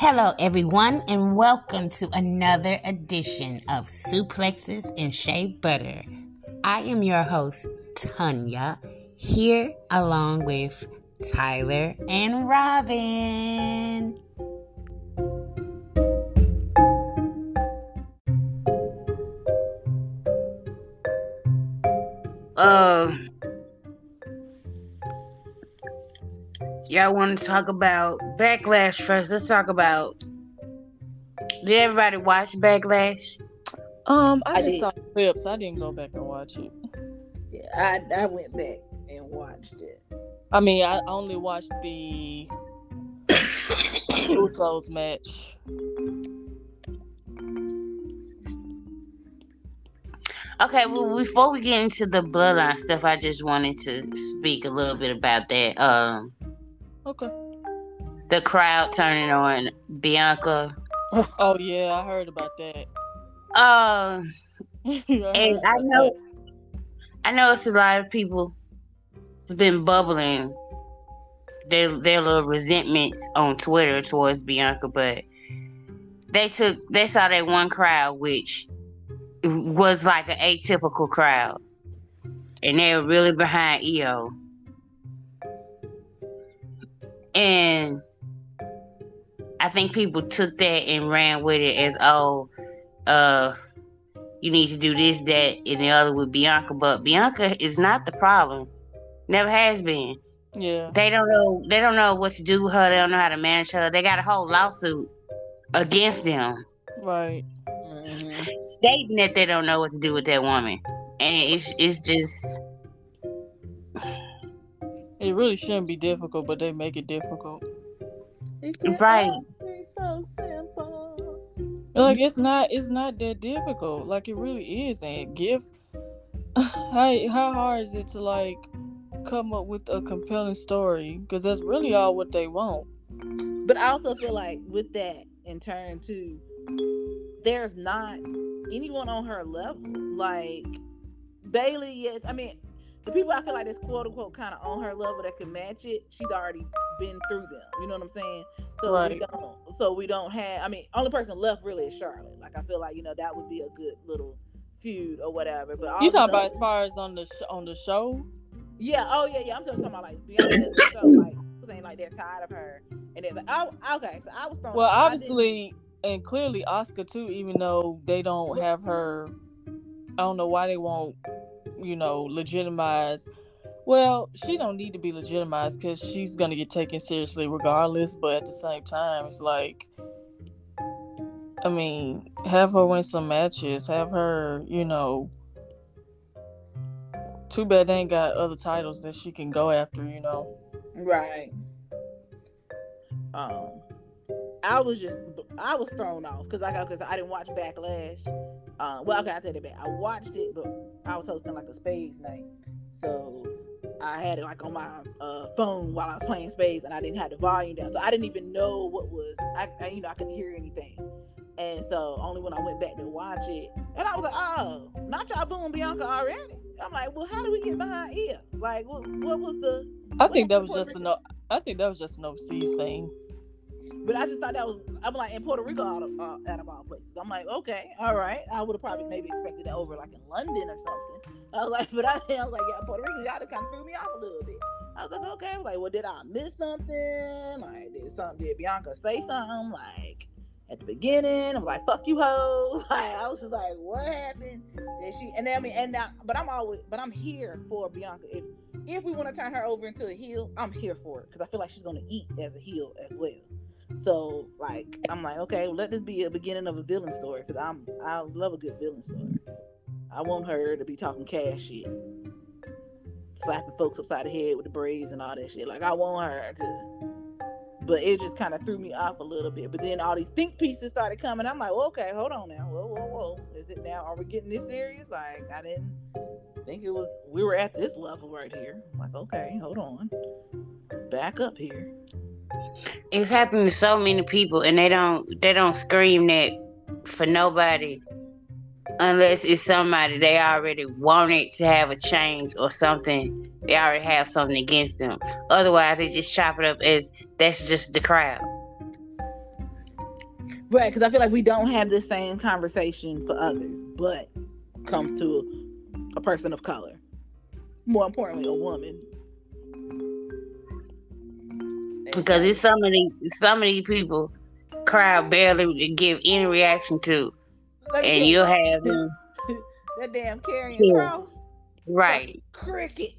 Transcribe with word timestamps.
Hello, 0.00 0.30
everyone, 0.38 1.02
and 1.08 1.34
welcome 1.34 1.88
to 1.88 2.08
another 2.12 2.78
edition 2.84 3.60
of 3.68 3.88
Suplexes 3.88 4.92
and 4.96 5.12
Shea 5.12 5.48
Butter. 5.48 6.04
I 6.62 6.82
am 6.82 7.02
your 7.02 7.24
host, 7.24 7.66
Tonya, 7.96 8.78
here 9.16 9.74
along 9.90 10.44
with 10.44 10.86
Tyler 11.32 11.96
and 12.08 12.48
Robyn. 12.48 14.16
Uh, 22.56 23.17
y'all 26.98 27.14
want 27.14 27.38
to 27.38 27.44
talk 27.44 27.68
about 27.68 28.18
backlash 28.38 29.00
first? 29.00 29.30
Let's 29.30 29.46
talk 29.46 29.68
about. 29.68 30.18
Did 31.64 31.70
everybody 31.70 32.16
watch 32.16 32.52
backlash? 32.52 33.40
Um, 34.06 34.42
I, 34.44 34.54
I 34.54 34.62
just 34.62 34.72
did. 34.72 34.80
saw 34.80 34.90
clips. 35.12 35.46
I 35.46 35.56
didn't 35.56 35.78
go 35.78 35.92
back 35.92 36.10
and 36.14 36.24
watch 36.24 36.56
it. 36.56 36.72
Yeah, 37.52 37.68
I 37.76 38.00
I 38.12 38.26
went 38.26 38.56
back 38.56 38.78
and 39.08 39.30
watched 39.30 39.74
it. 39.80 40.02
I 40.50 40.58
mean, 40.58 40.84
I 40.84 40.98
only 41.06 41.36
watched 41.36 41.70
the 41.82 42.48
Usos 43.28 44.90
match. 44.90 45.54
Okay, 50.60 50.86
well, 50.86 51.16
before 51.16 51.52
we 51.52 51.60
get 51.60 51.80
into 51.80 52.06
the 52.06 52.22
bloodline 52.22 52.76
stuff, 52.76 53.04
I 53.04 53.16
just 53.16 53.44
wanted 53.44 53.78
to 53.78 54.10
speak 54.16 54.64
a 54.64 54.70
little 54.70 54.96
bit 54.96 55.16
about 55.16 55.48
that. 55.50 55.80
Um, 55.80 56.32
Okay. 57.08 57.30
the 58.28 58.42
crowd 58.42 58.90
turning 58.94 59.30
on 59.30 59.70
Bianca. 60.00 60.76
Oh 61.38 61.56
yeah, 61.58 61.94
I 61.94 62.04
heard 62.04 62.28
about 62.28 62.50
that. 62.58 62.84
Um, 63.58 64.30
I 64.84 65.02
and 65.08 65.58
I 65.64 65.76
know, 65.78 66.16
I 67.24 67.32
know 67.32 67.52
it's 67.52 67.66
a 67.66 67.70
lot 67.70 68.00
of 68.00 68.10
people. 68.10 68.54
It's 69.42 69.54
been 69.54 69.86
bubbling 69.86 70.54
their 71.70 71.96
their 71.96 72.20
little 72.20 72.44
resentments 72.44 73.26
on 73.34 73.56
Twitter 73.56 74.02
towards 74.02 74.42
Bianca, 74.42 74.88
but 74.88 75.24
they 76.28 76.48
took 76.48 76.76
they 76.90 77.06
saw 77.06 77.28
that 77.28 77.46
one 77.46 77.70
crowd 77.70 78.18
which 78.18 78.68
was 79.44 80.04
like 80.04 80.28
an 80.28 80.36
atypical 80.36 81.08
crowd, 81.08 81.58
and 82.62 82.78
they 82.78 82.94
were 82.94 83.02
really 83.06 83.32
behind 83.32 83.82
Iyo. 83.82 84.28
And 87.34 88.00
I 89.60 89.68
think 89.68 89.92
people 89.92 90.22
took 90.22 90.56
that 90.58 90.64
and 90.88 91.08
ran 91.08 91.42
with 91.42 91.60
it 91.60 91.76
as 91.76 91.96
oh, 92.00 92.48
uh, 93.06 93.54
you 94.40 94.50
need 94.50 94.68
to 94.68 94.76
do 94.76 94.94
this, 94.94 95.20
that, 95.22 95.56
and 95.66 95.80
the 95.80 95.90
other 95.90 96.14
with 96.14 96.30
Bianca. 96.32 96.74
But 96.74 97.02
Bianca 97.02 97.62
is 97.62 97.78
not 97.78 98.06
the 98.06 98.12
problem. 98.12 98.68
Never 99.28 99.50
has 99.50 99.82
been. 99.82 100.16
Yeah. 100.54 100.90
They 100.94 101.10
don't 101.10 101.28
know. 101.28 101.64
They 101.68 101.80
don't 101.80 101.96
know 101.96 102.14
what 102.14 102.32
to 102.32 102.42
do 102.42 102.62
with 102.64 102.72
her. 102.72 102.88
They 102.88 102.96
don't 102.96 103.10
know 103.10 103.18
how 103.18 103.28
to 103.28 103.36
manage 103.36 103.70
her. 103.72 103.90
They 103.90 104.02
got 104.02 104.18
a 104.18 104.22
whole 104.22 104.48
lawsuit 104.48 105.08
against 105.74 106.24
them, 106.24 106.64
Right. 107.02 107.44
Mhm. 107.68 108.64
stating 108.64 109.16
that 109.16 109.34
they 109.34 109.44
don't 109.44 109.66
know 109.66 109.80
what 109.80 109.90
to 109.90 109.98
do 109.98 110.14
with 110.14 110.24
that 110.26 110.42
woman. 110.42 110.80
And 111.20 111.36
it's 111.52 111.74
it's 111.78 112.02
just 112.02 112.58
It 115.20 115.34
really 115.34 115.56
shouldn't 115.56 115.86
be 115.86 115.96
difficult, 115.96 116.46
but 116.46 116.58
they 116.58 116.72
make 116.72 116.96
it 116.96 117.06
difficult. 117.06 117.64
It 118.62 118.76
Right. 119.00 119.30
be 119.60 119.84
so 119.96 120.24
simple. 120.36 121.40
Like 121.94 122.18
it's 122.18 122.36
not. 122.36 122.68
It's 122.70 122.90
not 122.90 123.18
that 123.18 123.40
difficult. 123.40 124.06
Like 124.06 124.28
it 124.28 124.36
really 124.36 124.88
is. 124.88 125.02
And 125.02 125.34
give. 125.34 125.68
How 126.56 127.28
how 127.28 127.52
hard 127.52 127.82
is 127.82 127.94
it 127.94 128.08
to 128.08 128.20
like 128.20 128.58
come 129.26 129.52
up 129.52 129.66
with 129.66 129.88
a 129.88 130.00
compelling 130.02 130.54
story? 130.54 131.18
Because 131.18 131.42
that's 131.42 131.62
really 131.62 131.94
all 131.94 132.14
what 132.16 132.32
they 132.32 132.46
want. 132.46 132.86
But 133.66 133.76
I 133.76 133.88
also 133.88 134.14
feel 134.14 134.32
like 134.32 134.58
with 134.66 134.92
that 134.94 135.24
in 135.44 135.60
turn 135.60 135.98
too, 136.00 136.40
there's 137.44 137.76
not 137.76 138.18
anyone 138.72 139.08
on 139.08 139.24
her 139.24 139.44
level. 139.44 139.82
Like 140.16 140.66
Bayley, 141.50 141.92
yes. 141.94 142.20
I 142.26 142.32
mean, 142.32 142.58
the 143.08 143.14
people 143.14 143.32
I 143.32 143.40
feel 143.42 143.54
like 143.54 143.64
that's 143.64 143.78
quote 143.78 144.06
unquote 144.06 144.34
kind 144.34 144.54
of 144.54 144.64
on 144.66 144.82
her 144.82 144.94
level 144.94 145.22
that 145.22 145.36
can 145.38 145.50
match 145.50 145.84
it, 145.84 146.04
she's 146.10 146.28
already 146.28 146.66
been 146.98 147.18
through 147.30 147.46
them. 147.50 147.62
You 147.80 147.86
know 147.86 147.94
what 147.94 148.02
I'm 148.02 148.08
saying? 148.08 148.44
So 148.80 149.08
we 149.08 149.18
don't. 149.18 149.56
So 149.78 149.92
we 149.94 150.06
don't 150.06 150.30
have. 150.30 150.62
I 150.62 150.68
mean, 150.68 150.84
only 150.92 151.10
person 151.10 151.38
left 151.38 151.64
really 151.64 151.84
is 151.84 151.96
Charlotte. 151.96 152.38
Like 152.38 152.56
I 152.56 152.62
feel 152.62 152.78
like 152.78 152.96
you 152.96 153.02
know 153.02 153.14
that 153.16 153.34
would 153.34 153.48
be 153.48 153.62
a 153.62 153.68
good 153.74 153.94
little 154.06 154.36
feud 154.80 155.20
or 155.20 155.32
whatever. 155.32 155.74
But 155.74 156.02
You 156.02 156.10
talking 156.10 156.28
about 156.28 156.46
as 156.46 156.56
far 156.56 156.84
as 156.84 156.92
on 156.98 157.14
the 157.14 157.24
sh- 157.24 157.48
on 157.48 157.64
the 157.64 157.74
show? 157.74 158.24
Yeah. 158.78 159.04
Oh 159.08 159.24
yeah. 159.24 159.40
Yeah. 159.44 159.56
I'm 159.56 159.64
just 159.64 159.78
talking 159.78 159.86
about 159.86 160.02
like 160.02 160.18
Beyonce 160.26 160.66
a 160.66 160.90
show. 160.92 161.06
Like 161.06 161.34
saying 161.66 161.82
like 161.82 161.98
they're 161.98 162.10
tired 162.10 162.44
of 162.44 162.50
her 162.50 162.82
and 163.16 163.24
they're 163.24 163.32
like, 163.32 163.46
oh, 163.48 163.72
okay. 163.96 164.20
So 164.22 164.30
I 164.36 164.48
was 164.48 164.58
throwing. 164.58 164.76
Well, 164.76 164.88
obviously, 164.88 165.74
and 166.04 166.22
clearly 166.22 166.64
Oscar 166.64 167.04
too. 167.04 167.30
Even 167.30 167.58
though 167.58 168.00
they 168.04 168.22
don't 168.22 168.60
have 168.60 168.82
her, 168.84 169.30
I 169.66 170.22
don't 170.22 170.36
know 170.36 170.48
why 170.48 170.66
they 170.66 170.76
won't, 170.76 171.14
you 171.82 171.96
know, 171.96 172.22
legitimize. 172.22 173.28
Well, 173.86 174.28
she 174.34 174.58
don't 174.58 174.76
need 174.76 174.92
to 174.92 174.98
be 174.98 175.12
legitimized 175.12 175.80
because 175.80 176.00
she's 176.00 176.36
gonna 176.36 176.56
get 176.56 176.70
taken 176.70 177.00
seriously 177.00 177.46
regardless. 177.46 178.14
But 178.14 178.36
at 178.36 178.46
the 178.46 178.52
same 178.52 178.84
time, 178.84 179.26
it's 179.26 179.40
like, 179.40 179.86
I 181.64 181.68
mean, 181.68 182.30
have 182.44 182.72
her 182.72 182.86
win 182.86 183.02
some 183.02 183.28
matches. 183.28 183.86
Have 183.86 184.10
her, 184.10 184.62
you 184.66 184.84
know. 184.84 185.30
Too 187.48 187.64
bad 187.64 187.86
they 187.86 187.94
ain't 187.94 188.10
got 188.10 188.34
other 188.34 188.56
titles 188.56 189.00
that 189.00 189.14
she 189.14 189.32
can 189.32 189.50
go 189.50 189.70
after. 189.70 190.04
You 190.04 190.20
know. 190.20 190.58
Right. 190.94 191.52
Um, 193.32 193.70
I 194.62 194.80
was 194.80 195.00
just 195.00 195.16
I 195.58 195.74
was 195.74 195.90
thrown 195.90 196.24
off 196.24 196.44
because 196.44 196.62
I 196.62 196.72
got 196.72 196.88
because 196.88 197.06
I 197.06 197.16
didn't 197.16 197.28
watch 197.28 197.48
Backlash. 197.48 198.26
Um, 198.80 199.04
well, 199.04 199.20
okay, 199.20 199.32
I 199.34 199.40
take 199.40 199.56
it 199.56 199.62
back. 199.62 199.76
I 199.78 199.88
watched 199.88 200.34
it, 200.36 200.54
but 200.54 200.66
I 201.04 201.16
was 201.16 201.26
hosting 201.26 201.54
like 201.54 201.68
a 201.68 201.74
spades 201.74 202.20
night, 202.20 202.44
so 203.00 203.46
I 204.00 204.22
had 204.22 204.38
it 204.38 204.44
like 204.44 204.64
on 204.64 204.72
my 204.72 204.88
uh, 205.20 205.46
phone 205.56 205.94
while 205.94 206.10
I 206.10 206.14
was 206.14 206.24
playing 206.24 206.50
spades, 206.50 206.84
and 206.84 206.94
I 206.94 207.00
didn't 207.00 207.18
have 207.18 207.30
the 207.30 207.36
volume 207.36 207.76
down, 207.76 207.90
so 207.90 207.98
I 207.98 208.10
didn't 208.10 208.26
even 208.26 208.52
know 208.52 208.86
what 208.86 209.08
was 209.08 209.36
I, 209.56 209.68
I 209.80 209.88
you 209.88 210.00
know 210.00 210.08
I 210.08 210.14
couldn't 210.14 210.34
hear 210.34 210.54
anything. 210.56 210.98
And 211.58 211.84
so 211.84 212.18
only 212.20 212.40
when 212.40 212.52
I 212.52 212.60
went 212.60 212.80
back 212.80 212.96
to 212.98 213.02
watch 213.02 213.40
it, 213.48 213.70
and 213.96 214.06
I 214.06 214.14
was 214.14 214.24
like, 214.24 214.34
oh, 214.34 214.90
not 215.08 215.28
y'all 215.28 215.44
booing 215.44 215.72
Bianca 215.72 216.06
already. 216.06 216.54
I'm 216.80 216.92
like, 216.92 217.14
well, 217.16 217.26
how 217.26 217.42
do 217.42 217.50
we 217.50 217.60
get 217.62 217.78
behind 217.78 218.16
Iyo? 218.16 218.38
Like, 218.52 218.86
what, 218.86 219.04
what 219.08 219.40
was 219.40 219.56
the? 219.60 219.90
I 220.20 220.28
think 220.28 220.48
that 220.50 220.60
was 220.60 220.70
just 220.70 220.94
an. 220.94 221.08
I 221.50 221.58
think 221.58 221.78
that 221.78 221.88
was 221.88 221.98
just 221.98 222.18
an 222.18 222.24
overseas 222.24 222.74
thing. 222.74 223.10
But 224.08 224.16
I 224.16 224.24
just 224.24 224.40
thought 224.40 224.54
that 224.54 224.66
was 224.66 224.80
I'm 225.02 225.12
like 225.12 225.34
in 225.34 225.42
Puerto 225.42 225.62
Rico 225.62 225.84
out 225.84 226.02
of 226.02 226.10
uh, 226.18 226.50
out 226.50 226.60
of 226.60 226.68
all 226.70 226.82
places. 226.82 227.12
I'm 227.20 227.28
like, 227.28 227.46
okay, 227.46 227.90
all 228.00 228.14
right. 228.14 228.40
I 228.50 228.62
would 228.62 228.72
have 228.72 228.80
probably 228.80 229.04
maybe 229.04 229.28
expected 229.28 229.66
that 229.66 229.74
over 229.74 229.96
like 229.96 230.14
in 230.14 230.26
London 230.26 230.70
or 230.70 230.78
something. 230.78 231.44
I 231.52 231.56
was 231.58 231.70
like, 231.70 231.88
but 231.92 232.06
I, 232.06 232.12
I 232.40 232.44
was 232.44 232.52
like, 232.52 232.62
yeah, 232.70 232.86
Puerto 232.86 233.02
Rico, 233.02 233.20
y'all 233.22 233.46
kind 233.46 233.66
of 233.66 233.70
threw 233.70 233.84
me 233.84 233.92
off 233.92 234.08
a 234.16 234.18
little 234.18 234.42
bit. 234.46 234.56
I 234.96 235.02
was 235.02 235.12
like, 235.12 235.30
okay. 235.32 235.50
I 235.52 235.56
was 235.58 235.64
like, 235.66 235.78
well, 235.78 235.90
did 235.90 236.06
I 236.06 236.22
miss 236.24 236.56
something? 236.56 237.56
Like, 237.60 237.92
did 237.92 238.16
something? 238.16 238.46
Did 238.46 238.56
Bianca 238.56 238.94
say 239.04 239.20
something? 239.20 239.72
Like 239.72 240.26
at 240.70 240.80
the 240.80 240.86
beginning, 240.86 241.54
I'm 241.56 241.64
like, 241.66 241.84
fuck 241.84 242.06
you, 242.06 242.18
hoes. 242.18 242.84
Like, 242.90 243.14
I 243.14 243.28
was 243.28 243.40
just 243.40 243.52
like, 243.52 243.74
what 243.76 244.06
happened? 244.06 244.62
Did 245.02 245.14
she? 245.20 245.34
And 245.36 245.46
then 245.46 245.54
I 245.54 245.60
mean, 245.60 245.72
and 245.72 245.92
now, 245.92 246.12
but 246.24 246.38
I'm 246.38 246.48
always, 246.48 246.80
but 246.88 246.98
I'm 246.98 247.10
here 247.10 247.60
for 247.68 247.90
Bianca. 247.90 248.24
If 248.34 248.44
if 248.86 249.04
we 249.04 249.12
want 249.12 249.28
to 249.28 249.38
turn 249.38 249.52
her 249.52 249.66
over 249.66 249.86
into 249.86 250.06
a 250.06 250.14
heel, 250.14 250.50
I'm 250.56 250.72
here 250.72 250.94
for 250.94 251.20
it 251.20 251.26
because 251.26 251.42
I 251.42 251.50
feel 251.50 251.60
like 251.60 251.68
she's 251.68 251.82
gonna 251.82 252.00
eat 252.08 252.26
as 252.40 252.56
a 252.56 252.58
heel 252.58 252.94
as 253.04 253.14
well. 253.14 253.32
So 253.96 254.48
like 254.58 254.98
I'm 255.08 255.22
like, 255.22 255.38
okay, 255.38 255.66
well, 255.66 255.76
let 255.76 255.90
this 255.90 256.02
be 256.02 256.24
a 256.24 256.30
beginning 256.30 256.66
of 256.66 256.76
a 256.76 256.82
villain 256.82 257.12
story 257.12 257.42
because 257.46 257.60
I'm 257.60 257.86
I 258.04 258.20
love 258.20 258.52
a 258.52 258.58
good 258.58 258.78
villain 258.78 259.02
story. 259.02 259.38
I 260.14 260.22
want 260.22 260.46
her 260.46 260.76
to 260.76 260.84
be 260.84 260.96
talking 260.96 261.24
cash 261.24 261.62
shit, 261.62 261.86
slapping 263.34 263.76
folks 263.78 263.98
upside 263.98 264.26
the 264.26 264.30
head 264.30 264.56
with 264.56 264.64
the 264.64 264.70
braids 264.70 265.12
and 265.12 265.22
all 265.22 265.34
that 265.34 265.50
shit. 265.50 265.68
Like 265.68 265.82
I 265.82 265.92
want 265.92 266.32
her 266.32 266.52
to. 266.54 267.14
But 267.82 268.02
it 268.02 268.20
just 268.20 268.36
kind 268.36 268.52
of 268.52 268.60
threw 268.66 268.76
me 268.76 268.92
off 268.92 269.18
a 269.20 269.24
little 269.24 269.50
bit. 269.50 269.70
But 269.70 269.80
then 269.80 269.98
all 269.98 270.14
these 270.14 270.28
think 270.28 270.58
pieces 270.58 270.90
started 270.90 271.18
coming. 271.18 271.46
I'm 271.46 271.58
like, 271.58 271.70
well, 271.70 271.86
okay, 271.86 272.10
hold 272.14 272.32
on 272.32 272.50
now. 272.50 272.68
Whoa, 272.70 272.86
whoa, 272.86 273.06
whoa. 273.06 273.38
Is 273.56 273.70
it 273.70 273.82
now? 273.82 274.04
Are 274.04 274.14
we 274.14 274.24
getting 274.24 274.50
this 274.50 274.68
serious? 274.68 275.10
Like 275.10 275.50
I 275.54 275.62
didn't 275.62 275.90
think 276.66 276.84
it 276.84 276.90
was. 276.90 277.08
We 277.26 277.42
were 277.42 277.56
at 277.56 277.74
this 277.74 277.94
level 277.96 278.28
right 278.28 278.54
here. 278.54 278.82
I'm 278.92 278.98
like, 278.98 279.14
okay, 279.14 279.58
hold 279.62 279.78
on. 279.78 280.10
Let's 280.92 281.06
back 281.06 281.40
up 281.40 281.56
here. 281.56 281.94
It's 283.10 283.30
happened 283.30 283.66
to 283.68 283.74
so 283.74 283.98
many 283.98 284.22
people 284.22 284.62
and 284.62 284.78
they 284.78 284.88
don't 284.88 285.40
they 285.40 285.52
don't 285.52 285.76
scream 285.76 286.26
that 286.26 286.52
for 287.04 287.26
nobody 287.26 288.00
unless 289.00 289.44
it's 289.44 289.64
somebody 289.64 290.18
they 290.18 290.38
already 290.38 290.84
wanted 290.84 291.50
to 291.52 291.66
have 291.66 291.90
a 291.90 291.96
change 291.96 292.52
or 292.58 292.70
something 292.70 293.50
they 293.62 293.76
already 293.76 294.04
have 294.04 294.28
something 294.28 294.56
against 294.56 294.98
them 294.98 295.18
otherwise 295.50 295.98
they 295.98 296.08
just 296.08 296.34
chop 296.34 296.58
it 296.58 296.64
up 296.64 296.80
as 296.82 297.10
that's 297.38 297.68
just 297.68 297.92
the 297.92 298.00
crowd 298.00 298.40
Right, 300.70 300.92
because 300.92 301.02
I 301.02 301.10
feel 301.10 301.20
like 301.20 301.32
we 301.32 301.40
don't 301.40 301.68
have 301.68 301.88
the 301.88 302.00
same 302.00 302.38
conversation 302.38 303.26
for 303.26 303.38
others, 303.38 303.80
but 303.96 304.28
come 304.86 305.16
to 305.16 305.78
a 306.14 306.20
person 306.20 306.52
of 306.52 306.62
color. 306.62 307.00
More 307.86 308.06
importantly, 308.06 308.46
a 308.48 308.52
woman. 308.52 309.00
Because 312.18 312.44
it's 312.44 312.60
so 312.60 312.74
many 312.78 313.10
these 313.20 313.38
some 313.38 313.62
of 313.62 313.68
these 313.68 313.82
people 313.82 314.32
crowd 314.86 315.30
barely 315.30 315.88
give 315.90 316.20
any 316.24 316.46
reaction 316.46 316.98
to, 317.00 317.32
and 318.02 318.24
you'll 318.26 318.46
have 318.46 318.82
them 318.84 319.10
that 320.00 320.12
damn 320.12 320.40
Karrion 320.40 320.76
Yeah. 320.80 320.94
Kross. 320.94 321.30
right. 321.86 322.42
Crickets. 322.52 323.14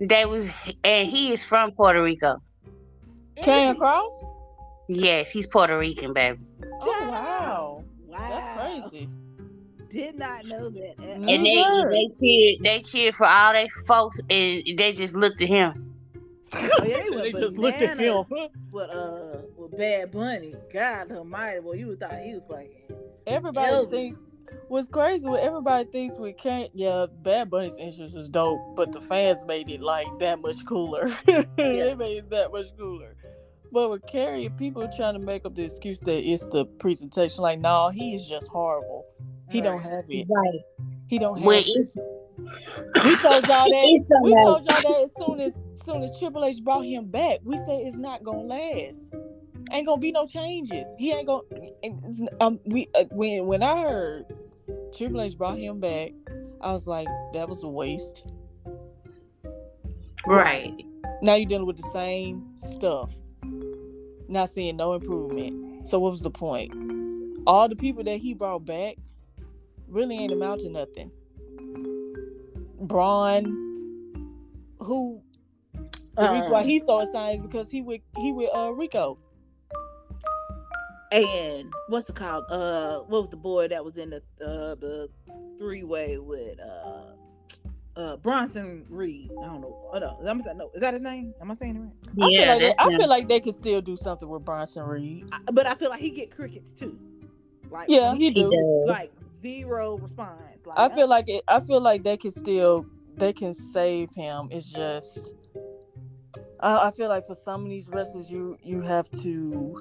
That 0.00 0.30
was, 0.30 0.50
and 0.82 1.08
he 1.10 1.32
is 1.32 1.44
from 1.44 1.72
Puerto 1.72 2.02
Rico. 2.02 2.40
Karrion 3.36 3.72
Is 3.72 3.76
it? 3.76 3.80
Kross? 3.80 4.26
Yes, 4.88 5.30
he's 5.30 5.46
Puerto 5.46 5.78
Rican, 5.78 6.12
baby. 6.12 6.38
Oh, 6.62 6.78
oh 6.82 7.10
wow. 7.10 7.84
Wow. 8.06 8.18
That's 8.18 8.90
crazy. 8.90 9.08
Did 9.90 10.18
not 10.18 10.46
know 10.46 10.70
that. 10.70 10.94
And 10.98 11.26
they 11.28 11.64
they 11.90 12.08
cheered 12.18 12.62
they 12.62 12.80
cheered 12.80 13.14
for 13.14 13.26
all 13.26 13.52
their 13.52 13.66
folks, 13.86 14.20
and 14.30 14.62
they 14.76 14.92
just 14.92 15.14
looked 15.14 15.40
at 15.42 15.48
him. 15.48 15.89
Oh, 16.54 16.84
yeah, 16.84 16.96
they, 16.96 17.08
So 17.10 17.22
they 17.22 17.32
just 17.32 17.58
looked 17.58 17.80
at 17.82 17.98
him. 17.98 18.24
bananas 18.28 18.50
With 18.72 18.90
uh, 18.90 19.38
with 19.56 19.76
Bad 19.78 20.10
Bunny, 20.12 20.54
God 20.72 21.12
Almighty, 21.12 21.60
well, 21.60 21.74
you 21.74 21.88
would 21.88 22.00
thought 22.00 22.18
he 22.22 22.34
was 22.34 22.48
like 22.48 22.90
Everybody 23.26 23.72
Elvis. 23.72 23.90
thinks 23.90 24.18
what's 24.68 24.88
crazy. 24.88 25.26
What 25.28 25.40
everybody 25.42 25.84
thinks 25.90 26.16
we 26.18 26.32
can't. 26.32 26.70
Yeah, 26.74 27.06
Bad 27.22 27.50
Bunny's 27.50 27.76
entrance 27.78 28.12
was 28.14 28.28
dope, 28.28 28.74
but 28.76 28.92
the 28.92 29.00
fans 29.00 29.44
made 29.46 29.68
it 29.68 29.80
like 29.80 30.06
that 30.18 30.40
much 30.40 30.64
cooler. 30.66 31.10
they 31.26 31.94
made 31.94 32.18
it 32.18 32.30
that 32.30 32.50
much 32.52 32.66
cooler. 32.78 33.14
But 33.72 33.88
with 33.90 34.04
Carrie, 34.06 34.48
people 34.58 34.88
trying 34.96 35.14
to 35.14 35.20
make 35.20 35.44
up 35.44 35.54
the 35.54 35.62
excuse 35.64 36.00
that 36.00 36.18
it's 36.28 36.44
the 36.46 36.64
presentation. 36.64 37.42
Like, 37.42 37.60
no, 37.60 37.90
he 37.90 38.14
is 38.16 38.26
just 38.26 38.48
horrible. 38.48 39.06
He 39.48 39.60
don't 39.60 39.80
have 39.80 40.04
it. 40.08 40.26
Right. 40.28 40.60
He 41.06 41.18
don't 41.20 41.36
have 41.38 41.46
When 41.46 41.58
it. 41.60 41.68
it's, 41.68 41.96
We 41.96 43.16
told 43.18 43.46
y'all 43.46 43.68
that. 43.68 43.90
It's 43.92 44.10
We 44.22 44.34
told 44.34 44.64
y'all 44.64 44.82
that 44.82 45.02
as 45.04 45.12
soon 45.16 45.40
as 45.40 45.54
soon 45.84 46.02
as 46.02 46.18
Triple 46.18 46.44
H 46.44 46.62
brought 46.62 46.82
him 46.82 47.06
back, 47.06 47.40
we 47.44 47.56
said 47.58 47.80
it's 47.82 47.96
not 47.96 48.24
gonna 48.24 48.42
last. 48.42 49.14
Ain't 49.72 49.86
gonna 49.86 50.00
be 50.00 50.12
no 50.12 50.26
changes. 50.26 50.86
He 50.98 51.12
ain't 51.12 51.26
gonna. 51.26 51.42
Um, 52.40 52.58
we 52.64 52.88
uh, 52.94 53.04
when 53.10 53.46
when 53.46 53.62
I 53.62 53.80
heard 53.80 54.24
Triple 54.96 55.22
H 55.22 55.36
brought 55.38 55.58
him 55.58 55.80
back, 55.80 56.12
I 56.60 56.72
was 56.72 56.86
like, 56.86 57.08
that 57.34 57.48
was 57.48 57.62
a 57.62 57.68
waste. 57.68 58.24
right. 60.26 60.84
Now 61.22 61.34
you're 61.34 61.48
dealing 61.48 61.66
with 61.66 61.76
the 61.76 61.88
same 61.90 62.46
stuff. 62.56 63.14
Not 64.28 64.48
seeing 64.48 64.76
no 64.76 64.94
improvement. 64.94 65.86
So 65.86 65.98
what 65.98 66.10
was 66.10 66.22
the 66.22 66.30
point? 66.30 66.72
All 67.46 67.68
the 67.68 67.76
people 67.76 68.04
that 68.04 68.18
he 68.18 68.34
brought 68.34 68.64
back 68.64 68.96
really 69.88 70.18
ain't 70.18 70.32
amount 70.32 70.60
to 70.60 70.68
nothing. 70.70 71.10
Braun, 72.80 73.44
who 74.78 75.22
the 76.20 76.30
reason 76.34 76.50
why 76.50 76.60
Um, 76.60 76.66
he 76.66 76.78
so 76.80 77.00
excited 77.00 77.40
is 77.40 77.46
because 77.46 77.70
he 77.70 77.82
with 77.82 78.00
he 78.16 78.32
with 78.32 78.50
uh 78.54 78.72
Rico. 78.72 79.18
and 81.12 81.72
what's 81.88 82.08
it 82.08 82.16
called? 82.16 82.44
Uh, 82.50 83.00
what 83.00 83.22
was 83.22 83.30
the 83.30 83.36
boy 83.36 83.68
that 83.68 83.84
was 83.84 83.96
in 83.98 84.10
the 84.10 84.18
uh 84.44 84.74
the 84.76 85.08
three 85.58 85.82
way 85.82 86.18
with 86.18 86.58
uh 86.60 88.00
uh 88.00 88.16
Bronson 88.18 88.84
Reed? 88.88 89.30
I 89.42 89.46
don't 89.46 89.60
know. 89.60 89.76
Oh 89.92 89.98
no, 89.98 90.16
I'm 90.28 90.40
I, 90.48 90.52
no, 90.52 90.70
is 90.74 90.80
that 90.80 90.94
his 90.94 91.02
name? 91.02 91.34
Am 91.40 91.50
I 91.50 91.54
saying 91.54 91.76
it 91.76 91.80
right? 91.80 91.92
I 92.22 92.30
feel 92.30 92.40
Yeah, 92.40 92.52
like 92.52 92.58
they, 92.60 92.66
that's 92.68 92.78
I 92.78 92.96
feel 92.96 93.08
like 93.08 93.28
they 93.28 93.40
could 93.40 93.54
still 93.54 93.80
do 93.80 93.96
something 93.96 94.28
with 94.28 94.44
Bronson 94.44 94.82
Reed. 94.84 95.24
I, 95.32 95.50
but 95.50 95.66
I 95.66 95.74
feel 95.74 95.90
like 95.90 96.00
he 96.00 96.10
get 96.10 96.30
crickets 96.34 96.72
too. 96.72 96.98
Like 97.70 97.88
Yeah, 97.88 98.14
he 98.14 98.30
He 98.30 98.34
do. 98.34 98.50
does. 98.50 98.88
like 98.88 99.12
zero 99.42 99.96
response. 99.98 100.38
Like 100.64 100.78
I 100.78 100.94
feel 100.94 101.08
like 101.08 101.24
it, 101.28 101.42
I 101.48 101.60
feel 101.60 101.80
like 101.80 102.04
they 102.04 102.16
can 102.16 102.30
still 102.30 102.86
they 103.16 103.32
can 103.32 103.52
save 103.54 104.10
him. 104.14 104.48
It's 104.50 104.70
just 104.70 105.32
I, 106.60 106.88
I 106.88 106.90
feel 106.90 107.08
like 107.08 107.26
for 107.26 107.34
some 107.34 107.64
of 107.64 107.70
these 107.70 107.88
wrestlers 107.88 108.30
you 108.30 108.56
you 108.62 108.82
have 108.82 109.10
to 109.22 109.76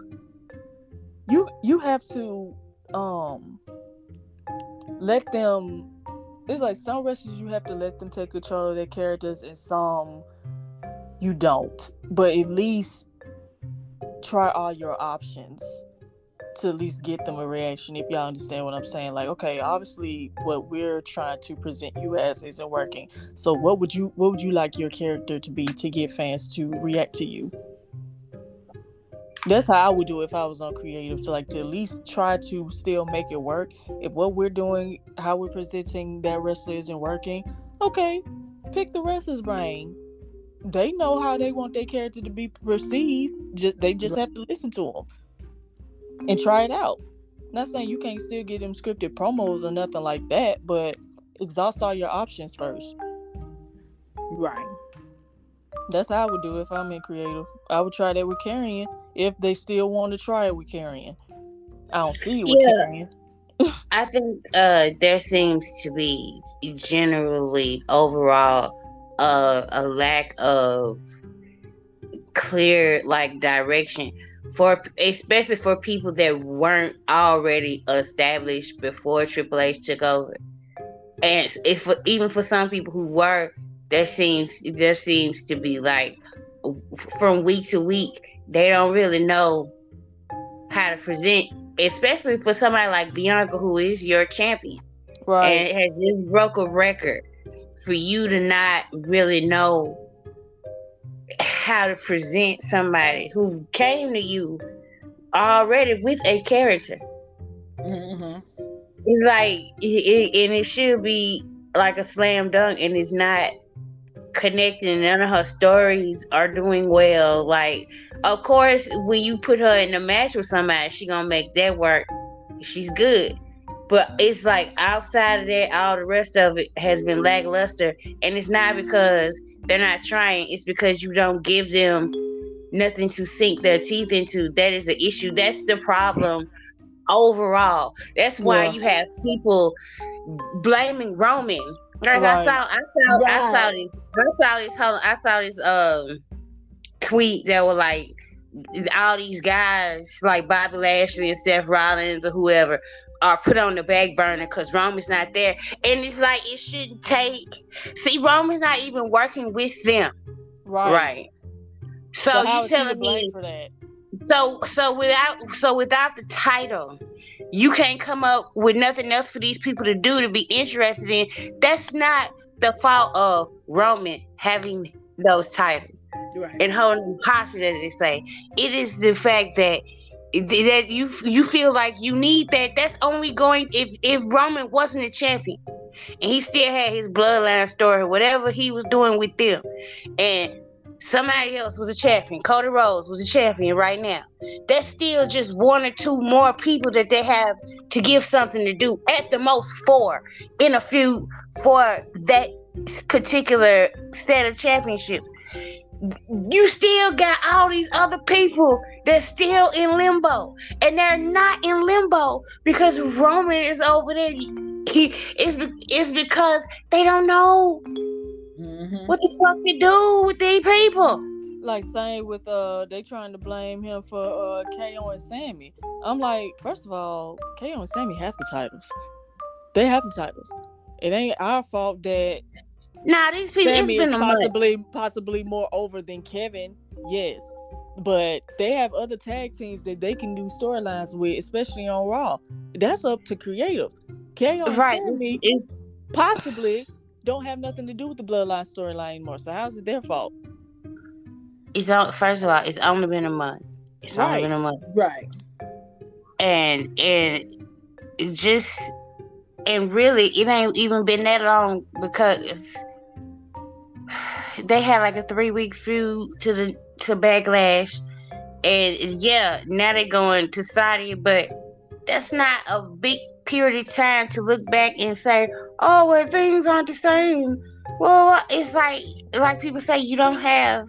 you 1.30 1.50
you 1.64 1.80
have 1.80 2.04
to 2.10 2.56
um 2.94 3.60
let 5.00 5.30
them 5.31 5.92
it's 6.48 6.62
like 6.62 6.78
some 6.78 7.06
wrestlers 7.06 7.38
you 7.38 7.48
have 7.48 7.64
to 7.66 7.76
let 7.76 8.00
them 8.00 8.10
take 8.10 8.31
control 8.31 8.70
of 8.70 8.76
their 8.76 8.88
characters 8.88 9.44
and 9.44 9.58
some 9.58 10.24
you 11.20 11.34
don't. 11.34 11.92
But 12.10 12.38
at 12.38 12.50
least 12.50 13.08
try 14.24 14.50
all 14.50 14.74
your 14.74 15.02
options 15.02 15.64
to 16.62 16.70
at 16.70 16.78
least 16.78 17.02
get 17.04 17.26
them 17.26 17.38
a 17.40 17.48
reaction 17.48 17.96
if 17.96 18.06
y'all 18.10 18.28
understand 18.28 18.66
what 18.66 18.74
I'm 18.74 18.86
saying. 18.86 19.14
Like, 19.14 19.28
okay, 19.30 19.60
obviously 19.60 20.32
what 20.44 20.70
we're 20.70 21.02
trying 21.02 21.42
to 21.42 21.56
present 21.56 21.94
you 22.02 22.18
as 22.18 22.44
isn't 22.44 22.70
working. 22.70 23.10
So 23.36 23.54
what 23.54 23.80
would 23.80 23.94
you 23.94 24.12
what 24.16 24.32
would 24.32 24.42
you 24.42 24.52
like 24.52 24.78
your 24.78 24.90
character 24.90 25.40
to 25.40 25.52
be 25.52 25.66
to 25.66 25.90
get 25.90 26.12
fans 26.12 26.54
to 26.56 26.70
react 26.80 27.14
to 27.16 27.26
you? 27.26 27.52
That's 29.46 29.68
how 29.68 29.74
I 29.74 29.90
would 29.90 30.08
do 30.08 30.22
it 30.22 30.26
if 30.26 30.34
I 30.34 30.46
was 30.46 30.60
on 30.60 30.76
creative 30.76 31.22
to 31.22 31.32
like 31.32 31.48
to 31.50 31.60
at 31.60 31.66
least 31.66 32.06
try 32.06 32.38
to 32.50 32.70
still 32.70 33.06
make 33.06 33.28
it 33.32 33.42
work. 33.42 33.72
If 34.02 34.12
what 34.12 34.36
we're 34.36 34.50
doing, 34.50 35.00
how 35.18 35.38
we're 35.38 35.50
presenting 35.50 36.22
that 36.24 36.42
wrestler 36.42 36.76
isn't 36.76 37.00
working, 37.00 37.44
okay, 37.82 38.22
pick 38.74 38.92
the 38.92 39.02
wrestler's 39.02 39.42
brain. 39.42 39.96
They 40.66 40.92
know 40.92 41.22
how 41.22 41.38
they 41.38 41.54
want 41.54 41.74
their 41.74 41.86
character 41.86 42.20
to 42.20 42.30
be 42.30 42.50
perceived. 42.50 43.34
Just 43.54 43.80
they 43.80 43.94
just 43.94 44.18
have 44.18 44.34
to 44.34 44.46
listen 44.50 44.72
to 44.72 44.92
them 44.94 45.06
and 46.27 46.39
try 46.39 46.63
it 46.63 46.71
out. 46.71 47.00
Not 47.51 47.68
saying 47.68 47.89
you 47.89 47.98
can't 47.98 48.21
still 48.21 48.44
get 48.44 48.60
them 48.62 48.74
scripted 48.74 49.10
promos 49.16 49.63
or 49.63 49.71
nothing 49.71 50.01
like 50.04 50.27
that, 50.30 50.66
but 50.66 50.98
exhaust 51.39 51.81
all 51.81 51.94
your 51.94 52.10
options 52.10 52.56
first. 52.56 52.95
right. 54.31 54.66
That's 55.92 56.10
how 56.10 56.27
I 56.27 56.31
would 56.31 56.44
do 56.44 56.60
it 56.60 56.62
if 56.63 56.71
I'm 56.71 56.92
in 56.92 57.01
creative. 57.01 57.45
I 57.71 57.81
would 57.81 57.94
try 57.94 58.13
that 58.13 58.27
with 58.27 58.38
Karrion 58.45 58.86
if 59.16 59.36
they 59.39 59.56
still 59.56 59.89
want 59.89 60.12
to 60.12 60.19
try 60.19 60.45
it 60.45 60.56
with 60.56 60.68
Karrion. 60.69 61.16
I 61.92 61.98
don't 61.98 62.16
see 62.16 62.42
it 62.42 62.44
with 62.44 62.57
Yeah. 62.60 62.86
Karrion. 62.86 63.10
I 63.92 64.06
think 64.06 64.45
uh, 64.54 64.92
there 65.00 65.19
seems 65.19 65.81
to 65.81 65.92
be 65.94 66.39
generally 66.75 67.83
overall 67.89 69.16
uh, 69.18 69.66
a 69.69 69.88
lack 69.88 70.36
of 70.38 71.00
clear 72.35 73.02
like 73.04 73.40
direction 73.40 74.11
for 74.56 74.81
especially 74.98 75.56
for 75.56 75.76
people 75.76 76.12
that 76.14 76.40
weren't 76.40 76.96
already 77.10 77.84
established 77.88 78.80
before 78.81 79.26
Triple 79.26 79.60
H 79.60 79.86
took 79.86 80.02
over. 80.02 80.36
And 81.22 81.54
if 81.66 81.88
even 82.06 82.30
for 82.30 82.42
some 82.42 82.69
people 82.69 82.94
who 82.94 83.06
were, 83.06 83.52
there 83.90 84.06
seems 84.06 84.62
there 84.74 84.96
seems 84.96 85.46
to 85.46 85.56
be 85.56 85.80
like 85.80 86.18
from 87.19 87.44
week 87.44 87.68
to 87.69 87.80
week 87.81 88.19
they 88.48 88.69
don't 88.69 88.94
really 88.94 89.24
know 89.24 89.72
how 90.69 90.90
to 90.90 90.98
present 90.98 91.48
especially 91.80 92.38
for 92.38 92.54
somebody 92.54 92.92
like 92.92 93.14
Bianca, 93.14 93.58
who 93.58 93.78
is 93.78 94.04
your 94.04 94.26
champion 94.26 94.80
Right. 95.26 95.52
and 95.52 95.78
has 95.78 95.90
just 96.00 96.31
broke 96.31 96.58
a 96.58 96.68
record, 96.68 97.22
for 97.86 97.94
you 97.94 98.28
to 98.28 98.40
not 98.40 98.86
really 98.92 99.46
know 99.46 100.08
how 101.40 101.88
to 101.88 101.95
present 101.95 102.62
somebody 102.62 103.30
who 103.33 103.66
came 103.71 104.14
to 104.14 104.19
you 104.19 104.59
already 105.33 106.02
with 106.02 106.19
a 106.26 106.42
character. 106.44 106.98
Mm-hmm. 107.80 108.40
It's 109.06 109.24
like, 109.24 109.59
it, 109.81 110.36
and 110.36 110.54
it 110.54 110.66
should 110.66 111.02
be 111.02 111.44
like 111.76 111.98
a 111.98 112.04
slam 112.04 112.52
dunk, 112.52 112.80
and 112.81 112.95
it's 112.98 113.14
not 113.14 113.54
connecting. 114.33 115.02
None 115.02 115.21
of 115.21 115.30
her 115.30 115.44
stories 115.44 116.26
are 116.31 116.48
doing 116.48 116.90
well. 116.90 117.45
Like, 117.45 117.90
of 118.24 118.44
course, 118.44 118.90
when 119.06 119.21
you 119.21 119.38
put 119.38 119.59
her 119.59 119.78
in 119.78 119.94
a 119.94 120.00
match 120.00 120.36
with 120.36 120.45
somebody, 120.45 120.90
she 120.90 121.07
gonna 121.07 121.28
make 121.28 121.54
that 121.56 121.78
work. 121.78 122.07
She's 122.62 122.90
good. 122.92 123.40
But 123.88 124.12
it's 124.19 124.45
like 124.45 124.71
outside 124.78 125.42
of 125.42 125.48
that, 125.48 125.71
all 125.71 125.95
the 125.95 126.06
rest 126.06 126.38
of 126.38 126.57
it 126.57 126.69
has 126.78 127.02
been 127.02 127.24
lackluster. 127.24 127.95
And 128.21 128.38
it's 128.38 128.50
not 128.50 128.76
because 128.76 129.42
they're 129.69 129.80
not 129.80 130.02
trying, 130.04 130.47
it's 130.49 130.66
because 130.66 131.02
you 131.04 131.14
don't 131.14 131.44
give 131.44 131.71
them 131.71 132.11
nothing 132.73 133.09
to 133.09 133.26
sink 133.26 133.61
their 133.64 133.80
teeth 133.80 134.11
into. 134.11 134.49
That 134.52 134.73
is 134.73 134.85
the 134.85 135.02
issue. 135.04 135.31
That's 135.31 135.64
the 135.66 135.78
problem 135.78 136.49
overall. 137.09 137.94
That's 138.16 138.40
why 138.40 138.66
Yeah. 138.66 138.71
you 138.73 138.81
have 138.81 139.06
people 139.23 139.73
blaming 140.61 141.18
Roman. 141.18 141.61
Like 142.04 142.23
I 142.23 142.44
saw, 142.45 142.52
I 142.66 142.78
saw, 142.78 143.26
I 143.28 143.40
saw 143.52 143.71
Right. 143.71 143.73
this, 143.73 143.92
I 144.18 144.44
saw 144.44 144.59
this, 144.59 144.78
hold 144.78 144.95
on, 144.95 145.02
I 145.04 145.16
saw 145.16 145.42
this 145.42 145.59
um 145.66 146.19
tweet 147.02 147.45
that 147.47 147.66
were 147.66 147.73
like 147.73 148.07
all 148.95 149.18
these 149.18 149.42
guys 149.42 150.19
like 150.23 150.47
Bobby 150.47 150.78
Lashley 150.78 151.30
and 151.30 151.38
Seth 151.38 151.68
Rollins 151.68 152.26
or 152.26 152.31
whoever 152.31 152.80
are 153.21 153.38
put 153.38 153.57
on 153.57 153.76
the 153.76 153.83
back 153.83 154.16
burner 154.16 154.45
because 154.45 154.73
Roman's 154.73 155.09
not 155.09 155.33
there. 155.33 155.56
And 155.83 156.02
it's 156.06 156.19
like 156.19 156.42
it 156.45 156.57
shouldn't 156.59 157.04
take 157.04 157.47
see 157.95 158.18
Roman's 158.19 158.61
not 158.61 158.80
even 158.80 159.09
working 159.09 159.54
with 159.54 159.81
them. 159.83 160.11
right. 160.66 160.92
Right. 160.94 161.30
So, 162.14 162.31
how 162.31 162.44
you 162.57 162.59
is 162.61 162.69
telling 162.69 162.99
me 162.99 163.30
for 163.31 163.42
that? 163.42 163.69
So 164.28 164.59
so 164.64 164.97
without 164.97 165.52
so 165.52 165.76
without 165.76 166.16
the 166.16 166.23
title, 166.23 166.99
you 167.52 167.71
can't 167.71 167.99
come 167.99 168.23
up 168.23 168.52
with 168.56 168.76
nothing 168.76 169.11
else 169.11 169.30
for 169.30 169.40
these 169.40 169.59
people 169.59 169.85
to 169.85 169.94
do 169.95 170.21
to 170.21 170.30
be 170.30 170.42
interested 170.49 171.09
in. 171.09 171.28
That's 171.61 171.94
not 171.94 172.31
the 172.57 172.73
fault 172.81 173.16
of 173.16 173.52
Roman 173.68 174.21
having 174.38 174.92
those 175.18 175.49
titles 175.49 176.06
Right. 176.35 176.61
and 176.61 176.71
holding 176.71 177.04
them 177.04 177.19
hostage, 177.26 177.61
as 177.61 177.76
they 177.80 177.90
say. 177.90 178.23
It 178.57 178.73
is 178.73 178.99
the 178.99 179.14
fact 179.14 179.56
that 179.57 179.81
that 180.33 180.90
you 180.90 181.09
you 181.24 181.44
feel 181.44 181.74
like 181.74 181.95
you 182.00 182.16
need 182.16 182.50
that. 182.52 182.76
That's 182.76 182.98
only 183.02 183.31
going 183.31 183.68
if 183.74 183.90
if 184.04 184.21
Roman 184.33 184.69
wasn't 184.71 185.06
a 185.06 185.12
champion 185.12 185.57
and 186.21 186.31
he 186.31 186.42
still 186.42 186.71
had 186.71 186.94
his 186.94 187.09
bloodline 187.09 187.68
story, 187.68 188.06
whatever 188.06 188.52
he 188.52 188.71
was 188.71 188.83
doing 188.90 189.18
with 189.18 189.36
them, 189.38 189.62
and 190.18 190.54
somebody 191.00 191.57
else 191.57 191.80
was 191.80 191.90
a 191.90 191.95
champion. 191.95 192.42
Cody 192.42 192.68
Rhodes 192.68 193.09
was 193.09 193.21
a 193.21 193.26
champion 193.26 193.76
right 193.76 194.02
now. 194.02 194.21
That's 194.68 194.88
still 194.88 195.28
just 195.28 195.56
one 195.56 195.86
or 195.86 195.92
two 195.92 196.18
more 196.18 196.54
people 196.54 196.92
that 196.92 197.09
they 197.09 197.24
have 197.24 197.56
to 197.90 198.02
give 198.02 198.24
something 198.24 198.66
to 198.66 198.74
do. 198.74 199.02
At 199.09 199.31
the 199.31 199.40
most, 199.40 199.71
four 199.86 200.24
in 200.59 200.76
a 200.76 200.81
few 200.81 201.28
for 201.64 202.06
that 202.28 202.50
particular 203.07 203.90
set 204.14 204.45
of 204.45 204.57
championships. 204.57 205.30
You 206.52 206.68
still 206.68 207.12
got 207.14 207.38
all 207.46 207.70
these 207.70 207.90
other 207.94 208.20
people 208.20 208.82
that's 209.06 209.26
still 209.26 209.70
in 209.76 209.98
limbo, 209.98 210.56
and 210.82 210.98
they're 210.98 211.18
not 211.18 211.64
in 211.66 211.86
limbo 211.86 212.42
because 212.64 213.00
Roman 213.18 213.58
is 213.58 213.82
over 213.82 214.14
there. 214.14 214.32
He 214.32 215.14
it's 215.38 215.58
it's 215.90 216.12
because 216.12 216.64
they 216.90 217.04
don't 217.04 217.28
know 217.28 217.82
Mhm. 217.86 219.08
what 219.08 219.20
the 219.22 219.30
fuck 219.44 219.58
to 219.66 219.78
do 219.80 220.24
with 220.26 220.40
these 220.40 220.64
people. 220.64 221.22
Like 221.62 221.84
same 221.84 222.26
with 222.26 222.48
uh 222.48 222.86
they 222.90 223.04
trying 223.04 223.34
to 223.34 223.38
blame 223.38 223.84
him 223.84 224.02
for 224.04 224.24
uh 224.26 224.64
KO 224.78 225.10
and 225.10 225.22
Sami. 225.22 225.74
I'm 226.04 226.20
like, 226.20 226.52
first 226.62 226.86
of 226.86 226.92
all, 226.94 227.38
KO 227.60 227.82
and 227.82 227.90
Sami 227.90 228.16
have 228.16 228.34
the 228.40 228.46
titles. 228.50 228.90
They 229.76 229.86
have 229.86 230.04
the 230.04 230.12
titles. 230.16 230.50
It 231.02 231.12
ain't 231.14 231.36
our 231.40 231.64
fault 231.64 232.02
that 232.04 232.42
Nah, 233.06 233.32
these 233.32 233.52
people. 233.52 233.74
Sami 233.76 233.96
it's 233.96 234.04
is 234.04 234.06
been 234.06 234.14
a 234.14 234.18
month. 234.18 234.40
possibly 234.40 234.78
possibly 234.92 235.44
more 235.44 235.70
over 235.72 236.02
than 236.02 236.22
Kevin. 236.22 236.76
Yes. 237.10 237.42
But 237.98 238.42
they 238.58 238.72
have 238.74 238.94
other 238.94 239.18
tag 239.18 239.58
teams 239.58 239.84
that 239.84 240.00
they 240.00 240.14
can 240.16 240.34
do 240.36 240.50
storylines 240.62 241.14
with, 241.14 241.38
especially 241.40 241.88
on 241.88 242.08
Raw. 242.08 242.38
That's 242.76 243.04
up 243.06 243.24
to 243.26 243.36
creative. 243.36 243.92
KO 244.36 244.74
Right. 244.76 245.02
Sami 245.06 245.40
it's 245.42 245.84
possibly 246.14 246.88
don't 247.26 247.46
have 247.46 247.60
nothing 247.60 247.86
to 247.88 247.94
do 247.94 248.08
with 248.08 248.18
the 248.18 248.24
bloodline 248.24 248.66
storyline 248.74 249.16
anymore. 249.16 249.38
So 249.38 249.52
how's 249.52 249.76
it 249.78 249.86
their 249.86 250.02
fault? 250.02 250.34
it's 251.76 251.90
on, 251.90 252.12
first 252.12 252.44
of 252.44 252.50
all, 252.50 252.64
it's 252.66 252.78
only 252.80 253.06
been 253.08 253.26
a 253.26 253.30
month. 253.30 253.62
It's 254.02 254.18
Right. 254.18 254.28
only 254.38 254.42
been 254.44 254.52
a 254.54 254.60
month. 254.60 254.82
Right. 254.96 255.28
and 256.40 256.98
and 257.00 257.46
just 258.34 258.80
and 259.68 259.92
really 259.92 260.28
it 260.30 260.48
ain't 260.48 260.76
even 260.78 261.04
been 261.06 261.24
that 261.26 261.42
long 261.42 261.86
because 262.02 262.76
they 264.68 264.81
had 264.81 264.99
like 264.99 265.16
a 265.16 265.23
three 265.23 265.51
week 265.51 265.73
feud 265.75 266.39
to 266.39 266.54
the 266.54 266.75
to 266.99 267.16
backlash 267.16 267.99
and 268.63 268.97
yeah 269.21 269.61
now 269.68 269.94
they're 269.94 270.07
going 270.07 270.49
to 270.51 270.63
saudi 270.63 271.13
but 271.13 271.49
that's 272.06 272.31
not 272.31 272.59
a 272.69 272.81
big 272.81 273.18
period 273.45 273.87
of 273.87 273.94
time 273.94 274.28
to 274.28 274.42
look 274.42 274.61
back 274.69 274.94
and 274.99 275.18
say 275.18 275.47
oh 275.80 276.06
well 276.06 276.28
things 276.28 276.68
aren't 276.68 276.87
the 276.87 276.94
same 276.94 277.57
well 277.99 278.42
it's 278.49 278.73
like 278.73 279.01
like 279.35 279.61
people 279.61 279.80
say 279.80 279.97
you 279.97 280.18
don't 280.18 280.39
have 280.39 280.87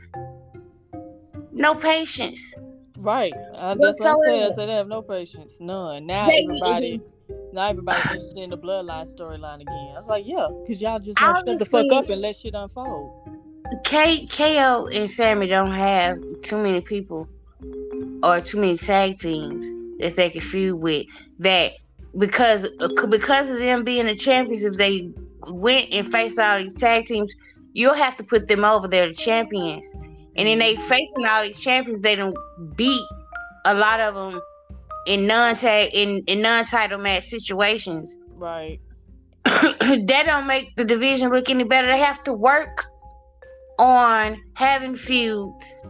no 1.52 1.74
patience 1.74 2.54
Right. 2.98 3.32
Uh, 3.54 3.74
that's 3.80 3.98
what 3.98 4.08
I 4.10 4.14
said. 4.26 4.52
I 4.52 4.54
said 4.54 4.68
they 4.68 4.74
have 4.74 4.86
no 4.86 5.00
patience. 5.00 5.56
None. 5.58 6.04
Now 6.04 6.26
They- 6.28 6.44
everybody 6.44 7.00
now 7.52 7.68
everybody's 7.68 8.04
interested 8.10 8.38
in 8.38 8.50
the 8.50 8.58
bloodline 8.58 9.12
storyline 9.12 9.60
again. 9.62 9.92
I 9.94 9.98
was 9.98 10.06
like, 10.06 10.24
yeah, 10.26 10.48
because 10.62 10.82
y'all 10.82 10.98
just 10.98 11.20
won't 11.20 11.38
shut 11.46 11.58
the 11.58 11.64
fuck 11.64 11.90
up 11.92 12.08
and 12.10 12.20
let 12.20 12.36
shit 12.36 12.54
unfold. 12.54 13.10
K 13.84 14.26
KO 14.26 14.88
and 14.92 15.10
Sami 15.10 15.46
don't 15.46 15.70
have 15.72 16.18
too 16.42 16.58
many 16.58 16.80
people 16.80 17.28
or 18.22 18.40
too 18.40 18.60
many 18.60 18.76
tag 18.76 19.18
teams 19.18 19.68
that 20.00 20.16
they 20.16 20.30
can 20.30 20.40
feud 20.40 20.80
with. 20.80 21.06
That 21.38 21.72
because 22.18 22.68
because 23.08 23.50
of 23.50 23.58
them 23.58 23.84
being 23.84 24.06
the 24.06 24.14
champions, 24.14 24.64
if 24.64 24.74
they 24.74 25.10
went 25.48 25.92
and 25.92 26.06
faced 26.06 26.38
all 26.38 26.58
these 26.58 26.74
tag 26.74 27.06
teams, 27.06 27.34
you'll 27.72 27.94
have 27.94 28.16
to 28.16 28.24
put 28.24 28.48
them 28.48 28.64
over 28.64 28.88
there, 28.88 29.08
the 29.08 29.14
champions. 29.14 29.86
And 30.36 30.48
then 30.48 30.58
they 30.58 30.76
facing 30.76 31.26
all 31.26 31.42
these 31.42 31.60
champions, 31.60 32.02
they 32.02 32.16
don't 32.16 32.36
beat 32.76 33.06
a 33.64 33.74
lot 33.74 34.00
of 34.00 34.14
them 34.14 34.40
in 35.06 35.26
non 35.26 35.54
tag 35.54 35.90
in, 35.92 36.22
in 36.26 36.42
non 36.42 36.64
title 36.64 36.98
match 36.98 37.24
situations. 37.24 38.18
Right. 38.34 38.80
that 39.44 40.22
don't 40.26 40.46
make 40.46 40.74
the 40.76 40.84
division 40.84 41.30
look 41.30 41.50
any 41.50 41.64
better. 41.64 41.88
They 41.88 41.98
have 41.98 42.22
to 42.24 42.32
work 42.32 42.89
on 43.80 44.38
having 44.56 44.96
feuds. 44.96 45.84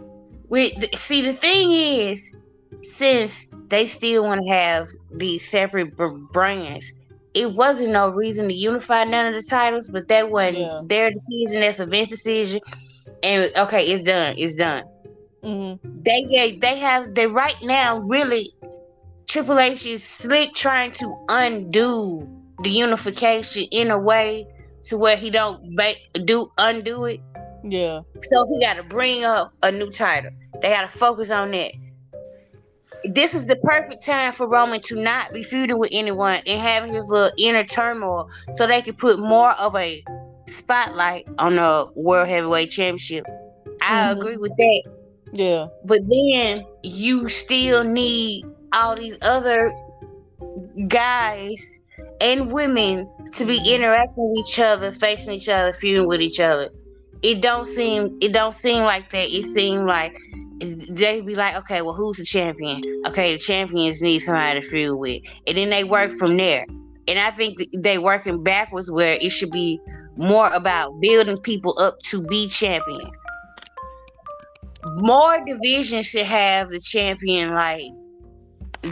With 0.48 0.72
see, 0.96 1.22
the 1.22 1.32
thing 1.34 1.72
is, 1.72 2.36
since 2.82 3.46
they 3.68 3.86
still 3.86 4.24
want 4.24 4.42
to 4.46 4.52
have 4.52 4.88
these 5.16 5.48
separate 5.50 5.96
br- 5.96 6.08
brands, 6.32 6.92
it 7.34 7.54
wasn't 7.54 7.92
no 7.92 8.10
reason 8.10 8.48
to 8.48 8.54
unify 8.54 9.04
none 9.04 9.26
of 9.26 9.34
the 9.34 9.42
titles. 9.48 9.90
But 9.92 10.08
that 10.08 10.30
wasn't 10.30 10.58
Yeah. 10.58 10.82
their 10.82 11.10
decision. 11.10 11.60
That's 11.60 11.80
a 11.80 11.86
Vince 11.86 12.10
decision. 12.10 12.60
And 13.22 13.50
okay, 13.56 13.84
it's 13.92 14.04
done. 14.04 14.34
It's 14.38 14.56
done 14.56 14.84
hmm 15.42 15.74
they 16.04 16.58
they 16.60 16.78
have 16.78 17.14
they 17.14 17.26
right 17.26 17.56
now 17.62 17.98
really 18.00 18.52
Triple 19.28 19.58
H 19.58 19.86
is 19.86 20.04
slick 20.04 20.54
trying 20.54 20.92
to 20.94 21.14
undo 21.28 22.28
the 22.62 22.70
unification 22.70 23.64
in 23.70 23.90
a 23.90 23.98
way 23.98 24.46
to 24.84 24.98
where 24.98 25.16
he 25.16 25.30
don't 25.30 25.60
make 25.64 25.98
do 26.24 26.50
undo 26.58 27.04
it. 27.06 27.20
Yeah. 27.62 28.00
So 28.22 28.46
he 28.46 28.60
got 28.64 28.74
to 28.74 28.82
bring 28.82 29.24
up 29.24 29.52
a 29.62 29.70
new 29.70 29.90
title. 29.90 30.30
They 30.62 30.70
got 30.70 30.82
to 30.82 30.98
focus 30.98 31.30
on 31.30 31.50
that. 31.52 31.72
This 33.04 33.34
is 33.34 33.46
the 33.46 33.56
perfect 33.56 34.04
time 34.04 34.32
for 34.32 34.46
Roman 34.48 34.80
to 34.82 35.00
not 35.00 35.32
be 35.32 35.42
feuding 35.42 35.78
with 35.78 35.88
anyone 35.92 36.40
and 36.46 36.60
having 36.60 36.92
his 36.92 37.06
little 37.08 37.32
inner 37.38 37.64
turmoil, 37.64 38.28
so 38.54 38.66
they 38.66 38.82
can 38.82 38.94
put 38.94 39.18
more 39.18 39.52
of 39.52 39.74
a 39.74 40.04
spotlight 40.48 41.26
on 41.38 41.56
the 41.56 41.90
World 41.94 42.28
Heavyweight 42.28 42.70
Championship. 42.70 43.24
I 43.82 44.02
Mhm. 44.04 44.18
agree 44.18 44.36
with 44.36 44.54
that. 44.56 44.82
Yeah. 45.32 45.68
But 45.84 46.00
then 46.08 46.66
you 46.82 47.28
still 47.28 47.84
need 47.84 48.44
all 48.74 48.94
these 48.94 49.18
other 49.22 49.72
guys 50.88 51.80
and 52.20 52.52
women 52.52 53.08
to 53.32 53.44
be 53.46 53.58
interacting 53.64 54.30
with 54.30 54.46
each 54.46 54.58
other, 54.58 54.92
facing 54.92 55.34
each 55.34 55.48
other, 55.48 55.72
feuding 55.72 56.06
with 56.06 56.20
each 56.20 56.40
other. 56.40 56.68
It 57.22 57.42
don't 57.42 57.66
seem 57.66 58.16
it 58.20 58.32
don't 58.32 58.54
seem 58.54 58.84
like 58.84 59.10
that. 59.10 59.28
It 59.28 59.44
seemed 59.46 59.86
like 59.86 60.18
they 60.60 61.20
be 61.22 61.34
like, 61.34 61.56
okay, 61.56 61.82
well, 61.82 61.94
who's 61.94 62.18
the 62.18 62.24
champion? 62.24 62.82
Okay, 63.06 63.32
the 63.32 63.38
champions 63.38 64.02
need 64.02 64.18
somebody 64.20 64.60
to 64.60 64.66
feud 64.66 64.98
with, 64.98 65.22
and 65.46 65.56
then 65.56 65.70
they 65.70 65.84
work 65.84 66.12
from 66.12 66.36
there. 66.36 66.66
And 67.08 67.18
I 67.18 67.30
think 67.30 67.58
they 67.76 67.98
working 67.98 68.42
backwards 68.42 68.90
where 68.90 69.14
it 69.14 69.30
should 69.30 69.50
be 69.50 69.80
more 70.16 70.48
about 70.52 71.00
building 71.00 71.38
people 71.38 71.78
up 71.78 71.98
to 72.02 72.22
be 72.24 72.46
champions 72.48 73.26
more 74.84 75.44
divisions 75.44 76.06
should 76.06 76.26
have 76.26 76.68
the 76.68 76.80
champion 76.80 77.54
like 77.54 77.82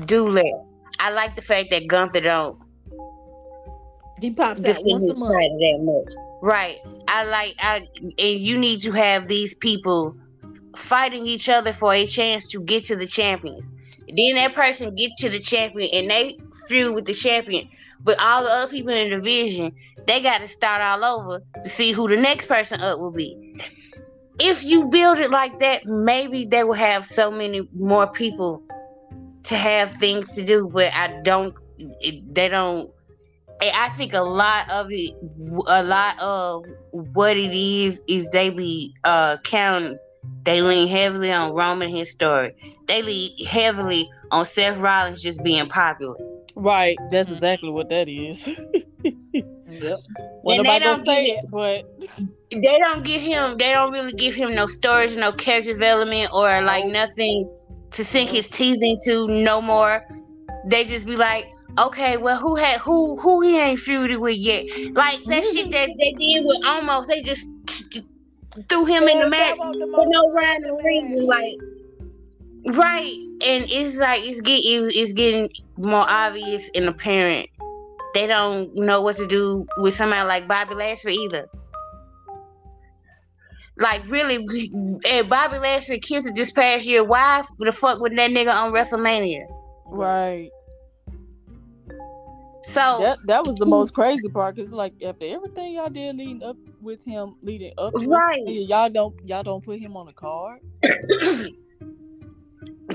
do 0.07 0.29
less. 0.29 0.75
I 1.01 1.11
like 1.11 1.37
the 1.37 1.43
fact 1.43 1.71
that 1.71 1.87
Gunther 1.87 2.21
don't 2.21 2.59
He 4.21 4.31
pops 4.31 4.61
out 4.65 4.77
once 4.85 5.11
a 5.11 5.15
month. 5.15 5.33
that 5.33 5.79
much. 5.83 6.28
Right. 6.41 6.79
I 7.09 7.25
like 7.25 7.55
I 7.59 7.89
and 8.19 8.41
you 8.41 8.57
need 8.57 8.81
to 8.83 8.93
have 8.93 9.29
these 9.29 9.55
people 9.55 10.17
fighting 10.77 11.27
each 11.27 11.49
other 11.49 11.73
for 11.73 11.93
a 11.93 12.07
chance 12.07 12.49
to 12.49 12.61
get 12.61 12.85
to 12.85 12.97
the 12.97 13.07
champions. 13.07 13.71
Then 14.07 14.37
that 14.37 14.55
person 14.55 14.95
get 14.95 15.13
to 15.19 15.29
the 15.29 15.41
champion 15.41 15.91
and 15.93 16.11
they 16.11 16.39
feud 16.69 16.95
with 16.95 17.05
the 17.05 17.15
champion. 17.15 17.69
But 18.01 18.19
all 18.21 18.45
the 18.45 18.51
other 18.51 18.71
people 18.71 18.93
in 18.93 19.11
the 19.11 19.17
division, 19.17 19.75
they 20.07 20.21
got 20.21 20.41
to 20.41 20.49
start 20.49 20.81
all 20.83 21.05
over 21.05 21.43
to 21.63 21.69
see 21.69 21.93
who 21.93 22.09
the 22.09 22.17
next 22.17 22.47
person 22.47 22.81
up 22.81 22.99
will 22.99 23.11
be. 23.11 23.61
If 24.39 24.63
you 24.63 24.87
build 24.87 25.19
it 25.19 25.31
like 25.31 25.59
that, 25.59 25.85
maybe 25.85 26.45
they 26.45 26.63
will 26.63 26.75
have 26.75 27.05
so 27.05 27.31
many 27.31 27.69
more 27.75 28.07
people 28.07 28.63
to 29.45 29.57
have 29.57 29.91
things 29.93 30.33
to 30.37 30.45
do. 30.45 30.71
But 30.73 30.95
I 30.95 31.21
don't. 31.23 31.59
They 32.33 32.49
don't. 32.49 32.91
I 33.61 33.73
I 33.75 33.89
think 33.91 34.13
a 34.15 34.23
lot 34.23 34.71
of 34.71 34.89
it, 34.91 35.15
a 35.67 35.83
lot 35.83 36.19
of 36.21 36.65
what 36.91 37.37
it 37.37 37.53
is, 37.55 38.03
is 38.09 38.29
they 38.31 38.51
be 38.51 38.95
uh 39.05 39.37
counting. 39.45 39.99
They 40.45 40.63
lean 40.63 40.89
heavily 40.89 41.33
on 41.33 41.53
Roman 41.53 41.91
his 41.91 42.11
story. 42.11 42.55
They 42.87 43.03
lean 43.03 43.31
heavily 43.47 44.09
on 44.31 44.45
Seth 44.45 44.79
Rollins 44.79 45.23
just 45.23 45.43
being 45.43 45.69
popular. 45.69 46.17
Right. 46.55 46.97
That's 47.11 47.31
exactly 47.31 47.71
what 47.71 47.89
that 47.89 48.09
is. 48.09 48.45
Yep. 49.71 50.01
well, 50.43 50.57
And 50.59 50.65
they 50.67 50.79
nobody 50.79 50.85
gonna 50.85 50.97
don't 50.97 51.07
say 51.07 51.25
it, 51.25 51.45
but 51.51 51.85
They 52.51 52.79
don't 52.79 53.05
give 53.05 53.21
him. 53.21 53.59
They 53.59 53.71
don't 53.73 53.93
really 53.93 54.13
give 54.13 54.35
him 54.35 54.55
no 54.55 54.67
stories, 54.67 55.17
no 55.17 55.31
character 55.31 55.73
development, 55.73 56.31
or 56.33 56.63
like 56.63 56.87
nothing 56.87 57.49
to 57.93 58.05
sink 58.05 58.31
his 58.31 58.49
teeth 58.49 58.79
into 58.83 59.29
no 59.29 59.61
more. 59.61 60.03
They 60.67 60.85
just 60.85 61.07
be 61.07 61.17
like, 61.17 61.47
okay, 61.77 62.17
well, 62.17 62.39
who 62.39 62.57
had 62.57 62.81
who 62.81 63.19
who 63.21 63.43
he 63.43 63.59
ain't 63.59 63.79
feuded 63.79 64.21
with 64.21 64.37
yet? 64.37 64.65
Like 64.95 65.23
that 65.25 65.45
shit 65.45 65.71
that 65.73 65.91
they 65.99 66.13
did 66.13 66.45
with 66.45 66.63
Omos, 66.65 67.07
they 67.07 67.23
just 67.23 67.49
threw 68.69 68.85
him 68.85 69.05
in 69.05 69.21
the 69.21 69.31
match 69.31 69.59
for 69.59 70.07
no 70.07 70.31
rhyme 70.33 70.65
or 70.65 70.79
reason. 70.83 71.27
Like, 71.27 71.57
right, 72.77 73.17
and 73.47 73.67
it's 73.71 73.97
like 73.97 74.23
it's 74.25 74.41
getting 74.41 74.91
it's 74.95 75.13
getting 75.13 75.49
more 75.77 76.07
obvious 76.09 76.71
and 76.75 76.87
apparent. 76.87 77.49
They 78.15 78.27
don't 78.27 78.75
know 78.75 79.01
what 79.03 79.17
to 79.17 79.27
do 79.27 79.67
with 79.79 79.95
somebody 79.95 80.27
like 80.27 80.49
Bobby 80.49 80.75
Lashley 80.75 81.15
either. 81.15 81.47
Like 83.81 84.03
really, 84.09 84.45
and 85.09 85.29
Bobby 85.29 85.59
Lashley 85.59 86.01
kissed 86.01 86.27
it 86.27 86.35
this 86.35 86.51
past 86.51 86.85
year. 86.85 87.05
Why 87.05 87.45
the 87.59 87.71
fuck 87.71 88.01
with 88.01 88.17
that 88.17 88.31
nigga 88.31 88.53
on 88.53 88.73
WrestleMania? 88.73 89.45
Right. 89.87 90.51
So 92.63 92.99
that 93.01 93.19
that 93.27 93.45
was 93.45 93.59
the 93.59 93.67
most 93.71 93.93
crazy 93.95 94.29
part 94.29 94.57
because 94.57 94.73
like 94.73 94.95
after 95.03 95.27
everything 95.27 95.75
y'all 95.75 95.89
did 95.89 96.17
leading 96.17 96.43
up 96.43 96.57
with 96.81 97.05
him, 97.05 97.37
leading 97.43 97.73
up 97.79 97.95
right, 97.97 98.43
y'all 98.47 98.89
don't 98.89 99.15
y'all 99.25 99.43
don't 99.43 99.65
put 99.65 99.79
him 99.79 99.97
on 99.97 100.07
the 100.07 100.13
card. 100.13 100.61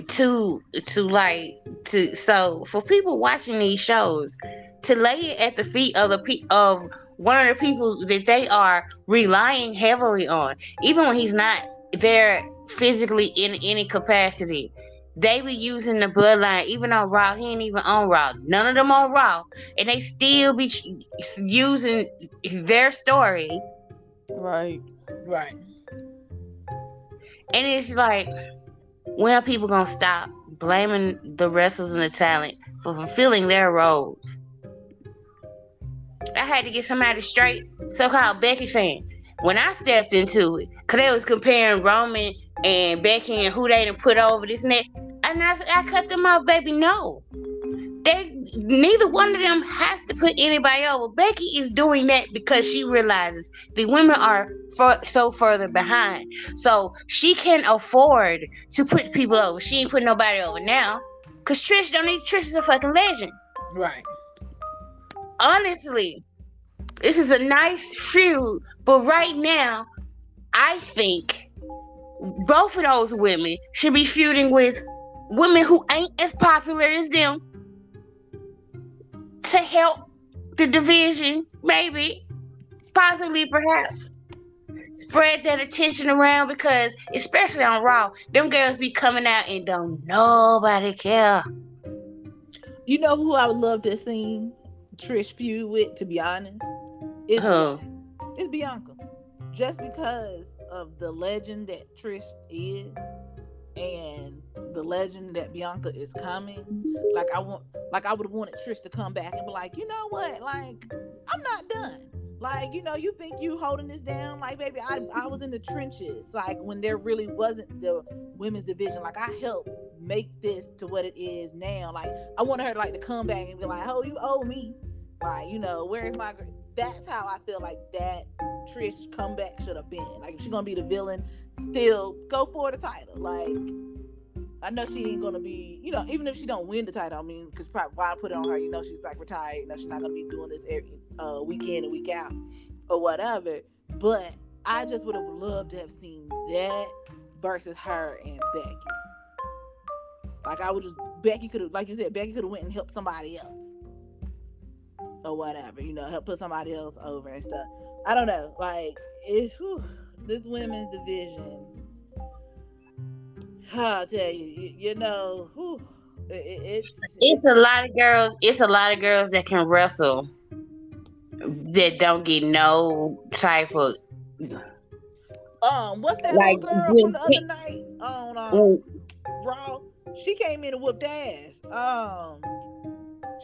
to 0.08 0.62
to 0.86 1.08
like 1.08 1.54
to 1.86 2.16
so 2.16 2.66
for 2.66 2.82
people 2.82 3.20
watching 3.20 3.60
these 3.60 3.80
shows 3.80 4.36
to 4.82 4.96
lay 4.96 5.16
it 5.16 5.40
at 5.40 5.56
the 5.56 5.64
feet 5.64 5.96
of 5.96 6.10
the 6.10 6.20
pe- 6.20 6.44
of 6.50 6.90
one 7.18 7.40
of 7.40 7.56
the 7.56 7.60
people 7.60 8.06
that 8.06 8.26
they 8.26 8.48
are 8.50 8.86
relying 9.08 9.74
heavily 9.74 10.28
on, 10.28 10.56
even 10.82 11.06
when 11.06 11.16
he's 11.16 11.34
not 11.34 11.64
there 11.94 12.42
physically 12.68 13.28
in 13.28 13.56
any 13.64 13.86
capacity. 13.86 14.72
They 15.16 15.42
be 15.42 15.54
using 15.54 16.00
the 16.00 16.08
bloodline, 16.08 16.66
even 16.66 16.92
on 16.92 17.10
Raw. 17.10 17.36
He 17.36 17.52
ain't 17.52 17.62
even 17.62 17.82
on 17.82 18.10
Raw. 18.10 18.34
None 18.44 18.68
of 18.68 18.76
them 18.76 18.92
on 18.92 19.12
Raw, 19.12 19.44
and 19.78 19.88
they 19.88 20.00
still 20.00 20.54
be 20.54 20.72
using 21.38 22.08
their 22.52 22.92
story. 22.92 23.50
Right. 24.32 24.82
Right. 25.28 25.56
And 27.54 27.68
it's 27.68 27.94
like, 27.94 28.28
when 29.06 29.34
are 29.34 29.42
people 29.42 29.68
gonna 29.68 29.86
stop 29.86 30.30
blaming 30.58 31.20
the 31.36 31.50
wrestlers 31.50 31.92
and 31.92 32.02
the 32.02 32.10
talent 32.10 32.56
for 32.82 32.96
fulfilling 32.96 33.48
their 33.48 33.72
roles? 33.72 34.42
I 36.36 36.46
had 36.46 36.66
to 36.66 36.72
get 36.72 36.86
somebody 36.86 37.22
straight, 37.22 37.70
so-called 37.90 38.42
Becky 38.42 38.66
fan. 38.66 39.08
When 39.42 39.58
I 39.58 39.74
stepped 39.74 40.14
into 40.14 40.58
it, 40.58 40.70
cause 40.88 41.00
they 41.00 41.12
was 41.12 41.26
comparing 41.26 41.84
Roman 41.84 42.34
and 42.64 43.04
Becky 43.04 43.46
and 43.46 43.54
who 43.54 43.68
they 43.68 43.86
done 43.86 43.96
put 43.96 44.18
over 44.18 44.48
this 44.48 44.64
and 44.64 44.72
that, 44.72 44.86
and 45.34 45.44
I, 45.44 45.56
I 45.80 45.84
cut 45.84 46.10
them 46.10 46.26
off, 46.26 46.46
baby. 46.46 46.72
No, 46.72 47.24
they 48.04 48.32
neither 48.56 49.08
one 49.08 49.36
of 49.36 49.42
them 49.42 49.64
has 49.64 50.06
to 50.06 50.16
put 50.16 50.34
anybody 50.38 50.86
over. 50.86 51.10
Becky 51.10 51.46
is 51.58 51.72
doing 51.72 52.08
that 52.08 52.32
because 52.34 52.70
she 52.70 52.84
realizes 52.84 53.52
the 53.76 53.86
women 53.86 54.16
are 54.16 54.52
for, 54.76 54.98
so 55.04 55.32
further 55.32 55.68
behind, 55.68 56.32
so 56.56 56.94
she 57.08 57.34
can 57.36 57.66
afford 57.66 58.46
to 58.72 58.86
put 58.86 59.12
people 59.12 59.38
over. 59.38 59.60
She 59.60 59.80
ain't 59.82 59.92
putting 59.92 60.06
nobody 60.06 60.42
over 60.42 60.60
now, 60.60 61.02
cause 61.46 61.64
Trish 61.64 61.92
don't 61.92 62.06
need 62.06 62.22
Trish 62.22 62.42
is 62.42 62.56
a 62.56 62.62
fucking 62.62 62.94
legend. 62.94 63.32
Right. 63.74 64.04
Honestly, 65.40 66.24
this 67.02 67.18
is 67.18 67.32
a 67.32 67.40
nice 67.40 68.00
feud, 68.12 68.62
but 68.86 69.06
right 69.06 69.36
now, 69.36 69.86
I 70.54 70.78
think 70.80 71.50
both 72.46 72.78
of 72.78 72.84
those 72.84 73.14
women 73.14 73.58
should 73.74 73.94
be 73.94 74.06
feuding 74.06 74.52
with 74.52 74.86
women 75.30 75.64
who 75.64 75.86
ain't 75.92 76.22
as 76.22 76.34
popular 76.34 76.84
as 76.84 77.10
them 77.10 77.42
to 79.44 79.58
help 79.58 80.10
the 80.58 80.68
division, 80.68 81.46
maybe, 81.64 82.26
possibly, 82.94 83.48
perhaps. 83.48 84.14
Spread 84.92 85.44
that 85.44 85.60
attention 85.60 86.10
around 86.10 86.48
because, 86.48 86.96
especially 87.16 87.64
on 87.64 87.82
Raw, 87.82 88.12
them 88.32 88.50
girls 88.50 88.78
be 88.78 88.92
coming 88.92 89.26
out 89.26 89.50
and 89.50 89.66
don't 89.66 90.06
nobody 90.06 90.94
care. 90.94 91.44
You 92.86 93.00
know 93.00 93.16
who 93.16 93.34
I 93.34 93.48
would 93.48 93.58
love 93.58 93.82
to 93.84 93.98
see 93.98 94.52
Trish 94.98 95.34
feud 95.34 95.70
with, 95.70 95.96
to 95.96 96.06
be 96.06 96.20
honest? 96.20 96.62
It's, 97.28 97.44
it's 98.38 98.50
Bianca. 98.50 98.92
Just 99.52 99.80
because 99.80 100.54
of 100.72 101.00
the 101.00 101.12
legend 101.12 101.68
that 101.68 101.96
Trish 101.98 102.26
is 102.50 102.88
and 103.76 104.42
the 104.74 104.84
legend 104.84 105.36
that 105.36 105.54
Bianca 105.54 105.94
is 105.96 106.14
coming. 106.14 106.66
Like 107.14 107.28
I 107.34 107.40
want 107.40 107.64
like 107.92 108.06
I 108.06 108.14
would 108.14 108.26
have 108.26 108.34
wanted 108.34 108.56
Trish 108.68 108.82
to 108.84 108.90
come 108.90 109.14
back 109.14 109.34
and 109.34 109.46
be 109.46 109.52
like, 109.52 109.78
you 109.78 109.88
know 109.88 110.08
what? 110.10 110.42
Like, 110.42 110.86
I'm 111.28 111.42
not 111.42 111.70
done. 111.70 112.10
Like, 112.40 112.74
you 112.74 112.84
know, 112.84 112.96
you 112.96 113.14
think 113.14 113.40
you 113.40 113.58
holding 113.58 113.88
this 113.88 114.02
down? 114.02 114.40
Like, 114.40 114.60
baby, 114.60 114.80
I 114.82 115.00
I 115.14 115.28
was 115.28 115.42
in 115.42 115.52
the 115.52 115.60
trenches, 115.60 116.28
like 116.34 116.58
when 116.60 116.82
there 116.82 116.98
really 116.98 117.28
wasn't 117.28 117.82
the 117.82 118.04
women's 118.36 118.66
division. 118.66 119.02
Like 119.02 119.18
I 119.18 119.32
helped 119.40 119.70
make 120.02 120.30
this 120.42 120.68
to 120.78 120.88
what 120.88 121.06
it 121.06 121.18
is 121.18 121.54
now. 121.54 121.92
Like 121.94 122.12
I 122.38 122.44
wanted 122.44 122.66
her 122.68 122.74
like 122.74 122.94
to 122.94 123.00
come 123.00 123.28
back 123.28 123.48
and 123.50 123.60
be 123.60 123.66
like, 123.66 123.88
oh, 123.88 124.04
you 124.04 124.18
owe 124.20 124.44
me. 124.44 124.76
Like, 125.22 125.50
you 125.50 125.60
know, 125.60 125.86
where's 125.86 126.18
my 126.18 126.34
gr-" 126.34 126.44
that's 126.76 127.06
how 127.06 127.28
I 127.28 127.38
feel 127.46 127.60
like 127.62 127.78
that 127.94 128.26
Trish 128.74 129.12
comeback 129.12 129.62
should 129.64 129.76
have 129.76 129.90
been. 129.90 130.06
Like 130.20 130.36
if 130.36 130.42
she's 130.42 130.50
gonna 130.50 130.64
be 130.64 130.76
the 130.76 130.84
villain, 130.84 131.24
still 131.60 132.18
go 132.30 132.46
for 132.48 132.72
the 132.72 132.78
title. 132.78 133.16
Like 133.16 133.48
I 134.64 134.70
know 134.70 134.86
she 134.86 135.06
ain't 135.06 135.22
gonna 135.22 135.40
be, 135.40 135.80
you 135.84 135.92
know, 135.92 136.06
even 136.08 136.26
if 136.26 136.38
she 136.38 136.46
don't 136.46 136.68
win 136.68 136.86
the 136.86 136.92
title. 136.92 137.20
I 137.20 137.22
mean, 137.22 137.50
because 137.50 137.68
probably 137.68 137.92
why 137.96 138.14
I 138.14 138.16
put 138.16 138.32
it 138.32 138.38
on 138.38 138.48
her? 138.48 138.58
You 138.58 138.72
know, 138.72 138.82
she's 138.82 139.04
like 139.04 139.20
retired. 139.20 139.58
You 139.58 139.68
know, 139.68 139.76
she's 139.76 139.88
not 139.88 140.02
gonna 140.02 140.14
be 140.14 140.26
doing 140.30 140.50
this 140.50 140.62
every 140.70 140.94
uh, 141.20 141.42
week 141.44 141.68
in 141.68 141.84
and 141.84 141.92
week 141.92 142.10
out 142.10 142.32
or 142.90 143.02
whatever. 143.02 143.60
But 143.96 144.34
I 144.66 144.86
just 144.86 145.04
would 145.04 145.16
have 145.16 145.26
loved 145.26 145.72
to 145.72 145.80
have 145.80 145.92
seen 145.92 146.30
that 146.30 146.88
versus 147.42 147.78
her 147.78 148.18
and 148.24 148.40
Becky. 148.54 148.78
Like 150.46 150.62
I 150.62 150.72
would 150.72 150.84
just 150.84 150.96
Becky 151.22 151.50
could 151.50 151.62
have, 151.62 151.72
like 151.72 151.90
you 151.90 151.96
said, 151.96 152.14
Becky 152.14 152.32
could 152.32 152.44
have 152.44 152.52
went 152.52 152.64
and 152.64 152.72
helped 152.74 152.94
somebody 152.94 153.38
else 153.38 153.74
or 155.26 155.36
whatever. 155.36 155.82
You 155.82 155.94
know, 155.94 156.10
help 156.10 156.26
put 156.26 156.40
somebody 156.40 156.74
else 156.74 156.98
over 157.04 157.30
and 157.30 157.44
stuff. 157.44 157.68
I 158.06 158.16
don't 158.16 158.28
know. 158.28 158.56
Like 158.58 158.96
it's 159.28 159.58
whew, 159.58 159.84
this 160.20 160.44
women's 160.46 160.90
division. 160.92 161.66
I'll 163.74 164.08
tell 164.08 164.30
you, 164.32 164.74
you, 164.78 164.96
know, 164.96 165.50
whew, 165.56 165.82
it, 166.30 166.34
it- 166.34 166.62
it's 166.66 166.92
it's 167.20 167.46
a 167.46 167.56
lot 167.56 167.86
of 167.90 167.96
girls. 167.96 168.36
It's 168.42 168.60
a 168.62 168.68
lot 168.68 168.94
of 168.94 169.00
girls 169.02 169.32
that 169.32 169.46
can 169.46 169.68
wrestle 169.68 170.30
that 171.32 171.98
don't 172.00 172.24
get 172.24 172.44
no 172.44 173.22
type 173.32 173.72
of. 173.76 173.96
um, 175.62 176.02
what's 176.02 176.22
that 176.24 176.36
like, 176.36 176.58
little 176.62 176.70
girl 176.70 176.86
from 177.02 177.12
the 177.14 177.20
Ti- 177.28 177.38
other 177.38 177.48
night 177.48 177.84
on 178.02 178.38
um, 178.38 178.54
Mm, 178.54 178.84
Raw? 179.46 179.80
She 180.24 180.36
came 180.36 180.64
in 180.64 180.74
and 180.76 180.82
whooped 180.84 181.04
ass. 181.04 181.60
Um, 181.72 182.40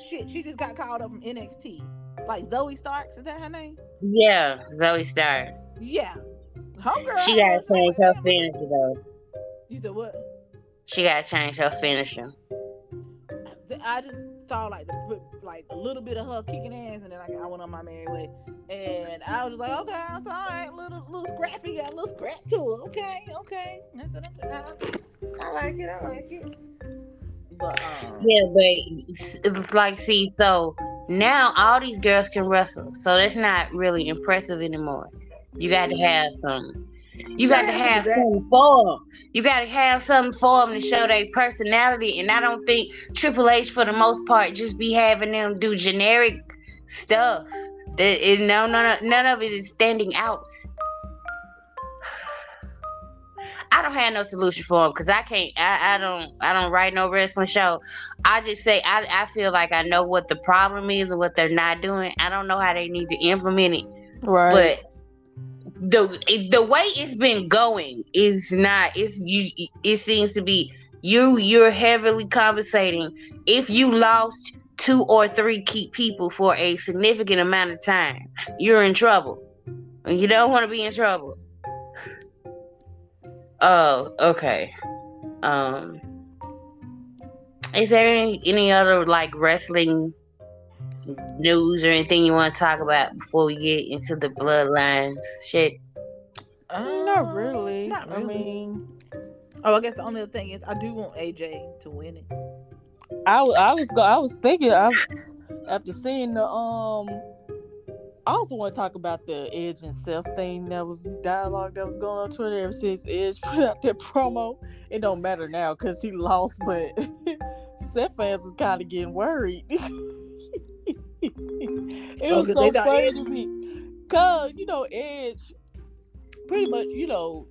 shit, 0.07 0.29
she 0.29 0.43
just 0.43 0.57
got 0.57 0.75
called 0.75 1.01
up 1.01 1.09
from 1.09 1.21
NXT. 1.21 1.81
Like 2.27 2.45
Zoey 2.49 2.77
Starks, 2.77 3.17
is 3.17 3.23
that 3.23 3.41
her 3.41 3.49
name? 3.49 3.77
Yeah, 4.01 4.59
Zoey 4.79 5.05
Stark. 5.05 5.49
Yeah, 5.79 6.13
homegirl. 6.79 7.17
She 7.19 7.39
gotta 7.39 7.61
change 7.67 7.95
her 7.97 8.13
finisher 8.21 8.67
though. 8.69 8.97
You 9.69 9.79
said 9.79 9.91
what? 9.91 10.15
She 10.85 11.03
gotta 11.03 11.27
change 11.27 11.57
her 11.57 11.69
finisher. 11.69 12.33
I 13.85 14.01
just 14.01 14.17
saw 14.47 14.65
like 14.65 14.87
the 14.87 15.21
like 15.43 15.65
a 15.69 15.75
little 15.75 16.01
bit 16.01 16.17
of 16.17 16.25
her 16.25 16.41
kicking 16.41 16.73
ass, 16.73 17.01
and 17.03 17.11
then 17.11 17.19
I, 17.19 17.31
I 17.31 17.45
went 17.45 17.61
on 17.61 17.69
my 17.69 17.83
merry 17.83 18.07
way. 18.07 18.29
And 18.69 19.23
I 19.23 19.45
was 19.45 19.53
just 19.53 19.59
like, 19.59 19.79
okay, 19.81 19.93
I 19.93 20.17
was 20.17 20.25
all 20.25 20.49
right, 20.49 20.73
little 20.73 21.05
little 21.09 21.27
scrappy, 21.35 21.77
got 21.77 21.93
a 21.93 21.95
little 21.95 22.15
scrap 22.15 22.43
to 22.49 22.57
her. 22.57 22.83
Okay, 22.87 23.27
okay. 23.37 23.81
I 23.95 24.05
said, 24.11 24.27
I, 24.43 25.43
I 25.43 25.51
like 25.51 25.75
it, 25.75 25.89
I 25.89 26.07
like 26.07 26.27
it. 26.29 26.55
But 27.51 27.83
um, 27.83 28.17
Yeah, 28.21 28.45
but 28.53 28.63
it's 29.53 29.73
like, 29.73 29.99
see, 29.99 30.33
so 30.37 30.75
now 31.09 31.53
all 31.57 31.79
these 31.79 31.99
girls 31.99 32.29
can 32.29 32.45
wrestle, 32.45 32.95
so 32.95 33.17
that's 33.17 33.35
not 33.35 33.71
really 33.71 34.07
impressive 34.07 34.61
anymore. 34.61 35.09
You 35.55 35.69
got 35.69 35.89
to 35.89 35.97
have 35.97 36.33
some. 36.33 36.87
You 37.27 37.49
got 37.49 37.63
to 37.63 37.71
have 37.71 38.05
something 38.05 38.45
for 38.49 38.85
them. 38.85 38.99
You 39.33 39.43
got 39.43 39.61
to 39.61 39.67
have 39.67 40.01
something 40.03 40.33
for 40.33 40.65
them 40.65 40.75
to 40.75 40.81
show 40.81 41.07
their 41.07 41.25
personality. 41.33 42.19
And 42.19 42.31
I 42.31 42.39
don't 42.39 42.65
think 42.65 42.93
Triple 43.15 43.49
H, 43.49 43.71
for 43.71 43.85
the 43.85 43.93
most 43.93 44.25
part, 44.25 44.53
just 44.53 44.77
be 44.77 44.93
having 44.93 45.31
them 45.31 45.59
do 45.59 45.75
generic 45.75 46.35
stuff. 46.85 47.45
That 47.97 48.19
it, 48.21 48.41
no, 48.41 48.67
no, 48.67 48.83
no, 48.83 48.95
none 49.07 49.25
of 49.25 49.41
it 49.41 49.51
is 49.51 49.69
standing 49.69 50.15
out. 50.15 50.45
I 53.71 53.81
don't 53.81 53.93
have 53.93 54.13
no 54.13 54.23
solution 54.23 54.63
for 54.63 54.83
them 54.83 54.91
because 54.91 55.09
I 55.09 55.21
can't. 55.21 55.51
I, 55.57 55.95
I 55.95 55.97
don't. 55.97 56.31
I 56.41 56.53
don't 56.53 56.71
write 56.71 56.93
no 56.93 57.09
wrestling 57.09 57.47
show. 57.47 57.81
I 58.25 58.41
just 58.41 58.63
say 58.63 58.81
I. 58.85 59.05
I 59.11 59.25
feel 59.27 59.51
like 59.51 59.73
I 59.73 59.83
know 59.83 60.03
what 60.03 60.27
the 60.27 60.35
problem 60.37 60.89
is 60.89 61.09
and 61.09 61.19
what 61.19 61.35
they're 61.35 61.49
not 61.49 61.81
doing. 61.81 62.13
I 62.19 62.29
don't 62.29 62.47
know 62.47 62.57
how 62.57 62.73
they 62.73 62.87
need 62.87 63.09
to 63.09 63.15
implement 63.17 63.75
it, 63.75 63.85
Right. 64.23 64.51
but 64.51 64.88
the 65.79 66.47
the 66.51 66.61
way 66.61 66.83
it's 66.95 67.15
been 67.15 67.47
going 67.47 68.03
is 68.13 68.51
not. 68.51 68.91
It's 68.95 69.19
you. 69.21 69.49
It 69.83 69.97
seems 69.97 70.33
to 70.33 70.41
be 70.41 70.73
you 71.01 71.37
you're 71.37 71.71
heavily 71.71 72.25
compensating 72.25 73.15
if 73.45 73.69
you 73.69 73.93
lost 73.93 74.57
two 74.77 75.03
or 75.09 75.27
three 75.27 75.63
key 75.63 75.89
people 75.91 76.29
for 76.29 76.55
a 76.55 76.75
significant 76.77 77.39
amount 77.39 77.71
of 77.71 77.83
time 77.83 78.21
you're 78.57 78.83
in 78.83 78.93
trouble 78.93 79.41
you 80.07 80.27
don't 80.27 80.51
want 80.51 80.63
to 80.63 80.71
be 80.71 80.83
in 80.83 80.93
trouble 80.93 81.37
oh 83.61 84.13
okay 84.19 84.73
um 85.43 85.99
is 87.75 87.89
there 87.89 88.07
any 88.17 88.41
any 88.45 88.71
other 88.71 89.05
like 89.05 89.33
wrestling 89.35 90.13
news 91.39 91.83
or 91.83 91.87
anything 91.87 92.23
you 92.23 92.33
want 92.33 92.53
to 92.53 92.59
talk 92.59 92.79
about 92.79 93.17
before 93.17 93.45
we 93.45 93.55
get 93.55 93.87
into 93.87 94.15
the 94.15 94.29
bloodlines 94.29 95.17
shit 95.47 95.73
Not 96.71 97.17
Um, 97.19 97.29
really. 97.35 97.87
Not 97.87 98.09
I 98.11 98.15
really. 98.15 98.35
mean, 98.35 98.87
oh, 99.63 99.75
I 99.75 99.79
guess 99.79 99.95
the 99.95 100.03
only 100.03 100.21
other 100.21 100.31
thing 100.31 100.51
is 100.51 100.61
I 100.67 100.75
do 100.79 100.93
want 100.93 101.15
AJ 101.15 101.79
to 101.81 101.89
win 101.89 102.17
it. 102.17 102.25
I, 103.25 103.39
I 103.41 103.73
was 103.73 103.87
go. 103.89 104.01
I 104.01 104.17
was 104.17 104.35
thinking. 104.35 104.71
I 104.71 104.91
after 105.67 105.91
seeing 105.91 106.33
the 106.35 106.45
um. 106.45 107.09
I 108.27 108.33
also 108.33 108.53
want 108.53 108.75
to 108.75 108.77
talk 108.79 108.93
about 108.93 109.25
the 109.25 109.49
Edge 109.51 109.81
and 109.81 109.95
Seth 109.95 110.27
thing 110.35 110.69
that 110.69 110.85
was 110.85 111.01
dialogue 111.23 111.73
that 111.73 111.85
was 111.85 111.97
going 111.97 112.19
on 112.19 112.29
Twitter 112.29 112.59
ever 112.59 112.71
since 112.73 113.03
Edge 113.07 113.41
put 113.43 113.63
out 113.63 113.81
that 113.81 113.97
promo. 113.97 114.57
It 114.91 114.99
don't 115.01 115.21
matter 115.21 115.49
now 115.49 115.73
because 115.73 115.99
he 115.99 116.11
lost, 116.11 116.61
but 116.63 116.91
Seth 117.91 118.15
fans 118.15 118.43
was 118.43 118.53
kind 118.55 118.83
of 118.83 118.87
getting 118.87 119.13
worried. 119.13 119.65
it 122.21 122.31
Oh, 122.31 122.39
was 122.41 122.47
so 122.53 122.71
funny. 122.71 123.11
to 123.13 123.23
me, 123.23 123.47
cause 124.09 124.51
you 124.55 124.65
know 124.65 124.83
Edge, 124.91 125.53
pretty 126.47 126.69
much 126.69 126.87
you 126.87 127.07
know, 127.07 127.47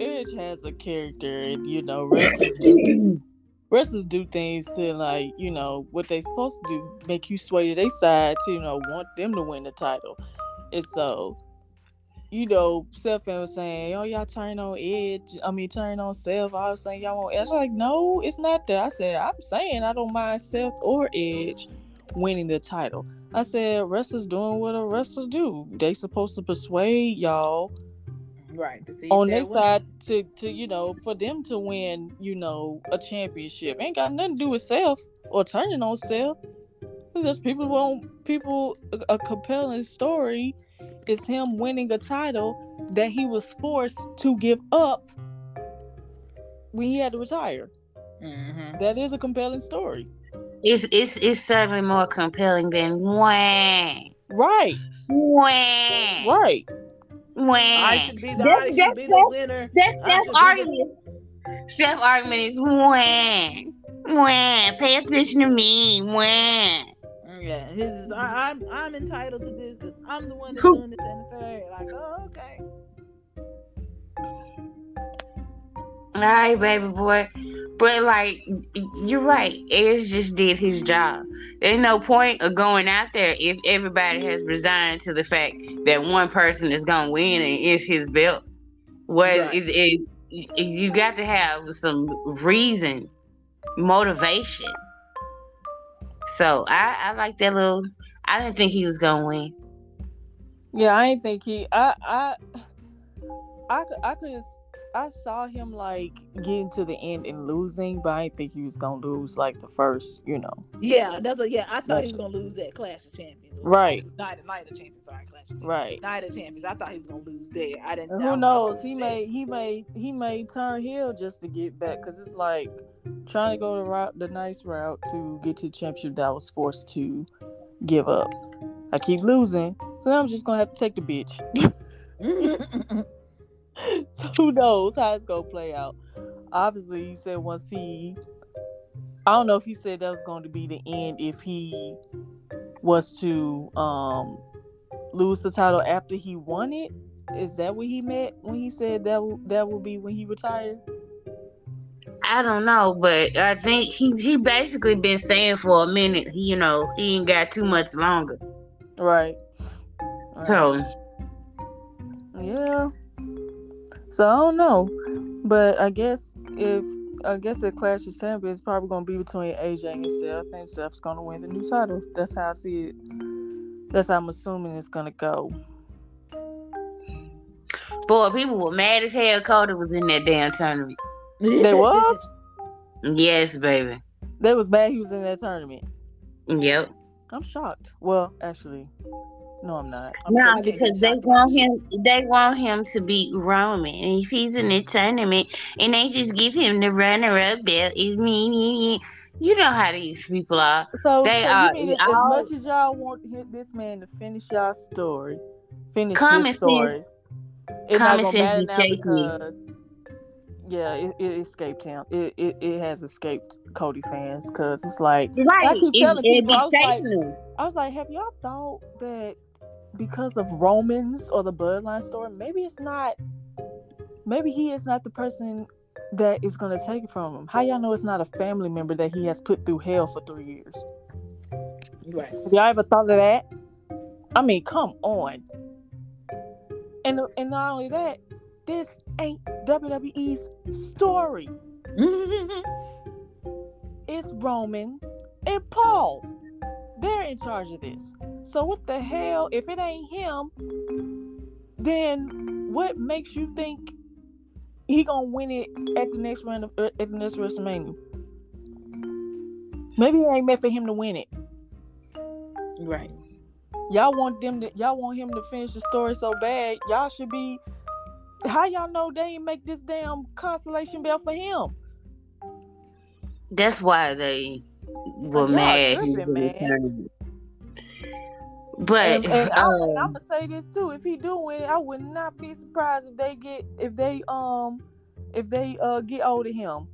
Edge 0.00 0.32
has 0.36 0.64
a 0.64 0.72
character, 0.72 1.42
and 1.42 1.66
you 1.66 1.82
know 1.82 2.04
wrestlers 2.04 2.56
do 2.60 3.20
wrestlers 3.70 4.04
do 4.04 4.24
things 4.26 4.66
to 4.76 4.92
like 4.94 5.30
you 5.38 5.50
know 5.50 5.86
what 5.90 6.08
they 6.08 6.20
supposed 6.20 6.56
to 6.62 6.68
do 6.68 7.00
make 7.08 7.30
you 7.30 7.38
sway 7.38 7.68
to 7.70 7.74
their 7.74 7.88
side 7.88 8.36
to 8.44 8.52
you 8.52 8.60
know 8.60 8.76
want 8.90 9.06
them 9.16 9.34
to 9.34 9.42
win 9.42 9.62
the 9.64 9.72
title. 9.72 10.16
And 10.72 10.84
so 10.84 11.36
you 12.30 12.46
know 12.46 12.86
Seth 12.92 13.26
was 13.26 13.54
saying 13.54 13.94
oh 13.94 14.04
y'all 14.04 14.24
turn 14.24 14.58
on 14.58 14.78
edge 14.80 15.36
i 15.44 15.50
mean 15.50 15.68
turn 15.68 16.00
on 16.00 16.14
Seth 16.14 16.54
i 16.54 16.70
was 16.70 16.82
saying 16.82 17.02
y'all 17.02 17.18
want 17.24 17.36
edge. 17.36 17.46
I'm 17.50 17.56
like 17.56 17.70
no 17.70 18.22
it's 18.24 18.38
not 18.38 18.66
that. 18.68 18.84
I 18.84 18.88
said 18.88 19.16
i'm 19.16 19.34
saying 19.40 19.82
i 19.82 19.92
don't 19.92 20.10
mind 20.14 20.40
Seth 20.40 20.72
or 20.80 21.10
edge 21.14 21.68
winning 22.14 22.46
the 22.46 22.58
title. 22.58 23.06
I 23.34 23.42
said 23.44 23.84
wrestlers 23.88 24.26
doing 24.26 24.58
what 24.58 24.74
a 24.74 24.84
wrestler 24.84 25.26
do. 25.26 25.66
They 25.72 25.94
supposed 25.94 26.34
to 26.36 26.42
persuade 26.42 27.18
y'all 27.18 27.72
Right. 28.54 28.84
To 28.86 28.92
see 28.92 29.08
on 29.08 29.28
their 29.28 29.44
side 29.44 29.84
to 30.06 30.22
to 30.22 30.50
you 30.50 30.66
know 30.66 30.94
for 31.02 31.14
them 31.14 31.42
to 31.44 31.58
win 31.58 32.14
you 32.20 32.34
know 32.34 32.82
a 32.90 32.98
championship. 32.98 33.78
Ain't 33.80 33.96
got 33.96 34.12
nothing 34.12 34.38
to 34.38 34.44
do 34.44 34.48
with 34.50 34.62
Seth 34.62 35.00
or 35.30 35.44
turning 35.44 35.82
on 35.82 35.96
Seth. 35.96 36.36
Because 37.14 37.40
people 37.40 37.68
want 37.68 38.24
people 38.24 38.78
a, 38.92 39.14
a 39.14 39.18
compelling 39.18 39.82
story 39.82 40.54
is 41.06 41.24
him 41.24 41.58
winning 41.58 41.90
a 41.92 41.98
title 41.98 42.86
that 42.92 43.10
he 43.10 43.26
was 43.26 43.54
forced 43.60 43.98
to 44.18 44.36
give 44.38 44.60
up 44.72 45.10
when 46.72 46.88
he 46.88 46.98
had 46.98 47.12
to 47.12 47.18
retire. 47.18 47.70
Mhm. 48.22 48.78
that 48.78 48.96
is 48.96 49.12
a 49.12 49.18
compelling 49.18 49.58
story 49.58 50.06
it's 50.62 50.84
it's 50.92 51.16
it's 51.18 51.40
certainly 51.42 51.82
more 51.82 52.06
compelling 52.06 52.70
than 52.70 52.98
wah 52.98 53.94
right 54.30 54.74
wah 55.08 55.46
right 56.34 56.64
wah 57.34 57.54
I 57.56 57.96
should 57.98 58.16
be 58.16 58.34
the 58.34 58.44
That's- 58.44 58.62
I 58.62 58.66
should 58.68 58.76
that's- 58.78 58.96
be 58.96 59.06
the 59.06 59.26
winner. 59.28 59.70
That's 59.74 60.00
I 60.04 60.08
self 60.08 60.24
should 60.24 60.26
be 60.26 60.32
the- 60.32 60.38
argument. 60.38 60.90
Seth 61.68 62.00
argument 62.02 62.40
is 62.40 62.60
when. 62.60 63.74
When. 64.04 64.76
Pay 64.78 64.96
attention 64.96 65.40
to 65.40 65.48
me. 65.48 66.00
When. 66.02 66.86
Yeah, 67.40 67.66
his 67.70 67.90
is 67.92 68.12
I, 68.12 68.50
I'm 68.50 68.62
I'm 68.70 68.94
entitled 68.94 69.42
to 69.42 69.50
this 69.50 69.74
because 69.76 69.94
I'm 70.06 70.28
the 70.28 70.36
one 70.36 70.54
that's 70.54 70.62
doing 70.62 70.90
this 70.90 70.98
and 71.00 71.24
the 71.32 71.38
third. 71.38 71.62
Like, 71.72 71.88
oh, 71.92 72.24
okay. 72.26 72.60
All 76.14 76.20
right, 76.22 76.58
baby 76.60 76.86
boy. 76.88 77.28
But 77.82 78.04
like, 78.04 78.40
you're 79.04 79.18
right. 79.20 79.58
Edge 79.72 80.06
just 80.06 80.36
did 80.36 80.56
his 80.56 80.82
job. 80.84 81.24
There's 81.60 81.80
no 81.80 81.98
point 81.98 82.40
of 82.40 82.54
going 82.54 82.86
out 82.86 83.08
there 83.12 83.34
if 83.40 83.58
everybody 83.66 84.24
has 84.24 84.44
resigned 84.44 85.00
to 85.00 85.12
the 85.12 85.24
fact 85.24 85.56
that 85.84 86.04
one 86.04 86.28
person 86.28 86.70
is 86.70 86.84
gonna 86.84 87.10
win 87.10 87.42
and 87.42 87.58
it's 87.60 87.84
his 87.84 88.08
belt. 88.08 88.44
Well, 89.08 89.46
Right. 89.46 89.54
it, 89.56 90.00
it, 90.30 90.64
you 90.64 90.92
got 90.92 91.16
to 91.16 91.24
have 91.24 91.68
some 91.70 92.06
reason, 92.24 93.08
motivation. 93.76 94.70
So 96.36 96.64
I, 96.68 96.96
I 97.00 97.12
like 97.14 97.36
that 97.38 97.52
little. 97.52 97.82
I 98.26 98.40
didn't 98.40 98.56
think 98.56 98.70
he 98.70 98.86
was 98.86 98.98
gonna 98.98 99.26
win. 99.26 99.52
Yeah, 100.72 100.94
I 100.96 101.06
ain't 101.06 101.22
think 101.22 101.42
he. 101.42 101.66
I 101.72 101.94
I 102.06 102.34
I 103.68 103.84
could 103.84 103.98
I 104.04 104.14
could 104.14 104.40
I 104.94 105.08
saw 105.08 105.46
him 105.46 105.72
like 105.72 106.12
getting 106.36 106.70
to 106.70 106.84
the 106.84 106.96
end 107.00 107.26
and 107.26 107.46
losing, 107.46 108.02
but 108.02 108.10
I 108.10 108.24
didn't 108.24 108.36
think 108.36 108.52
he 108.52 108.62
was 108.62 108.76
gonna 108.76 109.06
lose 109.06 109.36
like 109.38 109.58
the 109.58 109.68
first, 109.68 110.20
you 110.26 110.38
know. 110.38 110.52
Yeah, 110.80 111.18
that's 111.20 111.40
what. 111.40 111.50
Yeah, 111.50 111.66
I 111.68 111.76
thought 111.76 111.88
That's- 111.88 112.10
he 112.10 112.16
was 112.16 112.20
gonna 112.20 112.36
lose 112.36 112.56
that 112.56 112.74
Clash 112.74 113.06
of 113.06 113.12
Champions. 113.12 113.58
Right. 113.62 114.04
Night, 114.18 114.44
Night 114.46 114.70
of 114.70 114.76
Champions. 114.76 115.06
Sorry, 115.06 115.24
Clash. 115.24 115.42
Of 115.42 115.48
Champions. 115.48 115.68
Right. 115.68 116.02
Night 116.02 116.24
of 116.24 116.34
Champions. 116.34 116.64
I 116.64 116.74
thought 116.74 116.92
he 116.92 116.98
was 116.98 117.06
gonna 117.06 117.22
lose 117.22 117.50
there. 117.50 117.74
I 117.84 117.94
didn't. 117.94 118.10
And 118.12 118.22
I 118.22 118.24
who 118.24 118.30
was 118.32 118.38
knows? 118.38 118.82
He 118.82 118.94
may 118.94 119.26
he 119.26 119.44
may 119.46 119.84
he 119.94 120.12
may 120.12 120.44
turn 120.44 120.82
heel 120.82 121.12
just 121.12 121.40
to 121.42 121.48
get 121.48 121.78
back 121.78 122.00
because 122.00 122.18
it's 122.18 122.34
like 122.34 122.70
trying 123.26 123.52
to 123.56 123.60
go 123.60 123.76
the 123.76 123.82
route 123.84 124.18
the 124.18 124.28
nice 124.28 124.64
route 124.64 125.00
to 125.10 125.40
get 125.42 125.56
to 125.58 125.66
the 125.66 125.70
championship 125.72 126.16
that 126.16 126.26
I 126.26 126.30
was 126.30 126.50
forced 126.50 126.90
to 126.90 127.24
give 127.86 128.08
up. 128.08 128.30
I 128.92 128.98
keep 128.98 129.20
losing, 129.20 129.74
so 130.00 130.12
I'm 130.12 130.28
just 130.28 130.44
gonna 130.44 130.58
have 130.58 130.70
to 130.70 130.76
take 130.76 130.94
the 130.96 131.00
bitch. 131.00 131.32
so 134.12 134.30
who 134.36 134.52
knows 134.52 134.94
how 134.96 135.14
it's 135.14 135.24
gonna 135.24 135.42
play 135.42 135.74
out? 135.74 135.96
Obviously, 136.52 137.04
he 137.08 137.16
said 137.16 137.38
once 137.38 137.68
he, 137.70 138.16
I 139.26 139.32
don't 139.32 139.46
know 139.46 139.56
if 139.56 139.64
he 139.64 139.74
said 139.74 140.00
that 140.00 140.10
was 140.10 140.22
going 140.26 140.42
to 140.42 140.48
be 140.48 140.66
the 140.66 140.80
end 140.86 141.20
if 141.20 141.40
he 141.40 141.96
was 142.82 143.18
to 143.20 143.70
um 143.76 144.38
lose 145.12 145.42
the 145.42 145.50
title 145.50 145.82
after 145.82 146.14
he 146.14 146.36
won 146.36 146.72
it. 146.72 146.92
Is 147.36 147.56
that 147.56 147.74
what 147.74 147.86
he 147.86 148.02
meant 148.02 148.34
when 148.42 148.56
he 148.56 148.68
said 148.68 149.04
that 149.04 149.22
will, 149.22 149.40
that 149.46 149.68
will 149.68 149.80
be 149.80 149.96
when 149.96 150.14
he 150.14 150.26
retired? 150.26 150.78
I 152.24 152.42
don't 152.42 152.64
know, 152.64 152.94
but 152.94 153.36
I 153.36 153.54
think 153.54 153.86
he 153.86 154.14
he 154.18 154.36
basically 154.36 154.94
been 154.94 155.18
saying 155.18 155.58
for 155.58 155.84
a 155.84 155.86
minute. 155.86 156.28
He, 156.28 156.50
you 156.50 156.56
know, 156.56 156.90
he 156.96 157.16
ain't 157.16 157.28
got 157.28 157.50
too 157.50 157.64
much 157.64 157.94
longer. 157.94 158.38
Right. 158.98 159.36
Right. 160.34 160.46
So 160.46 160.84
Yeah. 162.40 162.90
So 164.12 164.28
I 164.28 164.36
don't 164.36 164.58
know, 164.58 164.90
but 165.44 165.80
I 165.80 165.88
guess 165.88 166.36
if 166.58 166.84
I 167.24 167.38
guess 167.38 167.62
the 167.62 167.72
Clash 167.72 168.06
of 168.06 168.18
Champions 168.18 168.58
is 168.58 168.60
probably 168.60 168.90
gonna 168.90 169.06
be 169.06 169.16
between 169.16 169.54
AJ 169.54 169.90
and 169.90 170.10
Seth, 170.10 170.52
and 170.52 170.68
Seth's 170.68 171.00
gonna 171.00 171.22
win 171.22 171.40
the 171.40 171.48
new 171.48 171.66
title. 171.66 172.02
That's 172.14 172.34
how 172.34 172.50
I 172.50 172.52
see 172.52 172.90
it. 172.90 172.96
That's 173.90 174.08
how 174.08 174.18
I'm 174.18 174.28
assuming 174.28 174.76
it's 174.76 174.88
gonna 174.88 175.12
go. 175.12 175.50
boy, 178.06 178.28
people 178.30 178.58
were 178.58 178.72
mad 178.72 179.02
as 179.02 179.12
hell. 179.12 179.40
Cody 179.40 179.72
was 179.72 179.94
in 179.94 180.06
that 180.08 180.26
damn 180.26 180.52
tournament. 180.52 180.98
They 181.40 181.72
was. 181.72 182.34
Yes, 183.02 183.56
baby. 183.56 184.02
They 184.40 184.52
was 184.54 184.70
mad 184.70 184.90
he 184.90 184.98
was 184.98 185.12
in 185.12 185.22
that 185.22 185.38
tournament. 185.38 185.84
Yep. 186.46 186.90
I'm 187.30 187.42
shocked. 187.42 187.92
Well, 188.00 188.34
actually, 188.42 188.84
no, 189.62 189.76
I'm 189.76 189.90
not. 189.90 190.14
I'm 190.26 190.34
No, 190.34 190.60
because 190.62 191.00
they 191.00 191.14
want 191.14 191.52
him. 191.52 191.82
They 192.04 192.24
want 192.26 192.58
him 192.58 192.84
to 192.92 193.00
beat 193.00 193.34
Roman. 193.34 193.94
And 193.94 194.22
if 194.22 194.28
he's 194.28 194.56
in 194.56 194.68
the 194.68 194.82
tournament, 194.82 195.54
and 195.78 195.94
they 195.94 196.08
just 196.08 196.34
give 196.36 196.54
him 196.54 196.80
the 196.80 196.90
runner-up 196.90 197.64
belt, 197.64 197.92
is 197.96 198.16
me, 198.16 198.50
me, 198.50 198.74
me. 198.74 199.00
You 199.40 199.56
know 199.56 199.70
how 199.70 199.92
these 199.92 200.26
people 200.26 200.60
are. 200.60 200.86
So, 201.02 201.22
They 201.24 201.42
so 201.44 201.50
are 201.50 201.72
mean 201.72 201.96
as 201.98 202.06
much 202.08 202.52
as 202.52 202.64
y'all 202.64 202.94
want 202.94 203.22
this 203.52 203.74
man 203.74 204.00
to 204.00 204.06
finish 204.18 204.50
y'all 204.52 204.74
story, 204.74 205.38
finish 205.94 206.18
Common 206.18 206.46
his 206.46 206.56
story, 206.56 207.02
it's 207.88 207.98
common 207.98 208.22
not 208.22 208.32
sense 208.32 208.66
now 208.66 208.76
escaped 208.76 209.04
me. 209.04 209.38
yeah, 210.68 210.94
it, 210.94 211.14
it 211.18 211.38
escaped 211.40 211.82
him. 211.82 212.04
It, 212.10 212.34
it 212.36 212.56
it 212.60 212.80
has 212.80 213.02
escaped 213.02 213.56
Cody 213.74 214.02
fans 214.02 214.48
because 214.50 214.84
it's 214.84 215.00
like 215.00 215.30
Right. 215.34 215.68
I 215.68 215.74
keep 215.74 215.94
telling 215.94 216.24
it 216.24 216.42
people, 216.42 216.54
I 216.54 216.64
was 216.64 216.72
like- 216.72 217.02
I 217.58 217.64
was 217.64 217.74
like, 217.74 217.92
have 217.92 218.10
y'all 218.10 218.34
thought 218.42 218.80
that 219.00 219.36
because 219.96 220.36
of 220.36 220.50
Romans 220.52 221.28
or 221.30 221.42
the 221.42 221.52
bloodline 221.52 222.02
story, 222.02 222.30
maybe 222.36 222.62
it's 222.62 222.80
not, 222.80 223.14
maybe 224.26 224.50
he 224.50 224.72
is 224.72 224.86
not 224.86 225.04
the 225.04 225.10
person 225.10 225.66
that 226.12 226.42
is 226.42 226.56
going 226.56 226.76
to 226.76 226.84
take 226.86 227.04
it 227.04 227.10
from 227.10 227.34
him. 227.34 227.46
How 227.46 227.62
y'all 227.62 227.78
know 227.78 227.92
it's 227.92 228.04
not 228.04 228.20
a 228.20 228.24
family 228.24 228.68
member 228.68 228.94
that 228.94 229.14
he 229.14 229.26
has 229.26 229.40
put 229.40 229.64
through 229.64 229.78
hell 229.78 230.06
for 230.06 230.22
three 230.24 230.44
years? 230.44 230.84
Right. 232.06 232.28
Have 232.30 232.52
y'all 232.52 232.70
ever 232.70 232.82
thought 232.82 233.02
of 233.02 233.08
that? 233.08 233.46
I 234.34 234.42
mean, 234.42 234.64
come 234.64 234.94
on. 235.02 235.42
And 237.04 237.20
and 237.36 237.50
not 237.50 237.72
only 237.72 237.88
that, 237.88 238.18
this 238.66 238.98
ain't 239.20 239.44
WWE's 239.66 240.48
story. 240.94 241.48
It's 244.08 244.30
Roman 244.34 245.00
and 245.46 245.70
Paul's. 245.70 246.26
They're 247.02 247.22
in 247.22 247.36
charge 247.36 247.70
of 247.72 247.80
this. 247.80 248.00
So 248.44 248.64
what 248.64 248.86
the 248.86 249.00
hell? 249.00 249.48
If 249.50 249.68
it 249.68 249.78
ain't 249.78 250.08
him, 250.08 250.50
then 251.76 252.72
what 252.72 252.96
makes 252.96 253.34
you 253.34 253.52
think 253.56 253.92
he 254.86 255.02
gonna 255.02 255.26
win 255.26 255.50
it 255.50 255.68
at 255.96 256.12
the 256.12 256.18
next 256.18 256.44
round 256.44 256.64
of 256.64 256.70
uh, 256.78 256.90
at 257.00 257.10
the 257.10 257.18
next 257.18 257.34
WrestleMania? 257.34 257.96
Maybe 259.98 260.18
it 260.18 260.26
ain't 260.32 260.46
meant 260.46 260.60
for 260.60 260.70
him 260.70 260.86
to 260.86 260.92
win 260.92 261.16
it. 261.16 261.28
right. 262.80 263.10
Y'all 263.90 264.12
want 264.16 264.40
them 264.40 264.60
to 264.60 264.70
y'all 264.76 264.96
want 264.96 265.18
him 265.18 265.30
to 265.30 265.42
finish 265.50 265.72
the 265.72 265.80
story 265.80 266.14
so 266.14 266.32
bad. 266.40 266.78
Y'all 266.88 267.08
should 267.08 267.30
be 267.30 267.58
how 268.46 268.64
y'all 268.64 268.90
know 268.90 269.10
they 269.12 269.22
ain't 269.22 269.44
make 269.44 269.64
this 269.66 269.80
damn 269.80 270.24
constellation 270.36 271.02
belt 271.02 271.22
for 271.24 271.34
him? 271.34 271.74
That's 273.50 273.82
why 273.82 274.14
they 274.14 274.62
were 274.94 275.40
Y'all 275.40 275.48
mad. 275.48 275.98
man. 276.28 277.08
But 278.78 279.06
And, 279.06 279.26
and 279.26 279.50
I, 279.52 279.62
um, 279.62 279.82
am 279.82 279.94
gonna 280.12 280.20
say 280.20 280.46
this 280.46 280.66
too. 280.68 280.90
If 280.90 281.04
he 281.04 281.16
do 281.16 281.36
win, 281.38 281.62
I 281.64 281.78
would 281.78 282.00
not 282.00 282.36
be 282.38 282.54
surprised 282.54 283.08
if 283.10 283.16
they 283.16 283.36
get 283.36 283.64
if 283.78 283.94
they 283.94 284.22
um 284.28 284.82
if 285.34 285.48
they 285.50 285.76
uh 285.80 286.00
get 286.00 286.22
hold 286.22 286.46
of 286.46 286.54
him. 286.54 286.88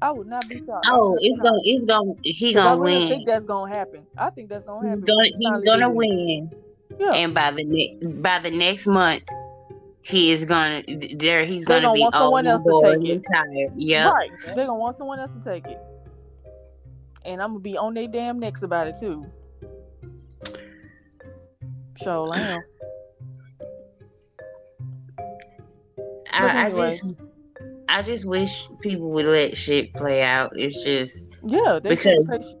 I 0.00 0.10
would 0.10 0.26
not 0.26 0.48
be 0.48 0.58
sorry. 0.58 0.82
oh, 0.86 1.16
it's 1.20 1.38
gonna, 1.38 1.58
it's 1.64 1.84
gonna, 1.84 2.12
he 2.22 2.52
'Cause 2.52 2.60
I 2.60 2.64
gonna 2.64 2.80
really 2.82 2.94
win. 2.94 3.04
I 3.04 3.08
think 3.08 3.26
that's 3.26 3.44
gonna 3.44 3.72
happen. 3.72 4.06
I 4.18 4.30
think 4.30 4.48
that's 4.48 4.64
gonna 4.64 4.88
He's 4.88 5.00
happen. 5.00 5.14
gonna, 5.14 5.28
he's 5.38 5.60
gonna 5.62 5.90
win. 5.90 6.50
Yeah. 6.98 7.12
and 7.14 7.32
by 7.34 7.50
the 7.52 7.64
ne- 7.64 7.96
by 8.20 8.38
the 8.40 8.50
next 8.50 8.86
month, 8.88 9.22
he 10.02 10.32
is 10.32 10.44
gonna 10.44 10.82
there. 11.16 11.44
He's 11.44 11.64
They 11.64 11.74
gonna, 11.80 11.82
gonna 11.86 11.94
be 11.94 12.00
want 12.02 12.14
someone 12.14 12.46
else 12.46 12.64
to 12.64 12.80
take 12.82 13.08
it. 13.08 13.14
retired. 13.14 13.72
Yep. 13.76 14.12
Right. 14.12 14.30
They're 14.44 14.66
gonna 14.66 14.74
want 14.74 14.96
someone 14.96 15.18
else 15.20 15.34
to 15.34 15.40
take 15.42 15.66
it. 15.66 15.78
And 17.24 17.40
I'm 17.42 17.50
gonna 17.50 17.60
be 17.60 17.76
on 17.76 17.94
their 17.94 18.08
damn 18.08 18.38
necks 18.40 18.62
about 18.62 18.86
it 18.88 18.96
too. 18.98 19.26
So 22.02 22.26
Sure 22.26 22.34
am. 22.34 22.60
I, 26.32 26.46
I 26.46 26.64
anyway. 26.66 26.90
just 26.90 27.04
I 27.88 28.02
just 28.02 28.24
wish 28.24 28.68
people 28.80 29.10
would 29.10 29.26
let 29.26 29.56
shit 29.56 29.92
play 29.94 30.22
out. 30.22 30.52
It's 30.56 30.82
just 30.82 31.30
Yeah, 31.44 31.78
they 31.82 31.90
Because- 31.90 32.54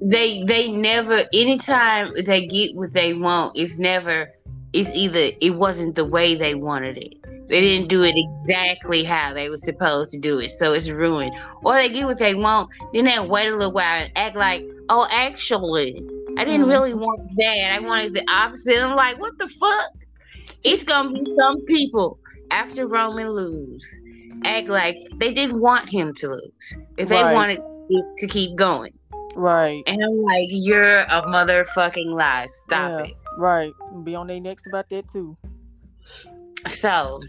they 0.00 0.42
they 0.44 0.70
never 0.72 1.24
anytime 1.34 2.12
they 2.24 2.46
get 2.46 2.74
what 2.76 2.92
they 2.92 3.12
want, 3.14 3.56
it's 3.56 3.78
never 3.78 4.32
it's 4.72 4.94
either 4.94 5.30
it 5.40 5.54
wasn't 5.56 5.94
the 5.96 6.04
way 6.04 6.34
they 6.34 6.54
wanted 6.54 6.96
it. 6.96 7.14
They 7.48 7.60
didn't 7.60 7.88
do 7.88 8.02
it 8.02 8.14
exactly 8.16 9.04
how 9.04 9.32
they 9.32 9.48
were 9.48 9.56
supposed 9.56 10.10
to 10.10 10.18
do 10.18 10.38
it, 10.38 10.50
so 10.50 10.72
it's 10.72 10.90
ruined. 10.90 11.32
Or 11.64 11.74
they 11.74 11.88
get 11.88 12.06
what 12.06 12.18
they 12.18 12.34
want, 12.34 12.70
then 12.92 13.06
they 13.06 13.18
wait 13.18 13.48
a 13.48 13.56
little 13.56 13.72
while 13.72 13.84
and 14.02 14.10
act 14.16 14.36
like, 14.36 14.62
oh, 14.90 15.08
actually, 15.10 16.02
I 16.36 16.44
didn't 16.44 16.66
Mhm. 16.66 16.70
really 16.70 16.94
want 16.94 17.20
that. 17.36 17.72
I 17.72 17.78
wanted 17.80 18.14
the 18.14 18.24
opposite. 18.30 18.82
I'm 18.82 18.94
like, 18.96 19.18
what 19.18 19.36
the 19.38 19.48
fuck? 19.48 19.90
It's 20.62 20.84
gonna 20.84 21.10
be 21.10 21.24
some 21.38 21.60
people 21.66 22.18
after 22.50 22.86
Roman 22.86 23.30
lose 23.30 24.00
act 24.44 24.68
like 24.68 24.96
they 25.16 25.32
didn't 25.32 25.60
want 25.60 25.88
him 25.88 26.14
to 26.14 26.28
lose. 26.28 26.76
If 26.96 27.08
they 27.08 27.22
Right. 27.22 27.34
wanted 27.34 27.60
it 27.90 28.04
to 28.18 28.26
keep 28.28 28.56
going. 28.56 28.92
Right. 29.34 29.82
And 29.86 30.02
I'm 30.02 30.22
like, 30.22 30.48
you're 30.50 31.00
a 31.00 31.22
motherfucking 31.22 32.12
lie. 32.14 32.46
Stop 32.48 32.90
Yeah. 32.90 33.04
it. 33.04 33.12
Right. 33.36 33.72
Be 34.04 34.14
on 34.14 34.26
their 34.26 34.40
necks 34.40 34.66
about 34.66 34.90
that 34.90 35.08
too. 35.08 35.36
So, 36.66 37.20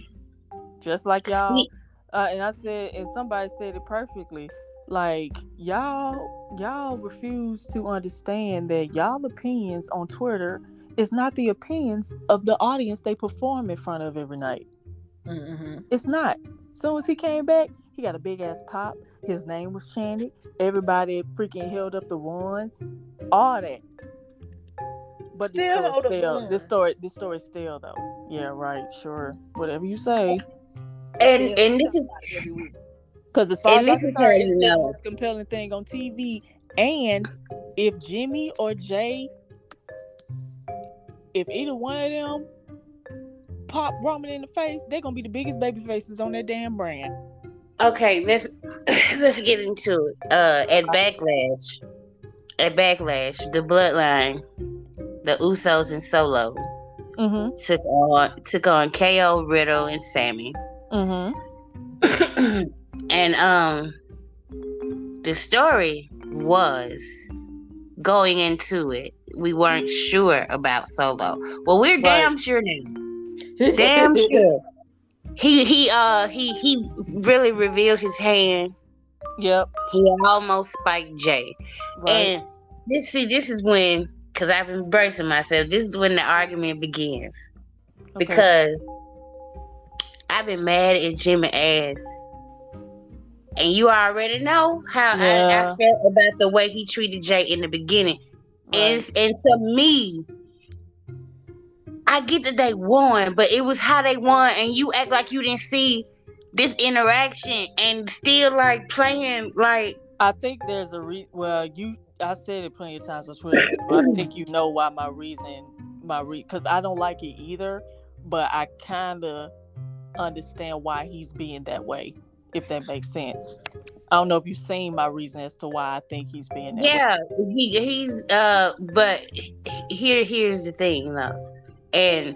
Just 0.81 1.05
like 1.05 1.27
y'all 1.27 1.65
uh, 2.13 2.27
and 2.31 2.41
I 2.41 2.51
said, 2.51 2.95
and 2.95 3.07
somebody 3.13 3.49
said 3.57 3.75
it 3.75 3.85
perfectly. 3.85 4.49
Like 4.87 5.37
y'all, 5.57 6.57
y'all 6.59 6.97
refuse 6.97 7.67
to 7.67 7.85
understand 7.85 8.69
that 8.71 8.95
y'all 8.95 9.23
opinions 9.23 9.87
on 9.89 10.07
Twitter 10.07 10.61
is 10.97 11.11
not 11.11 11.35
the 11.35 11.49
opinions 11.49 12.13
of 12.27 12.45
the 12.45 12.57
audience 12.59 13.01
they 13.01 13.13
perform 13.13 13.69
in 13.69 13.77
front 13.77 14.01
of 14.01 14.17
every 14.17 14.37
night. 14.37 14.67
Mm-hmm. 15.27 15.79
It's 15.91 16.07
not. 16.07 16.37
Soon 16.71 16.97
as 16.97 17.05
he 17.05 17.15
came 17.15 17.45
back, 17.45 17.69
he 17.95 18.01
got 18.01 18.15
a 18.15 18.19
big 18.19 18.41
ass 18.41 18.63
pop. 18.67 18.95
His 19.23 19.45
name 19.45 19.73
was 19.73 19.93
chanted. 19.93 20.31
Everybody 20.59 21.21
freaking 21.35 21.69
held 21.69 21.93
up 21.93 22.09
the 22.09 22.17
ones. 22.17 22.81
All 23.31 23.61
that. 23.61 23.81
But 25.35 25.53
this 25.53 25.71
Still 25.71 25.77
story, 25.77 25.87
up 25.87 26.01
the 26.01 26.07
still, 26.09 26.49
this 26.49 26.63
story, 26.63 26.95
this 26.99 27.13
story, 27.13 27.39
still 27.39 27.79
though. 27.79 28.27
Yeah, 28.29 28.49
right, 28.53 28.91
sure, 29.01 29.33
whatever 29.53 29.85
you 29.85 29.97
say. 29.97 30.39
And 31.21 31.57
and 31.59 31.79
this 31.79 31.95
is. 31.95 32.07
Because 33.27 33.51
as 33.51 33.61
far 33.61 33.79
as 33.79 33.87
I'm 33.87 33.95
is 33.95 33.99
concerned, 34.01 34.41
it's 34.41 34.49
you 34.51 34.59
the 34.59 34.77
most 34.77 35.03
compelling 35.03 35.45
thing 35.45 35.71
on 35.71 35.85
TV. 35.85 36.41
And 36.77 37.27
if 37.77 37.99
Jimmy 37.99 38.51
or 38.57 38.73
Jay, 38.73 39.29
if 41.33 41.47
either 41.49 41.75
one 41.75 41.97
of 41.97 42.11
them 42.11 42.47
pop 43.67 43.93
Roman 44.03 44.31
in 44.31 44.41
the 44.41 44.47
face, 44.47 44.81
they're 44.89 45.01
gonna 45.01 45.15
be 45.15 45.21
the 45.21 45.29
biggest 45.29 45.59
baby 45.59 45.83
faces 45.85 46.19
on 46.19 46.31
that 46.31 46.47
damn 46.47 46.75
brand. 46.75 47.13
okay. 47.81 48.25
Let's 48.25 48.47
let's 48.87 49.41
get 49.41 49.59
into 49.59 50.07
it. 50.07 50.17
Uh, 50.31 50.65
at 50.71 50.85
Backlash, 50.85 51.83
at 52.57 52.75
Backlash, 52.75 53.37
the 53.51 53.59
Bloodline, 53.59 54.41
the 55.23 55.37
Usos 55.39 55.91
and 55.91 56.01
Solo 56.01 56.55
Mm-hmm. 57.17 57.55
took 57.57 57.83
on 57.85 58.41
took 58.43 58.65
on 58.65 58.89
KO, 58.91 59.43
Riddle, 59.43 59.87
and 59.87 60.01
Sami. 60.01 60.53
Mm-hmm. 60.91 62.63
and 63.09 63.35
um, 63.35 63.93
the 65.23 65.33
story 65.35 66.09
was 66.27 67.01
going 68.01 68.39
into 68.39 68.91
it. 68.91 69.13
We 69.35 69.53
weren't 69.53 69.89
sure 69.89 70.45
about 70.49 70.87
Solo. 70.87 71.37
Well, 71.65 71.79
we're 71.79 71.95
Right. 71.95 72.03
damn 72.03 72.37
sure 72.37 72.61
now. 72.63 73.71
damn 73.75 74.15
sure. 74.31 74.61
He 75.35 75.63
he 75.63 75.89
uh 75.89 76.27
he 76.27 76.51
he 76.53 76.89
really 77.13 77.51
revealed 77.51 77.99
his 77.99 78.17
hand. 78.17 78.73
Yep. 79.37 79.69
He 79.93 80.03
almost 80.25 80.73
spiked 80.81 81.17
Jay. 81.17 81.55
Right. 81.99 82.11
And 82.11 82.43
this 82.87 83.09
see 83.09 83.25
this 83.25 83.49
is 83.49 83.63
when 83.63 84.09
because 84.33 84.49
I've 84.49 84.67
been 84.67 84.89
bracing 84.89 85.27
myself. 85.27 85.69
This 85.69 85.83
is 85.85 85.95
when 85.95 86.15
the 86.15 86.23
argument 86.23 86.81
begins 86.81 87.35
Okay. 88.15 88.25
because 88.25 88.75
I've 90.29 90.45
been 90.45 90.63
mad 90.63 90.95
at 90.97 91.15
Jimmy 91.17 91.51
ass. 91.53 92.03
And 93.57 93.71
you 93.71 93.89
already 93.89 94.39
know 94.39 94.81
how 94.93 95.15
I, 95.19 95.43
Yeah. 95.43 95.61
I 95.61 95.75
felt 95.77 96.01
about 96.05 96.33
the 96.39 96.49
way 96.49 96.69
he 96.69 96.85
treated 96.85 97.21
Jay 97.21 97.43
in 97.43 97.61
the 97.61 97.67
beginning. 97.67 98.19
And 98.73 99.03
Right. 99.03 99.11
and 99.15 99.33
to 99.35 99.57
me, 99.59 100.25
I 102.07 102.21
get 102.21 102.43
that 102.43 102.57
they 102.57 102.73
won, 102.73 103.33
but 103.35 103.51
it 103.51 103.63
was 103.65 103.79
how 103.79 104.01
they 104.01 104.17
won, 104.17 104.51
and 104.57 104.73
you 104.73 104.91
act 104.93 105.11
like 105.11 105.31
you 105.31 105.41
didn't 105.41 105.59
see 105.59 106.05
this 106.53 106.73
interaction 106.79 107.67
and 107.77 108.09
still 108.09 108.55
like 108.55 108.89
playing 108.89 109.51
like 109.55 109.97
I 110.19 110.31
think 110.33 110.61
there's 110.67 110.93
a 110.93 111.01
re. 111.01 111.27
Well, 111.31 111.65
you. 111.65 111.95
I 112.21 112.33
said 112.33 112.65
it 112.65 112.75
plenty 112.75 112.97
of 112.97 113.05
times 113.05 113.29
on 113.29 113.35
Twitter. 113.35 113.65
I 113.89 114.03
think 114.13 114.35
you 114.35 114.45
know 114.45 114.67
why 114.69 114.89
my 114.89 115.07
reason, 115.07 115.65
my 116.03 116.19
re, 116.21 116.43
because 116.43 116.65
I 116.65 116.81
don't 116.81 116.97
like 116.97 117.23
it 117.23 117.39
either. 117.39 117.81
But 118.25 118.49
I 118.51 118.67
kind 118.85 119.23
of 119.23 119.51
understand 120.19 120.83
why 120.83 121.05
he's 121.07 121.31
being 121.33 121.63
that 121.65 121.85
way, 121.85 122.13
if 122.53 122.67
that 122.67 122.87
makes 122.87 123.09
sense. 123.11 123.57
I 124.11 124.15
don't 124.15 124.27
know 124.27 124.37
if 124.37 124.47
you've 124.47 124.57
seen 124.57 124.95
my 124.95 125.05
reason 125.05 125.41
as 125.41 125.53
to 125.57 125.67
why 125.67 125.97
I 125.97 126.01
think 126.09 126.29
he's 126.31 126.47
being 126.49 126.75
that 126.77 126.81
way. 126.81 126.87
yeah 126.95 127.17
he 127.53 127.79
he's 127.79 128.25
uh 128.31 128.71
but 128.93 129.21
here 129.91 130.23
here's 130.23 130.63
the 130.63 130.71
thing 130.71 131.13
though 131.13 131.55
and 131.93 132.35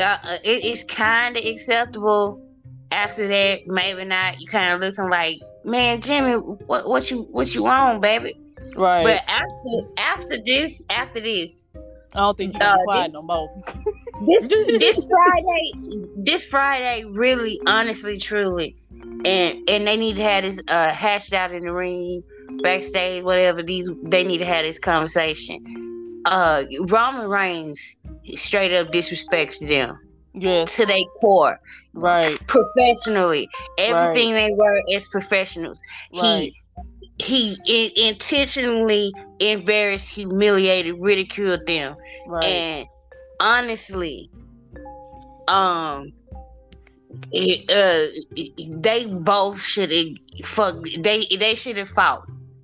uh, 0.00 0.02
uh, 0.02 0.36
it, 0.42 0.64
it's 0.64 0.82
kind 0.82 1.36
of 1.36 1.44
acceptable 1.44 2.42
after 2.90 3.28
that 3.28 3.68
maybe 3.68 4.04
not 4.04 4.40
you 4.40 4.48
kind 4.48 4.74
of 4.74 4.80
looking 4.80 5.08
like 5.08 5.38
man 5.62 6.00
jimmy 6.00 6.32
what 6.32 6.88
what 6.88 7.08
you 7.08 7.22
what 7.30 7.54
you 7.54 7.64
on 7.68 8.00
baby 8.00 8.34
Right. 8.76 9.04
but 9.04 9.22
after 9.28 9.88
after 9.98 10.42
this 10.44 10.84
after 10.90 11.20
this 11.20 11.70
I 12.16 12.20
don't 12.20 12.36
think 12.36 12.52
he's 12.54 12.60
uh, 12.62 12.72
gonna 12.72 12.84
quiet 12.84 13.04
this- 13.04 13.14
no 13.14 13.22
more. 13.22 13.62
this 14.26 14.48
this 14.80 15.06
friday 15.06 15.72
this 16.16 16.44
friday 16.46 17.04
really 17.10 17.60
honestly 17.66 18.18
truly 18.18 18.74
and 19.26 19.58
and 19.68 19.86
they 19.86 19.96
need 19.96 20.16
to 20.16 20.22
have 20.22 20.42
this 20.42 20.62
uh 20.68 20.90
hashed 20.90 21.34
out 21.34 21.52
in 21.52 21.64
the 21.64 21.72
ring 21.72 22.22
backstage 22.62 23.22
whatever 23.22 23.62
these 23.62 23.90
they 24.04 24.24
need 24.24 24.38
to 24.38 24.46
have 24.46 24.64
this 24.64 24.78
conversation 24.78 26.22
uh 26.24 26.64
roman 26.88 27.28
reigns 27.28 27.96
straight 28.34 28.72
up 28.72 28.88
disrespected 28.90 29.68
them 29.68 29.98
yes. 30.32 30.74
to 30.76 30.86
their 30.86 30.96
core 31.20 31.60
Right. 31.92 32.38
professionally 32.46 33.48
everything 33.78 34.32
they 34.32 34.50
were 34.54 34.80
as 34.94 35.06
professionals 35.08 35.78
Right. 36.14 36.40
he 36.40 36.56
he 37.18 37.56
in- 37.66 38.08
intentionally 38.12 39.12
embarrassed 39.40 40.10
humiliated 40.14 40.94
ridiculed 40.98 41.66
them 41.66 41.96
Right. 42.26 42.44
and 42.44 42.86
honestly, 43.40 44.30
um, 45.48 46.12
it, 47.32 47.70
uh, 47.70 48.08
they 48.80 49.06
both 49.06 49.62
should 49.62 49.90
have 49.90 50.06
fuck. 50.44 50.74
They 50.98 51.26
they 51.38 51.54
should 51.54 51.76
have 51.76 51.88
fought 51.88 52.22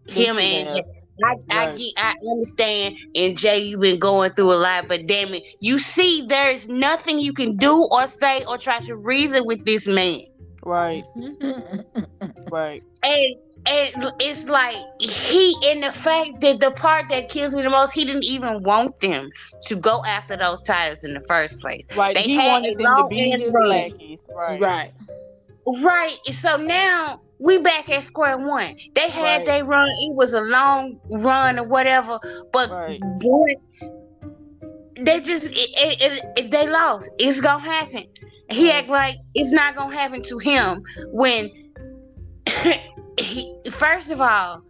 him 0.09 0.37
They 0.37 0.55
and 0.57 0.69
should 0.69 0.69
Jay. 0.69 0.83
I, 1.25 1.35
I 1.51 1.67
get, 1.67 1.93
I 1.97 2.15
understand, 2.31 2.97
and 3.15 3.37
Jay, 3.38 3.59
you've 3.59 3.81
been 3.81 3.99
going 4.01 4.33
through 4.33 4.53
a 4.53 4.57
lot, 4.57 4.88
but 4.88 5.07
damn 5.07 5.35
it, 5.35 5.43
you 5.61 5.79
see, 5.79 6.25
there 6.29 6.51
is 6.51 6.69
nothing 6.69 7.19
you 7.21 7.33
can 7.33 7.57
do 7.57 7.87
or 7.93 8.07
say 8.09 8.43
or 8.49 8.59
try 8.59 8.81
to 8.81 8.97
reason 8.97 9.45
with 9.47 9.65
this 9.65 9.87
man, 9.87 10.21
Right, 10.65 11.05
right. 12.51 12.83
and 13.03 13.37
and 13.66 14.12
it's 14.20 14.48
like 14.48 14.77
he, 15.01 15.55
and 15.66 15.83
the 15.83 15.92
fact 15.92 16.40
that 16.40 16.61
the 16.61 16.72
part 16.72 17.09
that 17.11 17.29
kills 17.29 17.55
me 17.55 17.62
the 17.62 17.70
most, 17.70 17.92
he 17.92 18.05
didn't 18.05 18.25
even 18.25 18.62
want 18.62 18.98
them 19.01 19.31
to 19.66 19.77
go 19.77 20.03
after 20.07 20.37
those 20.37 20.62
titles 20.62 21.05
in 21.05 21.14
the 21.14 21.20
first 21.29 21.61
place. 21.61 21.85
Right. 21.96 22.14
They 22.14 22.22
he 22.22 22.37
wanted 22.38 22.79
them 22.79 22.96
to 22.96 23.07
be 23.09 23.31
his 23.31 23.42
lackeys. 23.53 24.18
Right. 24.35 24.61
right. 24.61 24.92
Right. 25.81 26.16
So 26.33 26.57
now 26.57 27.20
we 27.38 27.59
back 27.59 27.88
at 27.88 28.03
square 28.03 28.37
one. 28.37 28.77
They 28.94 29.09
had 29.09 29.38
Right. 29.38 29.46
they 29.46 29.62
run. 29.62 29.88
It 30.01 30.14
was 30.14 30.33
a 30.33 30.40
long 30.42 30.98
run 31.09 31.59
or 31.59 31.64
whatever, 31.64 32.18
but 32.53 32.68
Right. 32.70 33.01
boy, 33.20 33.55
they 34.98 35.20
just 35.20 35.46
it, 35.46 35.57
it, 35.57 36.22
it- 36.37 36.51
they 36.51 36.66
lost. 36.68 37.11
It's 37.18 37.40
gonna 37.40 37.62
happen. 37.62 38.07
He 38.51 38.70
act 38.72 38.88
like 38.88 39.16
it's 39.35 39.53
not 39.53 39.77
gonna 39.77 39.94
happen 39.96 40.20
to 40.22 40.38
him 40.38 40.83
when. 41.12 41.51
He, 43.23 43.55
first 43.71 44.11
of 44.11 44.21
all, 44.21 44.63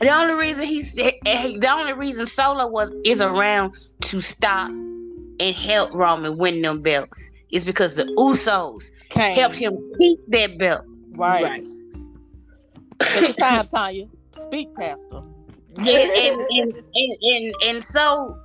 the 0.00 0.08
only 0.08 0.34
reason 0.34 0.66
he's 0.66 0.94
the 0.94 1.68
only 1.70 1.92
reason 1.92 2.26
Solo 2.26 2.66
was 2.68 2.92
is 3.04 3.20
around 3.20 3.74
to 4.02 4.20
stop 4.20 4.70
and 4.70 5.54
help 5.54 5.92
Roman 5.92 6.38
win 6.38 6.62
them 6.62 6.82
belts 6.82 7.30
is 7.50 7.64
because 7.64 7.94
the 7.94 8.04
Usos 8.18 8.90
Came. 9.10 9.34
helped 9.34 9.56
him 9.56 9.76
keep 9.98 10.18
that 10.28 10.58
belt. 10.58 10.84
Right. 11.10 11.44
Right. 11.44 11.64
Take 13.00 13.20
your 13.20 13.32
time, 13.34 13.66
Tonya. 13.66 14.08
Speak, 14.46 14.74
Pastor. 14.74 15.22
And 15.76 15.88
and 15.88 16.40
and, 16.40 16.74
and, 16.94 17.16
and, 17.22 17.54
and 17.64 17.84
so 17.84 18.38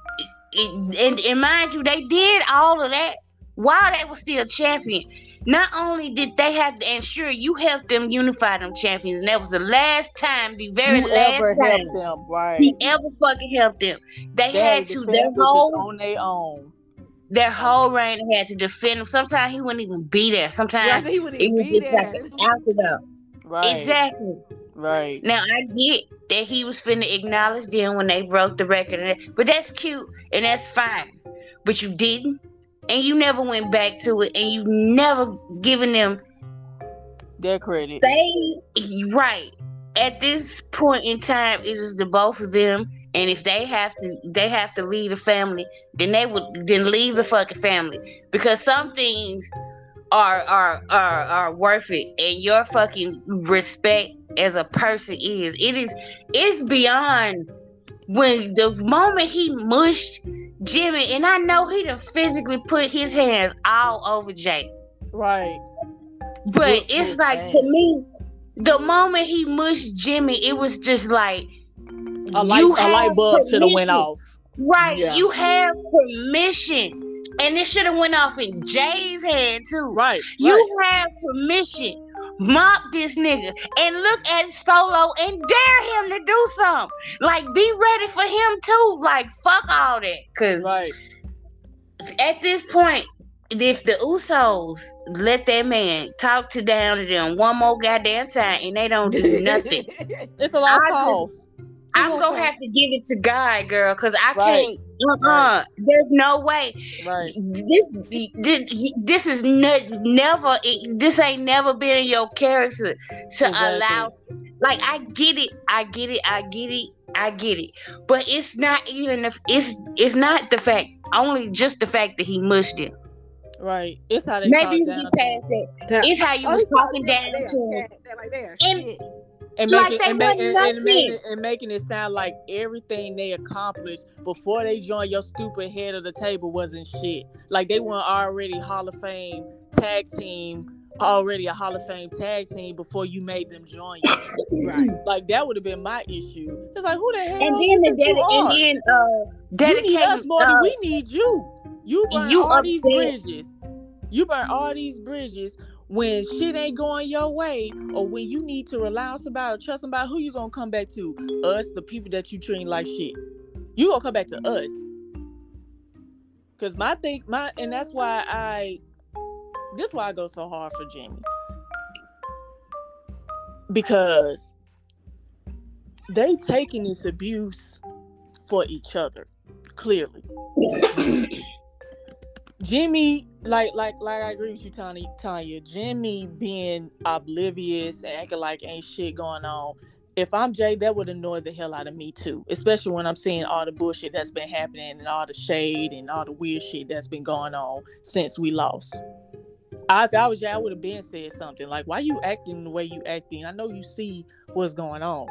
and, 0.54 0.96
and, 0.96 1.20
and 1.20 1.42
mind 1.42 1.74
you, 1.74 1.84
they 1.84 2.02
did 2.04 2.44
all 2.52 2.82
of 2.82 2.92
that 2.92 3.16
while 3.56 3.92
they 3.92 4.04
were 4.06 4.16
still 4.16 4.46
champion. 4.46 5.04
Not 5.48 5.70
only 5.78 6.10
did 6.14 6.36
they 6.36 6.52
have 6.54 6.78
to 6.78 6.96
ensure 6.96 7.30
you 7.32 7.56
helped 7.56 7.88
them 7.88 8.10
unify 8.10 8.58
them 8.58 8.76
champions, 8.76 9.20
and 9.20 9.28
that 9.30 9.40
was 9.40 9.50
the 9.50 9.60
last 9.60 10.18
time, 10.18 10.58
the 10.58 10.70
very 10.74 11.00
you 11.00 11.08
last 11.08 11.36
ever 11.36 11.56
time 11.56 11.88
them, 11.94 12.26
right? 12.30 12.60
he 12.60 12.76
ever 12.82 13.08
fucking 13.18 13.52
helped 13.58 13.80
them. 13.80 13.98
They, 14.36 14.52
They 14.52 14.60
had 14.60 14.86
to 14.88 15.06
their 15.06 15.32
whole 15.38 15.74
on 15.88 15.96
their 15.98 16.20
own. 16.20 16.74
their 17.30 17.50
whole 17.50 17.92
reign 17.92 18.20
had 18.34 18.48
to 18.48 18.56
defend 18.56 19.00
him. 19.00 19.06
Sometimes 19.06 19.54
he 19.54 19.62
wouldn't 19.62 19.82
even 19.82 20.04
be 20.04 20.32
there. 20.32 20.42
Yeah, 20.42 20.50
Sometimes 20.50 21.06
so 21.06 21.12
he 21.12 21.20
wouldn't 21.22 21.42
even 21.42 21.56
be 21.56 21.80
just 21.80 21.92
there. 21.92 22.12
like 22.12 22.24
afterthought. 22.24 23.00
Right. 23.46 23.78
Exactly. 23.78 24.36
Right. 24.76 25.24
Now 25.24 25.42
I 25.42 25.66
get 25.78 26.02
that 26.30 26.44
he 26.44 26.66
was 26.66 26.80
finna 26.82 27.10
acknowledge 27.16 27.68
them 27.68 27.96
when 27.96 28.08
they 28.08 28.22
broke 28.24 28.58
the 28.58 28.66
record, 28.66 29.18
but 29.36 29.48
that's 29.48 29.72
cute 29.72 30.06
and 30.34 30.44
that's 30.44 30.72
fine. 30.74 31.18
But 31.64 31.82
you 31.82 31.96
didn't, 31.96 32.42
and 32.90 33.04
you 33.04 33.16
never 33.16 33.42
went 33.42 33.72
back 33.72 34.00
to 34.04 34.22
it, 34.22 34.32
and 34.36 34.50
you 34.52 34.64
never 34.66 35.26
given 35.62 35.92
them 35.94 36.20
Their 37.40 37.60
credit. 37.60 38.02
they 38.02 38.62
right 39.14 39.52
at 39.96 40.20
this 40.20 40.62
point 40.72 41.04
in 41.04 41.20
time. 41.20 41.60
It 41.62 41.78
is 41.78 41.96
the 41.96 42.06
both 42.06 42.40
of 42.40 42.52
them, 42.52 42.90
and 43.14 43.30
if 43.30 43.44
they 43.44 43.66
have 43.66 43.96
to, 43.96 44.18
they 44.26 44.50
have 44.50 44.74
to 44.76 44.86
leave 44.86 45.10
the 45.10 45.18
family. 45.18 45.66
Then 45.94 46.12
they 46.12 46.26
would 46.26 46.44
then 46.68 46.92
leave 46.92 47.16
the 47.16 47.24
fucking 47.24 47.58
family 47.60 48.22
because 48.32 48.62
some 48.64 48.94
things 48.94 49.50
are 50.12 50.42
are 50.44 50.84
are 50.90 51.24
are 51.26 51.54
worth 51.54 51.90
it, 51.90 52.08
and 52.20 52.42
your 52.44 52.64
fucking 52.66 53.22
respect 53.28 54.12
as 54.38 54.56
a 54.56 54.64
person 54.64 55.18
is. 55.22 55.56
It 55.60 55.76
is 55.76 55.94
it's 56.34 56.64
beyond 56.64 57.50
when 58.08 58.54
the 58.54 58.72
moment 58.84 59.30
he 59.30 59.54
mushed 59.56 60.22
Jimmy, 60.64 61.14
and 61.14 61.26
I 61.26 61.38
know 61.38 61.68
he 61.70 61.84
done 61.84 61.98
physically 61.98 62.58
put 62.68 62.90
his 62.92 63.14
hands 63.14 63.54
all 63.66 64.06
over 64.06 64.34
Jay. 64.34 64.70
Right. 65.12 65.60
But 66.48 66.70
Look, 66.76 66.86
it's 66.90 67.18
like 67.18 67.40
man. 67.40 67.52
to 67.52 67.62
me, 67.64 68.04
the 68.56 68.80
moment 68.80 69.26
he 69.28 69.46
mushed 69.46 69.96
Jimmy, 69.96 70.44
it 70.46 70.58
was 70.58 70.80
just 70.80 71.10
like 71.12 71.46
A 72.34 72.44
light, 72.44 72.60
you 72.60 72.72
a 72.74 72.88
light 72.92 73.16
bulb 73.16 73.42
should 73.50 73.62
have 73.62 73.72
went 73.74 73.90
off. 73.90 74.20
Right, 74.58 74.98
Yeah. 74.98 75.16
you 75.16 75.30
have 75.30 75.76
permission, 75.92 77.24
and 77.40 77.58
it 77.58 77.68
should 77.68 77.86
have 77.86 77.98
went 77.98 78.16
off 78.16 78.40
in 78.40 78.64
Jay's 78.64 79.24
head 79.24 79.62
too. 79.70 79.92
Right. 79.94 80.22
You 80.40 80.56
right. 80.80 80.86
have 80.94 81.08
permission. 81.24 82.07
Mop 82.40 82.82
this 82.92 83.18
nigga 83.18 83.52
and 83.80 83.96
look 83.96 84.28
at 84.28 84.50
Solo 84.52 85.12
and 85.20 85.42
dare 85.48 86.04
him 86.04 86.12
to 86.12 86.26
do 86.26 86.48
something. 86.56 86.90
Like, 87.22 87.46
be 87.54 87.74
ready 87.82 88.08
for 88.08 88.24
him 88.24 88.60
too. 88.66 89.00
Like, 89.02 89.30
fuck 89.44 89.64
all 89.72 90.02
that. 90.02 90.20
Cause 90.38 90.64
Right. 90.64 90.92
at 92.20 92.42
this 92.42 92.64
point, 92.72 93.06
if 93.52 93.84
the 93.84 93.94
Usos 94.04 94.82
let 95.20 95.46
that 95.48 95.66
man 95.66 96.10
talk 96.20 96.50
to 96.52 96.62
down 96.62 96.98
to 96.98 97.06
them 97.06 97.38
one 97.38 97.58
more 97.58 97.78
goddamn 97.78 98.28
time 98.28 98.60
and 98.64 98.78
they 98.78 98.88
don't 98.88 99.16
do 99.16 99.28
nothing, 99.42 99.84
It's 100.40 100.54
a 100.54 100.60
lost 100.60 100.88
I 100.88 100.92
cause. 100.92 101.44
I'm 101.96 102.20
gonna 102.20 102.38
have 102.42 102.56
to 102.56 102.68
give 102.68 102.92
it 102.94 103.06
to 103.06 103.22
God, 103.22 103.68
girl, 103.70 103.96
because 103.96 104.16
I 104.16 104.36
Right. 104.36 104.68
can't. 104.68 104.80
Uh-uh. 105.10 105.64
There's 105.78 106.12
no 106.12 106.40
way. 106.40 106.74
Right. 107.06 107.32
This, 107.36 108.30
this, 108.36 108.94
this 108.98 109.26
is 109.26 109.44
ne- 109.44 109.88
never. 110.02 110.56
It, 110.64 111.00
this 111.00 111.20
ain't 111.20 111.44
never 111.44 111.74
been 111.74 111.98
in 112.00 112.06
your 112.06 112.30
character 112.32 112.94
to 112.96 112.96
Exactly. 113.26 113.60
allow. 113.78 114.12
Like 114.62 114.80
I 114.84 115.00
get 115.14 115.38
it, 115.38 115.52
I 115.70 115.84
get 115.86 116.10
it, 116.10 116.20
I 116.26 116.42
get 116.44 116.72
it, 116.72 116.90
I 117.16 117.32
get 117.32 117.60
it. 117.60 117.72
But 118.08 118.26
it's 118.28 118.58
not 118.58 118.88
even. 118.90 119.24
If, 119.26 119.38
it's 119.48 119.82
it's 119.96 120.16
not 120.16 120.50
the 120.50 120.58
fact. 120.58 120.88
Only 121.14 121.52
just 121.52 121.80
the 121.80 121.88
fact 121.88 122.18
that 122.18 122.26
he 122.26 122.40
mushed 122.40 122.78
him. 122.80 122.94
Right. 123.60 123.98
It's 124.10 124.26
how 124.26 124.40
they 124.40 124.50
Maybe 124.50 124.64
talk 124.64 124.72
we 124.72 124.86
down 124.86 125.00
can 125.02 125.06
to 125.06 125.12
pass 125.18 125.50
him. 125.50 125.68
that. 125.90 126.06
It's 126.06 126.20
how 126.22 126.34
you 126.34 126.48
was 126.48 126.68
he 126.70 126.76
talking 126.76 127.06
there, 127.06 127.22
down 127.22 127.32
there, 127.32 127.44
to 127.46 127.58
him. 127.58 127.70
there, 127.72 127.88
there, 128.04 128.16
like 128.18 128.32
there. 128.32 128.56
And- 128.62 128.80
Shit. 128.90 129.00
And 129.58 129.72
Like 129.72 129.92
making 129.92 129.98
they 129.98 130.10
and, 130.10 130.18
make, 130.18 130.40
and, 130.40 130.58
and, 130.58 130.84
making, 130.84 131.20
and 131.26 131.42
making 131.42 131.72
it 131.72 131.82
sound 131.82 132.14
like 132.14 132.36
everything 132.48 133.16
they 133.16 133.32
accomplished 133.32 134.06
before 134.24 134.64
they 134.64 134.80
joined 134.80 135.12
your 135.12 135.24
stupid 135.24 135.72
head 135.72 135.96
of 135.96 136.04
the 136.04 136.12
table 136.12 136.52
wasn't 136.52 136.86
shit. 136.88 137.26
Like 137.50 137.68
they 137.68 137.80
weren't 137.80 138.06
already 138.06 138.60
Hall 138.60 138.88
of 138.88 139.00
Fame 139.02 139.46
tag 139.74 140.10
team, 140.10 140.64
already 141.00 141.48
a 141.48 141.54
Hall 141.54 141.76
of 141.76 141.86
Fame 141.88 142.10
tag 142.10 142.48
team 142.48 142.76
before 142.76 143.06
you 143.06 143.22
made 143.22 143.50
them 143.50 143.66
join 143.66 144.00
you. 144.04 144.68
Right. 144.68 144.90
Like 145.06 145.28
that 145.28 145.46
would 145.46 145.58
have 145.58 145.64
been 145.64 145.82
my 145.82 146.04
issue. 146.08 146.56
It's 146.76 146.84
like 146.84 146.98
who 146.98 147.12
the 147.14 147.20
hell? 147.20 147.42
And 147.42 147.62
then 147.62 147.82
the 147.82 148.04
dedi- 148.04 148.40
and 148.40 148.52
then 148.52 148.82
uh 148.94 149.68
you 149.68 149.82
need 149.82 150.02
us 150.02 150.26
more 150.26 150.44
uh, 150.44 150.48
than 150.48 150.62
we 150.62 150.78
need 150.82 151.08
you. 151.08 151.52
You 151.86 152.06
burn 152.12 152.30
you 152.30 152.44
all 152.44 152.62
these 152.62 152.82
bridges. 152.82 153.56
You 154.10 154.26
burn 154.26 154.50
all 154.50 154.74
these 154.74 155.00
bridges 155.00 155.58
when 155.88 156.24
shit 156.38 156.56
ain't 156.56 156.78
going 156.78 157.10
your 157.10 157.34
way, 157.34 157.72
or 157.94 158.08
when 158.08 158.30
you 158.30 158.42
need 158.42 158.68
to 158.68 158.80
rely 158.80 159.08
on 159.08 159.20
somebody 159.20 159.56
or 159.56 159.58
trust 159.58 159.82
somebody. 159.82 160.08
Who 160.10 160.20
you 160.20 160.32
gonna 160.32 160.50
come 160.50 160.70
back 160.70 160.90
to? 160.90 161.16
Us, 161.44 161.68
the 161.76 161.82
people 161.82 162.10
that 162.12 162.32
you 162.32 162.40
treat 162.40 162.68
like 162.68 162.86
shit. 162.86 163.14
You 163.76 163.90
gonna 163.90 164.02
come 164.02 164.14
back 164.14 164.28
to 164.28 164.38
us. 164.48 164.70
Cause 166.60 166.76
my 166.76 166.96
thing, 166.96 167.24
my 167.28 167.52
and 167.58 167.72
that's 167.72 167.92
why 167.92 168.26
I. 168.28 168.80
This 169.78 169.94
why 169.94 170.08
I 170.08 170.14
go 170.14 170.28
so 170.28 170.50
hard 170.50 170.74
for 170.74 170.86
Jimmy. 170.92 171.22
Because 173.72 174.54
they 176.10 176.36
taking 176.36 176.84
this 176.84 177.06
abuse 177.06 177.80
for 178.46 178.66
each 178.68 178.96
other, 178.96 179.28
clearly. 179.76 180.24
Jimmy, 182.64 183.28
like, 183.48 183.72
like, 183.74 183.96
like, 184.00 184.22
I 184.22 184.32
agree 184.32 184.52
with 184.52 184.64
you, 184.64 184.72
Tonya. 184.72 185.06
Tonya, 185.20 185.64
Jimmy 185.64 186.28
being 186.28 186.92
oblivious 187.06 188.04
and 188.04 188.14
acting 188.14 188.40
like 188.40 188.64
ain't 188.64 188.84
shit 188.84 189.16
going 189.16 189.46
on. 189.46 189.76
If 190.16 190.34
I'm 190.34 190.52
Jay, 190.52 190.76
that 190.78 190.96
would 190.96 191.10
annoy 191.10 191.42
the 191.42 191.52
hell 191.52 191.76
out 191.76 191.88
of 191.88 191.96
me 191.96 192.12
too, 192.12 192.44
especially 192.50 192.92
when 192.92 193.06
I'm 193.06 193.16
seeing 193.16 193.44
all 193.44 193.66
the 193.66 193.72
bullshit 193.72 194.14
that's 194.14 194.32
been 194.32 194.50
happening 194.50 194.98
and 195.00 195.08
all 195.08 195.28
the 195.28 195.34
shade 195.34 195.92
and 195.92 196.10
all 196.10 196.26
the 196.26 196.32
weird 196.32 196.64
shit 196.64 196.90
that's 196.90 197.08
been 197.08 197.24
going 197.24 197.54
on 197.54 197.84
since 198.02 198.40
we 198.40 198.50
lost. 198.50 199.00
I, 199.90 200.06
if 200.06 200.14
I 200.16 200.28
was 200.28 200.40
Jay, 200.40 200.48
I 200.48 200.58
would 200.58 200.72
have 200.72 200.82
been 200.82 201.04
said 201.04 201.32
something 201.34 201.70
like, 201.70 201.86
"Why 201.86 202.00
you 202.00 202.20
acting 202.24 202.64
the 202.64 202.70
way 202.70 202.84
you 202.84 203.04
acting? 203.06 203.46
I 203.46 203.52
know 203.52 203.70
you 203.70 203.84
see 203.84 204.26
what's 204.54 204.74
going 204.74 205.04
on 205.04 205.28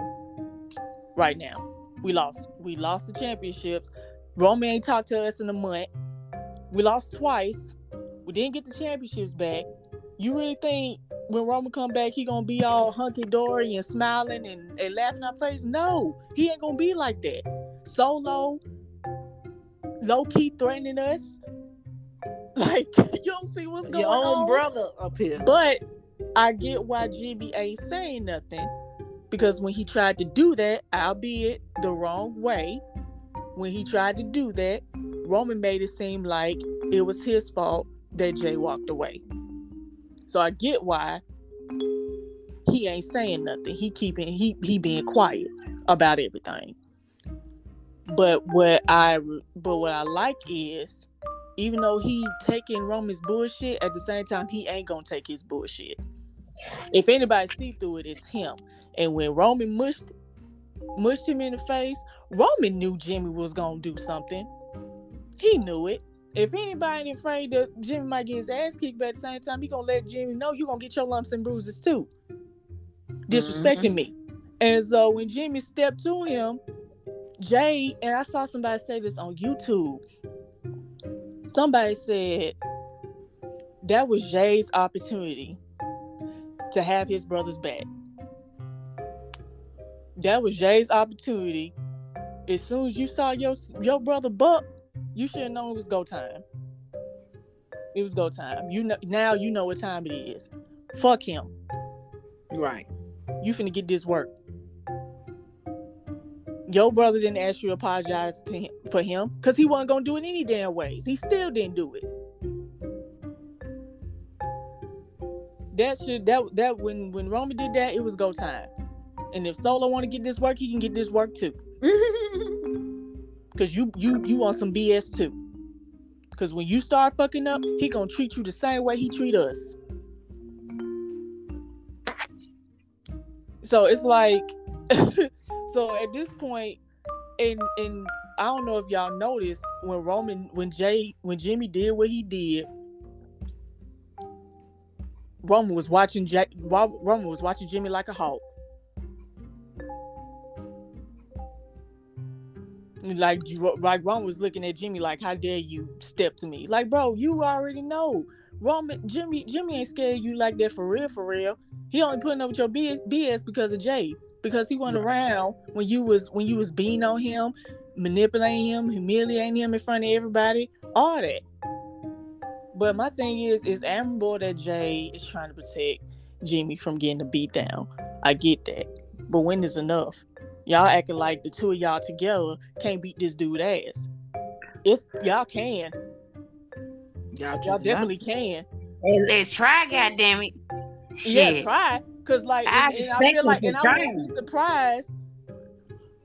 right 1.16 1.36
now. 1.36 1.68
We 2.02 2.12
lost. 2.12 2.48
We 2.60 2.76
lost 2.76 3.08
the 3.08 3.12
championships. 3.18 3.90
Roman 4.36 4.80
talked 4.80 5.08
to 5.08 5.20
us 5.24 5.40
in 5.40 5.48
a 5.48 5.52
month. 5.52 5.88
We 6.70 6.82
lost 6.84 7.16
twice. 7.16 7.74
We 8.26 8.32
didn't 8.32 8.54
get 8.54 8.64
the 8.64 8.74
championships 8.74 9.34
back. 9.34 9.64
You 10.18 10.36
really 10.36 10.56
think 10.60 10.98
when 11.28 11.46
Roman 11.46 11.70
come 11.70 11.92
back, 11.92 12.12
he 12.12 12.24
gonna 12.24 12.44
be 12.44 12.64
all 12.64 12.90
hunky 12.90 13.22
dory 13.22 13.76
and 13.76 13.84
smiling 13.84 14.44
and, 14.48 14.80
and 14.80 14.94
laughing 14.96 15.22
our 15.22 15.34
face? 15.36 15.62
No, 15.62 16.20
he 16.34 16.50
ain't 16.50 16.60
gonna 16.60 16.76
be 16.76 16.92
like 16.92 17.22
that. 17.22 17.42
Solo, 17.84 18.58
low 20.02 20.24
key 20.24 20.52
threatening 20.58 20.98
us. 20.98 21.36
Like 22.58 22.86
you 22.96 23.20
don't 23.26 23.52
see 23.52 23.66
what's 23.66 23.86
going 23.88 24.06
on. 24.06 24.18
Your 24.18 24.26
own 24.26 24.38
on. 24.38 24.46
brother 24.46 24.88
up 24.98 25.18
here. 25.18 25.38
But 25.44 25.82
I 26.34 26.52
get 26.52 26.82
why 26.82 27.06
Jimmy 27.08 27.52
ain't 27.54 27.78
saying 27.82 28.24
nothing 28.24 28.66
because 29.28 29.60
when 29.60 29.74
he 29.74 29.84
tried 29.84 30.16
to 30.16 30.24
do 30.24 30.56
that, 30.56 30.82
albeit 30.94 31.60
the 31.82 31.90
wrong 31.90 32.40
way, 32.40 32.80
when 33.56 33.70
he 33.72 33.84
tried 33.84 34.16
to 34.16 34.22
do 34.22 34.54
that, 34.54 34.82
Roman 35.26 35.60
made 35.60 35.82
it 35.82 35.88
seem 35.88 36.24
like 36.24 36.58
it 36.90 37.02
was 37.02 37.22
his 37.22 37.50
fault 37.50 37.86
that 38.18 38.36
Jay 38.36 38.56
walked 38.56 38.90
away. 38.90 39.20
So 40.26 40.40
I 40.40 40.50
get 40.50 40.82
why 40.82 41.20
he 42.70 42.88
ain't 42.88 43.04
saying 43.04 43.44
nothing. 43.44 43.74
He 43.74 43.90
keeping 43.90 44.28
he 44.28 44.56
he 44.62 44.78
being 44.78 45.04
quiet 45.06 45.48
about 45.88 46.18
everything. 46.18 46.74
But 48.16 48.46
what 48.46 48.82
I 48.88 49.18
but 49.56 49.76
what 49.76 49.92
I 49.92 50.02
like 50.02 50.36
is 50.48 51.06
even 51.56 51.80
though 51.80 51.98
he 51.98 52.26
taking 52.42 52.82
Roman's 52.82 53.20
bullshit, 53.22 53.82
at 53.82 53.94
the 53.94 54.00
same 54.00 54.24
time 54.24 54.48
he 54.48 54.68
ain't 54.68 54.86
gonna 54.88 55.02
take 55.02 55.26
his 55.26 55.42
bullshit. 55.42 55.98
If 56.92 57.08
anybody 57.08 57.46
see 57.48 57.76
through 57.78 57.98
it, 57.98 58.06
it's 58.06 58.26
him. 58.28 58.56
And 58.98 59.14
when 59.14 59.34
Roman 59.34 59.76
mushed 59.76 60.04
mushed 60.98 61.28
him 61.28 61.40
in 61.40 61.52
the 61.52 61.58
face, 61.58 61.98
Roman 62.30 62.78
knew 62.78 62.96
Jimmy 62.96 63.30
was 63.30 63.52
gonna 63.52 63.80
do 63.80 63.96
something. 63.96 64.46
He 65.38 65.58
knew 65.58 65.86
it. 65.86 66.02
If 66.36 66.52
anybody 66.52 67.12
afraid 67.12 67.50
that 67.52 67.80
Jimmy 67.80 68.06
might 68.06 68.26
get 68.26 68.36
his 68.36 68.50
ass 68.50 68.76
kicked, 68.76 68.98
but 68.98 69.08
at 69.08 69.14
the 69.14 69.20
same 69.20 69.40
time, 69.40 69.62
he 69.62 69.68
gonna 69.68 69.86
let 69.86 70.06
Jimmy 70.06 70.34
know 70.34 70.52
you 70.52 70.66
gonna 70.66 70.78
get 70.78 70.94
your 70.94 71.06
lumps 71.06 71.32
and 71.32 71.42
bruises 71.42 71.80
too. 71.80 72.06
Disrespecting 73.30 73.84
mm-hmm. 73.84 73.94
me. 73.94 74.14
And 74.60 74.84
so 74.84 75.08
when 75.10 75.30
Jimmy 75.30 75.60
stepped 75.60 76.02
to 76.02 76.24
him, 76.24 76.60
Jay, 77.40 77.96
and 78.02 78.14
I 78.14 78.22
saw 78.22 78.44
somebody 78.44 78.78
say 78.78 79.00
this 79.00 79.16
on 79.16 79.34
YouTube. 79.36 80.02
Somebody 81.46 81.94
said 81.94 82.54
that 83.84 84.06
was 84.06 84.30
Jay's 84.30 84.70
opportunity 84.74 85.56
to 86.72 86.82
have 86.82 87.08
his 87.08 87.24
brother's 87.24 87.56
back. 87.56 87.84
That 90.18 90.42
was 90.42 90.54
Jay's 90.58 90.90
opportunity. 90.90 91.72
As 92.46 92.62
soon 92.62 92.88
as 92.88 92.98
you 92.98 93.06
saw 93.06 93.30
your 93.30 93.54
your 93.80 94.00
brother 94.00 94.28
buck, 94.30 94.64
you 95.14 95.28
should 95.28 95.42
have 95.42 95.52
known 95.52 95.70
it 95.70 95.74
was 95.74 95.88
go 95.88 96.04
time. 96.04 96.42
It 97.94 98.02
was 98.02 98.14
go 98.14 98.28
time. 98.28 98.70
You 98.70 98.84
know 98.84 98.96
now 99.02 99.34
you 99.34 99.50
know 99.50 99.64
what 99.64 99.78
time 99.78 100.06
it 100.06 100.12
is. 100.12 100.50
Fuck 101.00 101.22
him. 101.22 101.48
Right. 102.52 102.86
You 103.42 103.54
finna 103.54 103.72
get 103.72 103.88
this 103.88 104.04
work. 104.04 104.28
Your 106.70 106.92
brother 106.92 107.20
didn't 107.20 107.38
ask 107.38 107.62
you 107.62 107.68
to 107.68 107.74
apologize 107.74 108.42
to 108.44 108.58
him 108.58 108.70
for 108.90 109.02
him 109.02 109.30
because 109.40 109.56
he 109.56 109.64
wasn't 109.64 109.88
gonna 109.88 110.04
do 110.04 110.16
it 110.16 110.24
any 110.24 110.44
damn 110.44 110.74
ways. 110.74 111.04
He 111.06 111.16
still 111.16 111.50
didn't 111.50 111.76
do 111.76 111.94
it. 111.94 112.04
That 115.76 115.98
should 115.98 116.26
that 116.26 116.42
that 116.54 116.78
when 116.78 117.12
when 117.12 117.28
Roman 117.28 117.56
did 117.56 117.74
that, 117.74 117.94
it 117.94 118.02
was 118.02 118.16
go 118.16 118.32
time. 118.32 118.68
And 119.34 119.46
if 119.46 119.56
Solo 119.56 119.88
want 119.88 120.04
to 120.04 120.06
get 120.06 120.24
this 120.24 120.38
work, 120.38 120.58
he 120.58 120.70
can 120.70 120.78
get 120.78 120.94
this 120.94 121.10
work 121.10 121.34
too. 121.34 121.52
Cause 123.56 123.74
you 123.74 123.90
you 123.96 124.22
you 124.24 124.44
on 124.44 124.52
some 124.52 124.72
BS 124.72 125.16
too. 125.16 125.32
Cause 126.36 126.52
when 126.52 126.66
you 126.66 126.80
start 126.80 127.16
fucking 127.16 127.46
up, 127.46 127.62
he 127.78 127.88
gonna 127.88 128.06
treat 128.06 128.36
you 128.36 128.42
the 128.42 128.52
same 128.52 128.84
way 128.84 128.96
he 128.98 129.08
treat 129.08 129.34
us. 129.34 129.74
So 133.62 133.86
it's 133.86 134.04
like, 134.04 134.42
so 135.72 135.96
at 135.96 136.12
this 136.12 136.32
point, 136.34 136.78
and 137.38 137.60
and 137.78 138.06
I 138.38 138.44
don't 138.44 138.66
know 138.66 138.76
if 138.78 138.88
y'all 138.90 139.16
noticed 139.16 139.64
when 139.82 140.04
Roman, 140.04 140.50
when 140.52 140.70
Jay, 140.70 141.14
when 141.22 141.38
Jimmy 141.38 141.66
did 141.66 141.92
what 141.92 142.08
he 142.10 142.22
did, 142.22 142.66
Roman 145.42 145.74
was 145.74 145.88
watching 145.88 146.26
Jack. 146.26 146.50
Roman 146.60 147.26
was 147.26 147.40
watching 147.40 147.66
Jimmy 147.66 147.88
like 147.88 148.08
a 148.08 148.12
hawk. 148.12 148.40
Like 153.14 153.42
like 153.78 154.00
Roman 154.04 154.24
was 154.24 154.40
looking 154.40 154.64
at 154.66 154.76
Jimmy 154.76 155.00
like, 155.00 155.20
"How 155.20 155.34
dare 155.34 155.58
you 155.58 155.88
step 156.00 156.36
to 156.38 156.46
me?" 156.46 156.66
Like, 156.66 156.90
bro, 156.90 157.14
you 157.14 157.42
already 157.44 157.82
know. 157.82 158.24
Roman, 158.60 159.06
Jimmy, 159.06 159.44
Jimmy 159.44 159.80
ain't 159.80 159.88
scared 159.88 160.18
of 160.18 160.24
you 160.24 160.36
like 160.36 160.56
that 160.58 160.72
for 160.72 160.88
real, 160.88 161.08
for 161.08 161.26
real. 161.26 161.58
He 161.90 162.02
only 162.02 162.18
putting 162.20 162.40
up 162.40 162.48
with 162.48 162.58
your 162.58 162.68
BS 162.68 163.44
because 163.44 163.72
of 163.72 163.78
Jay, 163.78 164.14
because 164.42 164.68
he 164.68 164.76
went 164.76 164.96
around 164.96 165.54
when 165.72 165.86
you 165.88 166.02
was 166.02 166.30
when 166.30 166.46
you 166.46 166.56
was 166.56 166.72
being 166.72 167.02
on 167.02 167.20
him, 167.20 167.52
manipulating 167.96 168.66
him, 168.66 168.88
humiliating 168.88 169.56
him 169.56 169.74
in 169.74 169.80
front 169.80 170.04
of 170.04 170.10
everybody, 170.10 170.70
all 170.94 171.20
that. 171.20 171.42
But 172.74 172.96
my 172.96 173.10
thing 173.10 173.40
is, 173.40 173.64
is 173.64 173.82
admirable 173.82 174.38
that 174.38 174.56
Jay 174.56 175.10
is 175.14 175.26
trying 175.26 175.48
to 175.48 175.54
protect 175.54 176.02
Jimmy 176.44 176.76
from 176.76 176.98
getting 176.98 177.22
a 177.22 177.24
beat 177.24 177.52
down. 177.52 177.88
I 178.22 178.34
get 178.34 178.64
that, 178.66 178.86
but 179.28 179.40
when 179.40 179.64
is 179.64 179.76
enough? 179.76 180.16
Y'all 180.66 180.86
acting 180.86 181.14
like 181.14 181.44
the 181.44 181.50
two 181.50 181.70
of 181.70 181.78
y'all 181.78 182.00
together 182.00 182.56
can't 182.80 183.00
beat 183.00 183.16
this 183.20 183.36
dude 183.36 183.60
ass. 183.60 184.08
It's 184.84 185.04
y'all 185.22 185.44
can. 185.44 185.92
Y'all, 187.38 187.64
y'all 187.64 187.78
definitely 187.78 188.18
can. 188.18 188.66
Let's 189.28 189.54
try, 189.54 189.86
goddammit. 189.88 190.54
Yeah, 191.24 191.62
try. 191.62 192.02
Cause 192.24 192.44
like, 192.44 192.66
I, 192.66 192.88
and, 192.88 192.96
and 192.96 193.10
I 193.12 193.18
feel 193.18 193.44
like, 193.44 193.62
and 193.62 193.76
I 193.76 193.98
wouldn't 193.98 194.28
be 194.28 194.34
surprised. 194.34 195.12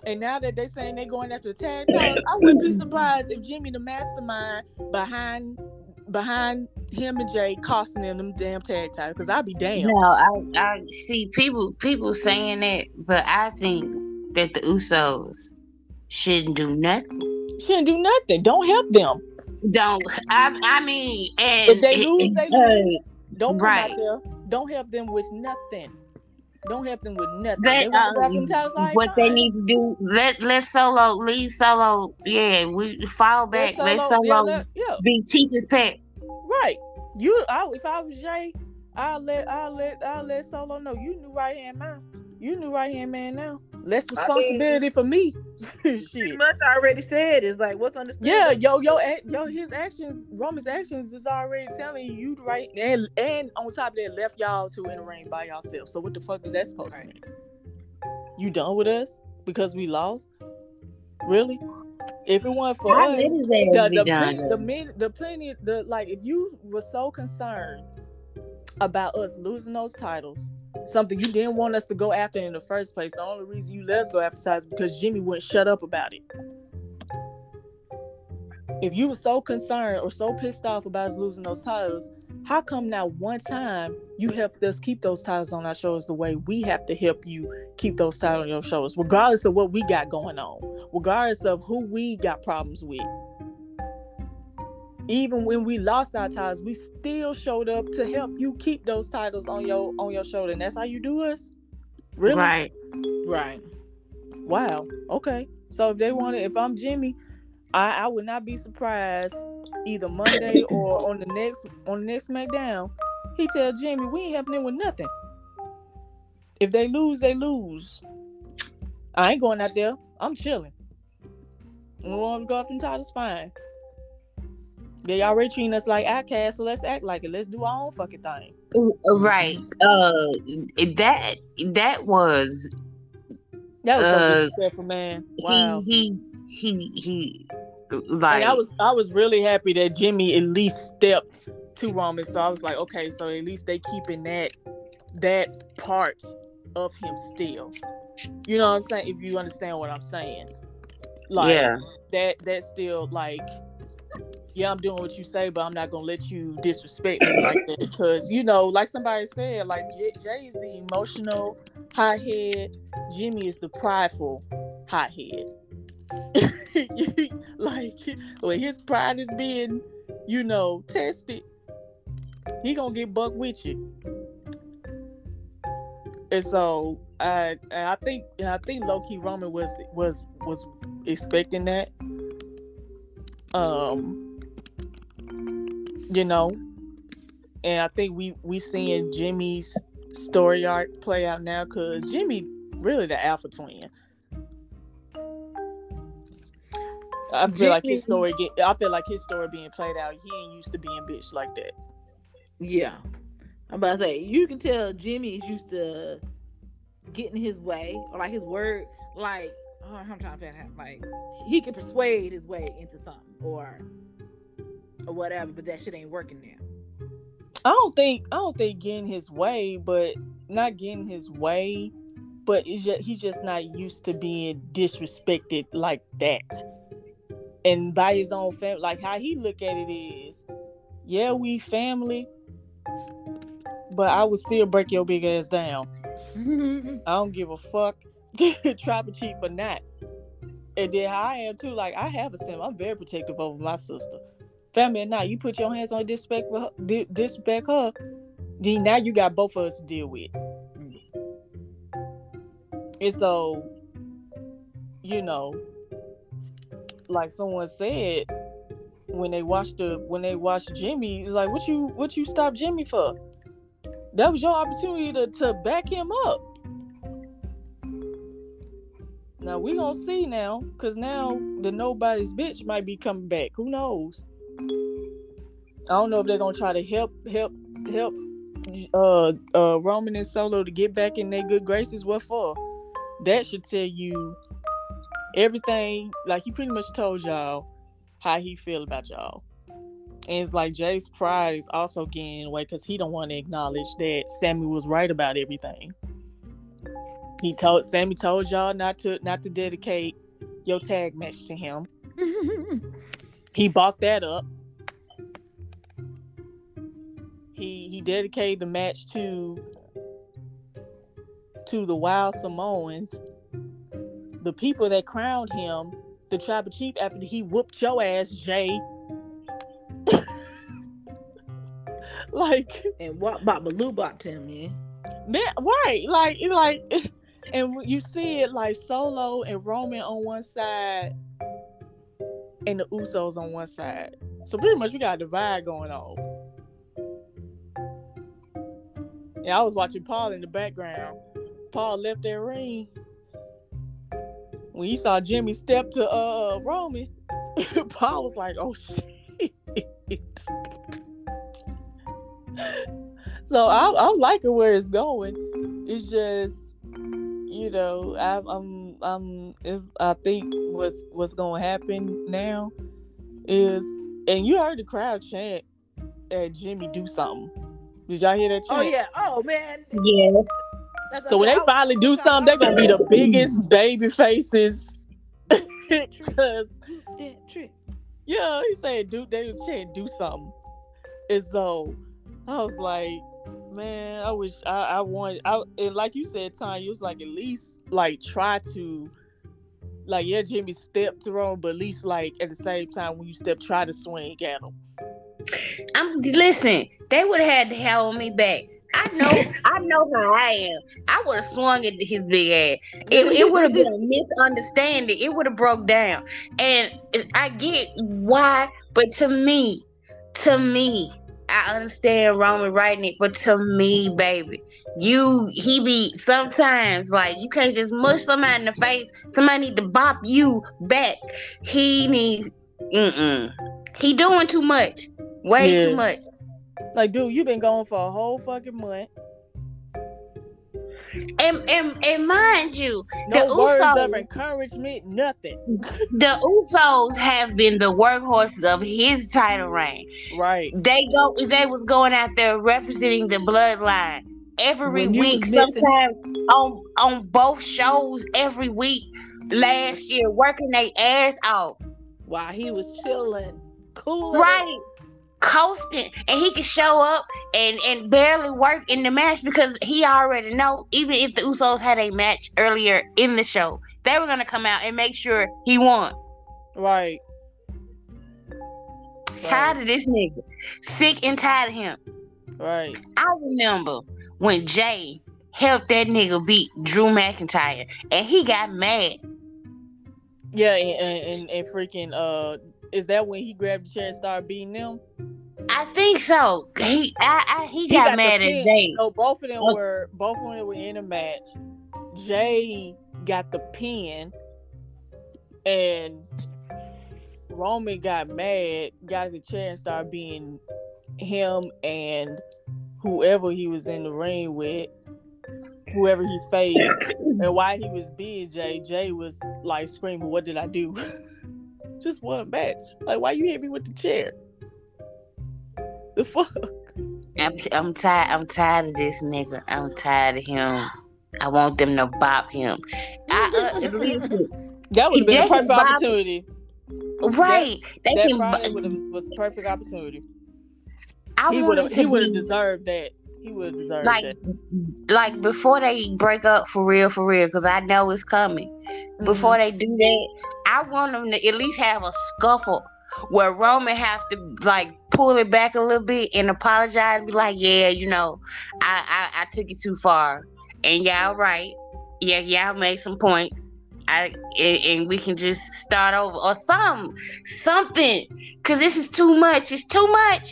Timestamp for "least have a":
541.55-542.11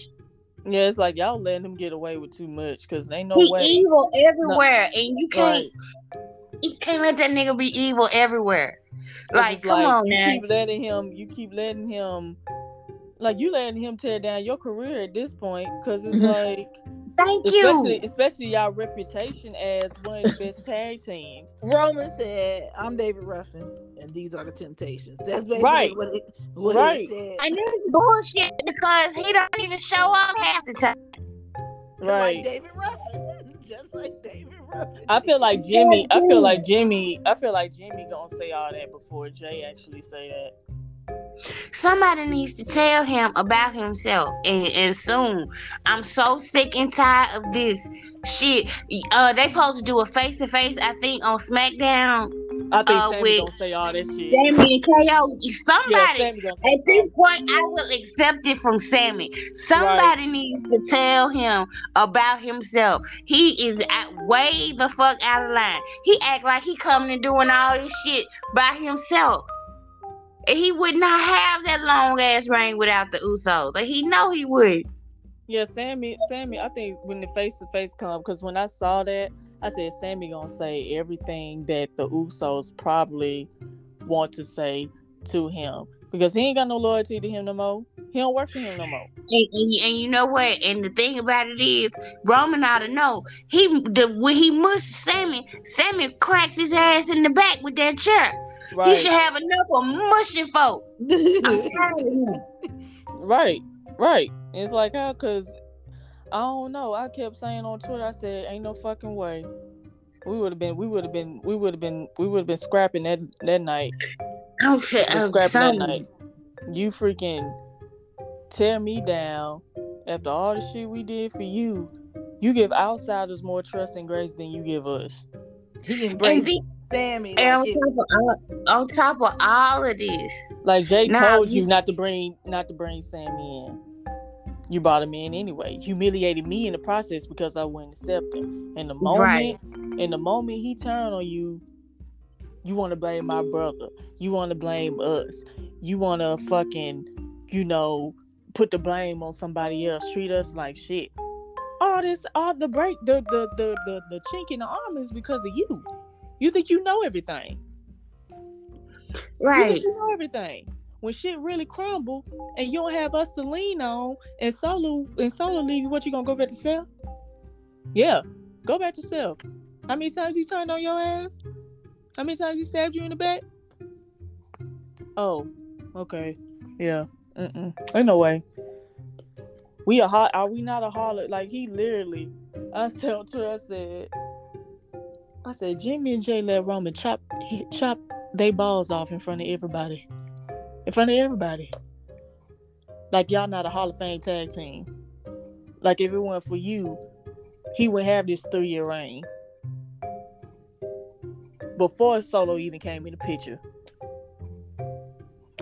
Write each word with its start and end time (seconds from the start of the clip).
yeah, 0.66 0.88
it's 0.88 0.98
like 0.98 1.16
y'all 1.16 1.42
letting 1.42 1.66
him 1.66 1.76
get 1.76 1.94
away 1.94 2.18
with 2.18 2.36
too 2.36 2.48
much 2.48 2.88
because 2.88 3.08
they 3.08 3.24
know 3.24 3.36
he 3.36 3.50
way. 3.52 3.64
evil 3.64 4.12
everywhere, 4.14 4.90
and 4.94 5.18
you 5.18 5.30
can't 5.30 5.66
Right. 6.14 6.24
you 6.62 6.76
can't 6.82 7.02
let 7.02 7.18
that 7.18 7.32
nigga 7.32 7.58
be 7.58 7.68
evil 7.68 8.10
everywhere. 8.12 8.79
'Cause 9.32 9.42
Like, 9.42 9.58
it's 9.58 9.66
come 9.66 9.80
on, 9.86 10.06
you 10.08 10.18
man. 10.18 10.40
keep 10.42 10.50
letting 10.50 10.84
him. 10.84 11.12
You 11.14 11.28
keep 11.28 11.54
letting 11.54 11.88
him. 11.90 12.38
Like 13.20 13.38
you 13.38 13.52
letting 13.52 13.82
him 13.82 13.98
tear 13.98 14.20
down 14.20 14.46
your 14.46 14.58
career 14.58 15.04
at 15.04 15.14
this 15.14 15.34
point 15.36 15.68
because 15.82 16.04
it's 16.06 16.16
Mhm. 16.16 16.32
like, 16.32 16.70
Thank 17.18 17.46
especially 17.48 17.96
you. 17.96 18.02
especially 18.08 18.46
y'all 18.48 18.72
reputation 18.72 19.54
as 19.56 19.92
one 20.06 20.24
of 20.26 20.38
the 20.38 20.46
best 20.46 20.66
tag 20.66 21.04
teams. 21.04 21.54
Roman 21.62 22.18
said, 22.18 22.72
"I'm 22.78 22.96
David 22.96 23.24
Ruffin, 23.26 23.70
and 24.00 24.14
these 24.14 24.34
are 24.34 24.46
the 24.46 24.52
Temptations." 24.54 25.18
That's 25.26 25.44
basically 25.44 25.62
Right. 25.64 25.98
what 25.98 26.14
it, 26.14 26.24
what 26.54 26.76
Right. 26.78 27.02
it 27.02 27.10
said. 27.10 27.46
And 27.46 27.58
it's 27.60 27.86
bullshit 27.92 28.54
because 28.66 29.14
he 29.16 29.34
don't 29.34 29.54
even 29.60 29.78
show 29.80 30.14
up 30.16 30.38
half 30.38 30.66
the 30.66 30.74
time. 30.76 30.96
Right. 32.00 32.38
Like 32.38 32.44
David 32.46 32.72
Ruffin, 32.74 33.58
just 33.68 33.94
like 33.94 34.14
David 34.24 34.46
Ruffin. 34.54 34.59
I 35.08 35.20
feel 35.22 35.40
like 35.40 35.64
Jimmy. 35.68 36.08
I 36.10 36.20
feel 36.20 36.42
like 36.42 36.64
Jimmy. 36.66 37.20
I 37.26 37.36
feel 37.36 37.54
like 37.54 37.74
Jimmy 37.74 38.08
gonna 38.10 38.30
say 38.36 38.52
all 38.52 38.72
that 38.72 38.92
before 38.92 39.30
Jay 39.30 39.64
actually 39.70 40.02
say 40.02 40.30
that. 40.30 40.56
Somebody 41.72 42.26
needs 42.26 42.54
to 42.56 42.66
tell 42.66 43.04
him 43.04 43.32
about 43.36 43.74
himself 43.74 44.30
and, 44.46 44.68
and 44.76 44.96
soon. 44.96 45.50
I'm 45.86 46.04
so 46.04 46.38
sick 46.38 46.76
and 46.76 46.92
tired 46.94 47.36
of 47.36 47.54
this 47.54 47.90
shit. 48.26 48.70
Uh 49.12 49.34
they 49.34 49.50
supposed 49.50 49.80
to 49.80 49.84
do 49.84 50.00
a 50.00 50.06
face 50.06 50.38
to 50.40 50.48
face, 50.48 50.78
I 50.78 50.94
think, 50.96 51.26
on 51.26 51.40
SmackDown. 51.40 52.32
I 52.72 52.84
think 52.84 53.00
Uh, 53.00 53.10
Sami 53.10 53.40
gonna 53.40 53.52
say 53.58 53.74
all 53.74 53.94
that 53.94 54.06
shit. 54.06 54.22
Sami 54.22 54.74
and 54.76 54.84
KO. 54.84 55.38
Somebody 55.40 56.20
Sami 56.20 56.48
At 56.48 56.86
this 56.86 57.12
point, 57.16 57.52
I 57.52 57.62
will 57.64 57.92
accept 57.92 58.46
it 58.46 58.58
from 58.58 58.80
Sami. 58.80 59.32
Somebody 59.54 60.28
needs 60.28 60.62
to 60.70 60.80
tell 60.88 61.30
him 61.30 61.66
about 61.96 62.42
himself. 62.42 63.02
He 63.26 63.68
is 63.68 63.80
at, 63.90 64.08
way 64.28 64.72
the 64.78 64.90
fuck 64.90 65.18
out 65.24 65.46
of 65.46 65.52
line. 65.52 65.82
He 66.04 66.18
act 66.24 66.44
like 66.44 66.64
he 66.64 66.76
coming 66.76 67.12
and 67.12 67.24
doing 67.24 67.50
all 67.50 67.78
this 67.78 67.94
shit 68.06 68.26
by 68.54 68.78
himself. 68.80 69.46
And 70.48 70.58
he 70.58 70.72
would 70.72 70.96
not 70.96 71.20
have 71.20 71.66
that 71.66 71.82
long 71.84 72.20
ass 72.20 72.50
reign 72.50 72.78
without 72.78 73.12
the 73.12 73.20
Usos. 73.20 73.74
Like 73.76 73.86
he 73.86 74.04
know 74.04 74.32
he 74.32 74.46
would. 74.46 74.84
Yeah, 75.48 75.66
Sami, 75.66 76.16
Sami. 76.30 76.60
I 76.60 76.70
think 76.70 77.00
when 77.04 77.22
the 77.22 77.28
face 77.34 77.58
to 77.58 77.66
face 77.74 77.94
come, 77.94 78.22
because 78.22 78.44
when 78.44 78.56
I 78.56 78.68
saw 78.68 79.04
that, 79.04 79.32
I 79.62 79.70
said 79.70 79.92
Sami 80.00 80.30
gonna 80.30 80.50
say 80.50 80.96
everything 80.96 81.66
that 81.66 81.90
the 81.98 82.08
Usos 82.10 82.76
probably 82.78 83.48
want 84.06 84.32
to 84.34 84.44
say 84.44 84.90
to 85.26 85.48
him 85.50 85.86
because 86.12 86.34
he 86.34 86.42
ain't 86.42 86.58
got 86.58 86.68
no 86.68 86.78
loyalty 86.78 87.20
to 87.20 87.30
him 87.30 87.46
no 87.46 87.54
more. 87.54 87.84
He 88.12 88.20
don't 88.20 88.34
work 88.34 88.50
for 88.50 88.60
him 88.60 88.76
no 88.78 88.88
more. 88.88 89.08
And, 89.30 89.48
and, 89.52 89.74
and 89.84 89.98
you 89.98 90.10
know 90.10 90.26
what? 90.26 90.62
And 90.64 90.84
the 90.84 90.90
thing 90.90 91.20
about 91.20 91.48
it 91.48 91.60
is, 91.60 91.92
Roman 92.26 92.64
ought 92.64 92.80
to 92.80 92.88
know 92.88 93.24
he 93.50 93.68
the 93.82 94.16
when 94.18 94.36
he 94.36 94.52
mushed 94.52 94.94
Sami, 94.94 95.46
Sami 95.66 96.10
cracked 96.20 96.56
his 96.56 96.74
ass 96.74 97.10
in 97.10 97.24
the 97.24 97.30
back 97.30 97.62
with 97.62 97.76
that 97.76 97.98
chair. 97.98 98.32
He 98.86 98.96
should 98.96 99.12
have 99.12 99.36
enough 99.36 99.68
of 99.74 99.86
mushing 99.86 100.48
folks. 100.48 100.96
I'm 101.02 101.62
tired 101.62 102.00
of 102.00 102.06
him. 102.06 102.36
right, 103.16 103.62
right. 103.98 104.32
It's 104.54 104.72
like 104.72 104.94
how, 104.94 105.14
cause 105.14 105.52
Oh, 106.32 106.38
I 106.38 106.42
don't 106.64 106.72
know. 106.72 106.94
I 106.94 107.10
kept 107.10 107.38
saying 107.38 107.66
on 107.66 107.80
Twitter, 107.80 108.04
I 108.06 108.12
said, 108.12 108.46
"Ain't 108.50 108.64
no 108.64 108.74
fucking 108.74 109.16
way." 109.16 109.46
We 110.26 110.38
would 110.38 110.52
have 110.52 110.60
been, 110.60 110.76
we 110.76 110.86
would 110.88 111.04
have 111.06 111.14
been, 111.14 111.42
we 111.44 111.56
would 111.56 111.74
have 111.74 111.80
been, 111.80 112.08
we 112.18 112.28
would 112.28 112.40
have 112.40 112.48
been 112.48 112.58
scrapping 112.58 113.04
that 113.04 113.20
that 113.42 113.62
night. 113.62 113.92
Oh, 114.62 114.74
I'm, 114.74 114.80
t- 114.80 114.98
Been 114.98 115.18
I'm 115.18 115.30
scrapping 115.30 115.78
that 115.80 115.88
night. 115.88 116.08
You 116.72 116.92
freaking 116.92 117.50
tear 118.50 118.80
me 118.80 119.02
down 119.02 119.62
after 120.08 120.30
all 120.30 120.56
the 120.56 120.62
shit 120.74 120.90
we 120.90 121.04
did 121.04 121.32
for 121.32 121.42
you. 121.42 121.90
You 122.42 122.54
give 122.54 122.72
outsiders 122.74 123.42
more 123.44 123.64
trust 123.64 123.96
and 123.96 124.08
grace 124.08 124.34
than 124.34 124.48
you 124.52 124.62
give 124.64 124.86
us. 124.88 125.26
he 125.84 126.04
And 126.04 126.12
embraced 126.12 126.46
the, 126.46 126.62
Sami. 126.82 127.38
and 127.38 127.56
on, 127.56 127.60
Like 127.62 127.70
it, 127.70 127.74
top 127.74 127.88
of 127.88 128.06
all, 128.12 128.42
on 128.68 128.88
top 128.88 129.22
of 129.22 129.36
all 129.42 129.86
of 129.86 129.98
this, 129.98 130.60
Like 130.64 130.86
Jay 130.86 131.08
Nah, 131.08 131.36
told 131.36 131.50
you 131.50 131.62
you- 131.62 131.68
not 131.68 131.86
to 131.88 131.94
bring 131.94 132.36
not 132.46 132.68
to 132.68 132.74
bring 132.74 133.02
Sami 133.02 133.68
in. 133.68 133.80
You 134.70 134.80
brought 134.80 135.02
him 135.04 135.14
in 135.14 135.34
anyway. 135.34 135.78
Humiliated 135.78 136.46
me 136.48 136.68
in 136.68 136.74
the 136.74 136.80
process 136.80 137.26
because 137.26 137.58
I 137.58 137.64
wouldn't 137.64 137.94
accept 137.94 138.34
him. 138.36 138.74
And 138.78 138.90
the 138.90 138.94
moment 138.94 139.20
Right. 139.64 140.00
in 140.00 140.12
the 140.12 140.18
moment 140.18 140.60
he 140.60 140.76
turned 140.76 141.14
on 141.16 141.26
you, 141.26 141.60
you 142.64 142.76
want 142.76 142.92
to 142.92 142.96
blame 142.96 143.26
my 143.26 143.42
brother. 143.42 143.88
You 144.20 144.32
want 144.32 144.50
to 144.50 144.56
blame 144.56 145.00
us. 145.00 145.44
You 145.82 145.98
want 145.98 146.22
to 146.22 146.38
fucking, 146.50 147.08
you 147.48 147.64
know, 147.66 148.14
put 148.54 148.70
the 148.70 148.78
blame 148.78 149.24
on 149.24 149.34
somebody 149.34 149.88
else. 149.88 150.04
Treat 150.14 150.30
us 150.32 150.54
like 150.54 150.78
shit. 150.78 151.10
All 151.82 152.02
this, 152.02 152.26
all 152.36 152.54
the 152.54 152.68
break, 152.68 152.98
the 153.06 153.24
the 153.30 153.48
the 153.58 153.76
the, 153.86 154.02
the 154.10 154.22
chink 154.32 154.52
in 154.52 154.60
the 154.60 154.66
arm 154.66 154.98
is 154.98 155.12
because 155.12 155.44
of 155.46 155.52
you. 155.56 155.84
You 156.40 156.52
think 156.52 156.70
you 156.70 156.84
know 156.84 157.02
everything. 157.04 157.58
You 159.40 159.48
right? 159.48 159.72
think 159.72 159.84
you 159.84 159.96
know 159.96 160.12
everything. 160.14 160.68
When 161.02 161.14
shit 161.14 161.40
really 161.40 161.66
crumble 161.66 162.26
and 162.58 162.68
you 162.68 162.80
don't 162.80 162.94
have 162.94 163.16
us 163.16 163.34
to 163.36 163.42
lean 163.42 163.82
on 163.82 164.16
and 164.42 164.54
solo 164.54 165.08
and 165.18 165.32
solo 165.32 165.62
leave 165.62 165.84
you, 165.84 165.90
what 165.90 166.06
you 166.06 166.12
gonna 166.12 166.24
go 166.24 166.36
back 166.36 166.50
to 166.50 166.56
self? 166.56 166.88
Yeah, 167.94 168.22
go 168.66 168.78
back 168.78 168.94
to 168.96 169.02
self. 169.02 169.40
How 169.88 169.96
many 169.96 170.12
times 170.12 170.36
he 170.36 170.44
turned 170.44 170.70
on 170.70 170.82
your 170.82 171.00
ass? 171.00 171.40
How 172.16 172.24
many 172.24 172.36
times 172.38 172.60
he 172.60 172.66
stabbed 172.66 172.96
you 172.96 173.04
in 173.04 173.10
the 173.10 173.16
back? 173.16 173.42
Oh, 175.16 175.48
okay. 175.96 176.36
Yeah. 176.78 177.06
Mm-mm. 177.38 177.74
Ain't 177.96 178.06
no 178.06 178.18
way. 178.18 178.44
We 179.86 180.02
a 180.02 180.08
hot 180.08 180.32
are 180.34 180.50
we 180.50 180.62
not 180.62 180.84
a 180.84 180.90
holler? 180.90 181.28
Like 181.28 181.50
he 181.50 181.68
literally 181.68 182.30
I 182.76 182.90
said 182.90 183.28
to 183.30 183.52
I 183.54 183.58
said 183.58 184.10
I 185.46 185.52
said 185.54 185.80
Jimmy 185.80 186.14
and 186.14 186.24
Jay 186.24 186.42
let 186.42 186.66
Roman 186.66 186.94
chop 186.94 187.22
chop 187.72 187.98
they 188.34 188.52
balls 188.52 188.92
off 188.92 189.12
in 189.12 189.20
front 189.20 189.42
of 189.42 189.48
everybody. 189.48 190.08
In 190.90 190.94
front 190.94 191.12
of 191.12 191.18
everybody. 191.20 191.70
Like 193.12 193.30
y'all 193.30 193.46
not 193.48 193.68
a 193.68 193.70
Hall 193.70 193.92
of 193.92 194.00
Fame 194.00 194.20
tag 194.22 194.50
team. 194.50 195.06
Like 195.82 196.02
if 196.02 196.12
it 196.12 196.18
weren't 196.18 196.44
for 196.44 196.56
you, 196.56 196.98
he 197.76 197.88
would 197.88 198.06
have 198.06 198.26
this 198.26 198.44
three 198.52 198.70
year 198.70 198.88
reign. 198.88 199.24
Before 201.78 202.24
Solo 202.24 202.58
even 202.58 202.80
came 202.80 203.06
in 203.06 203.12
the 203.12 203.18
picture. 203.18 203.60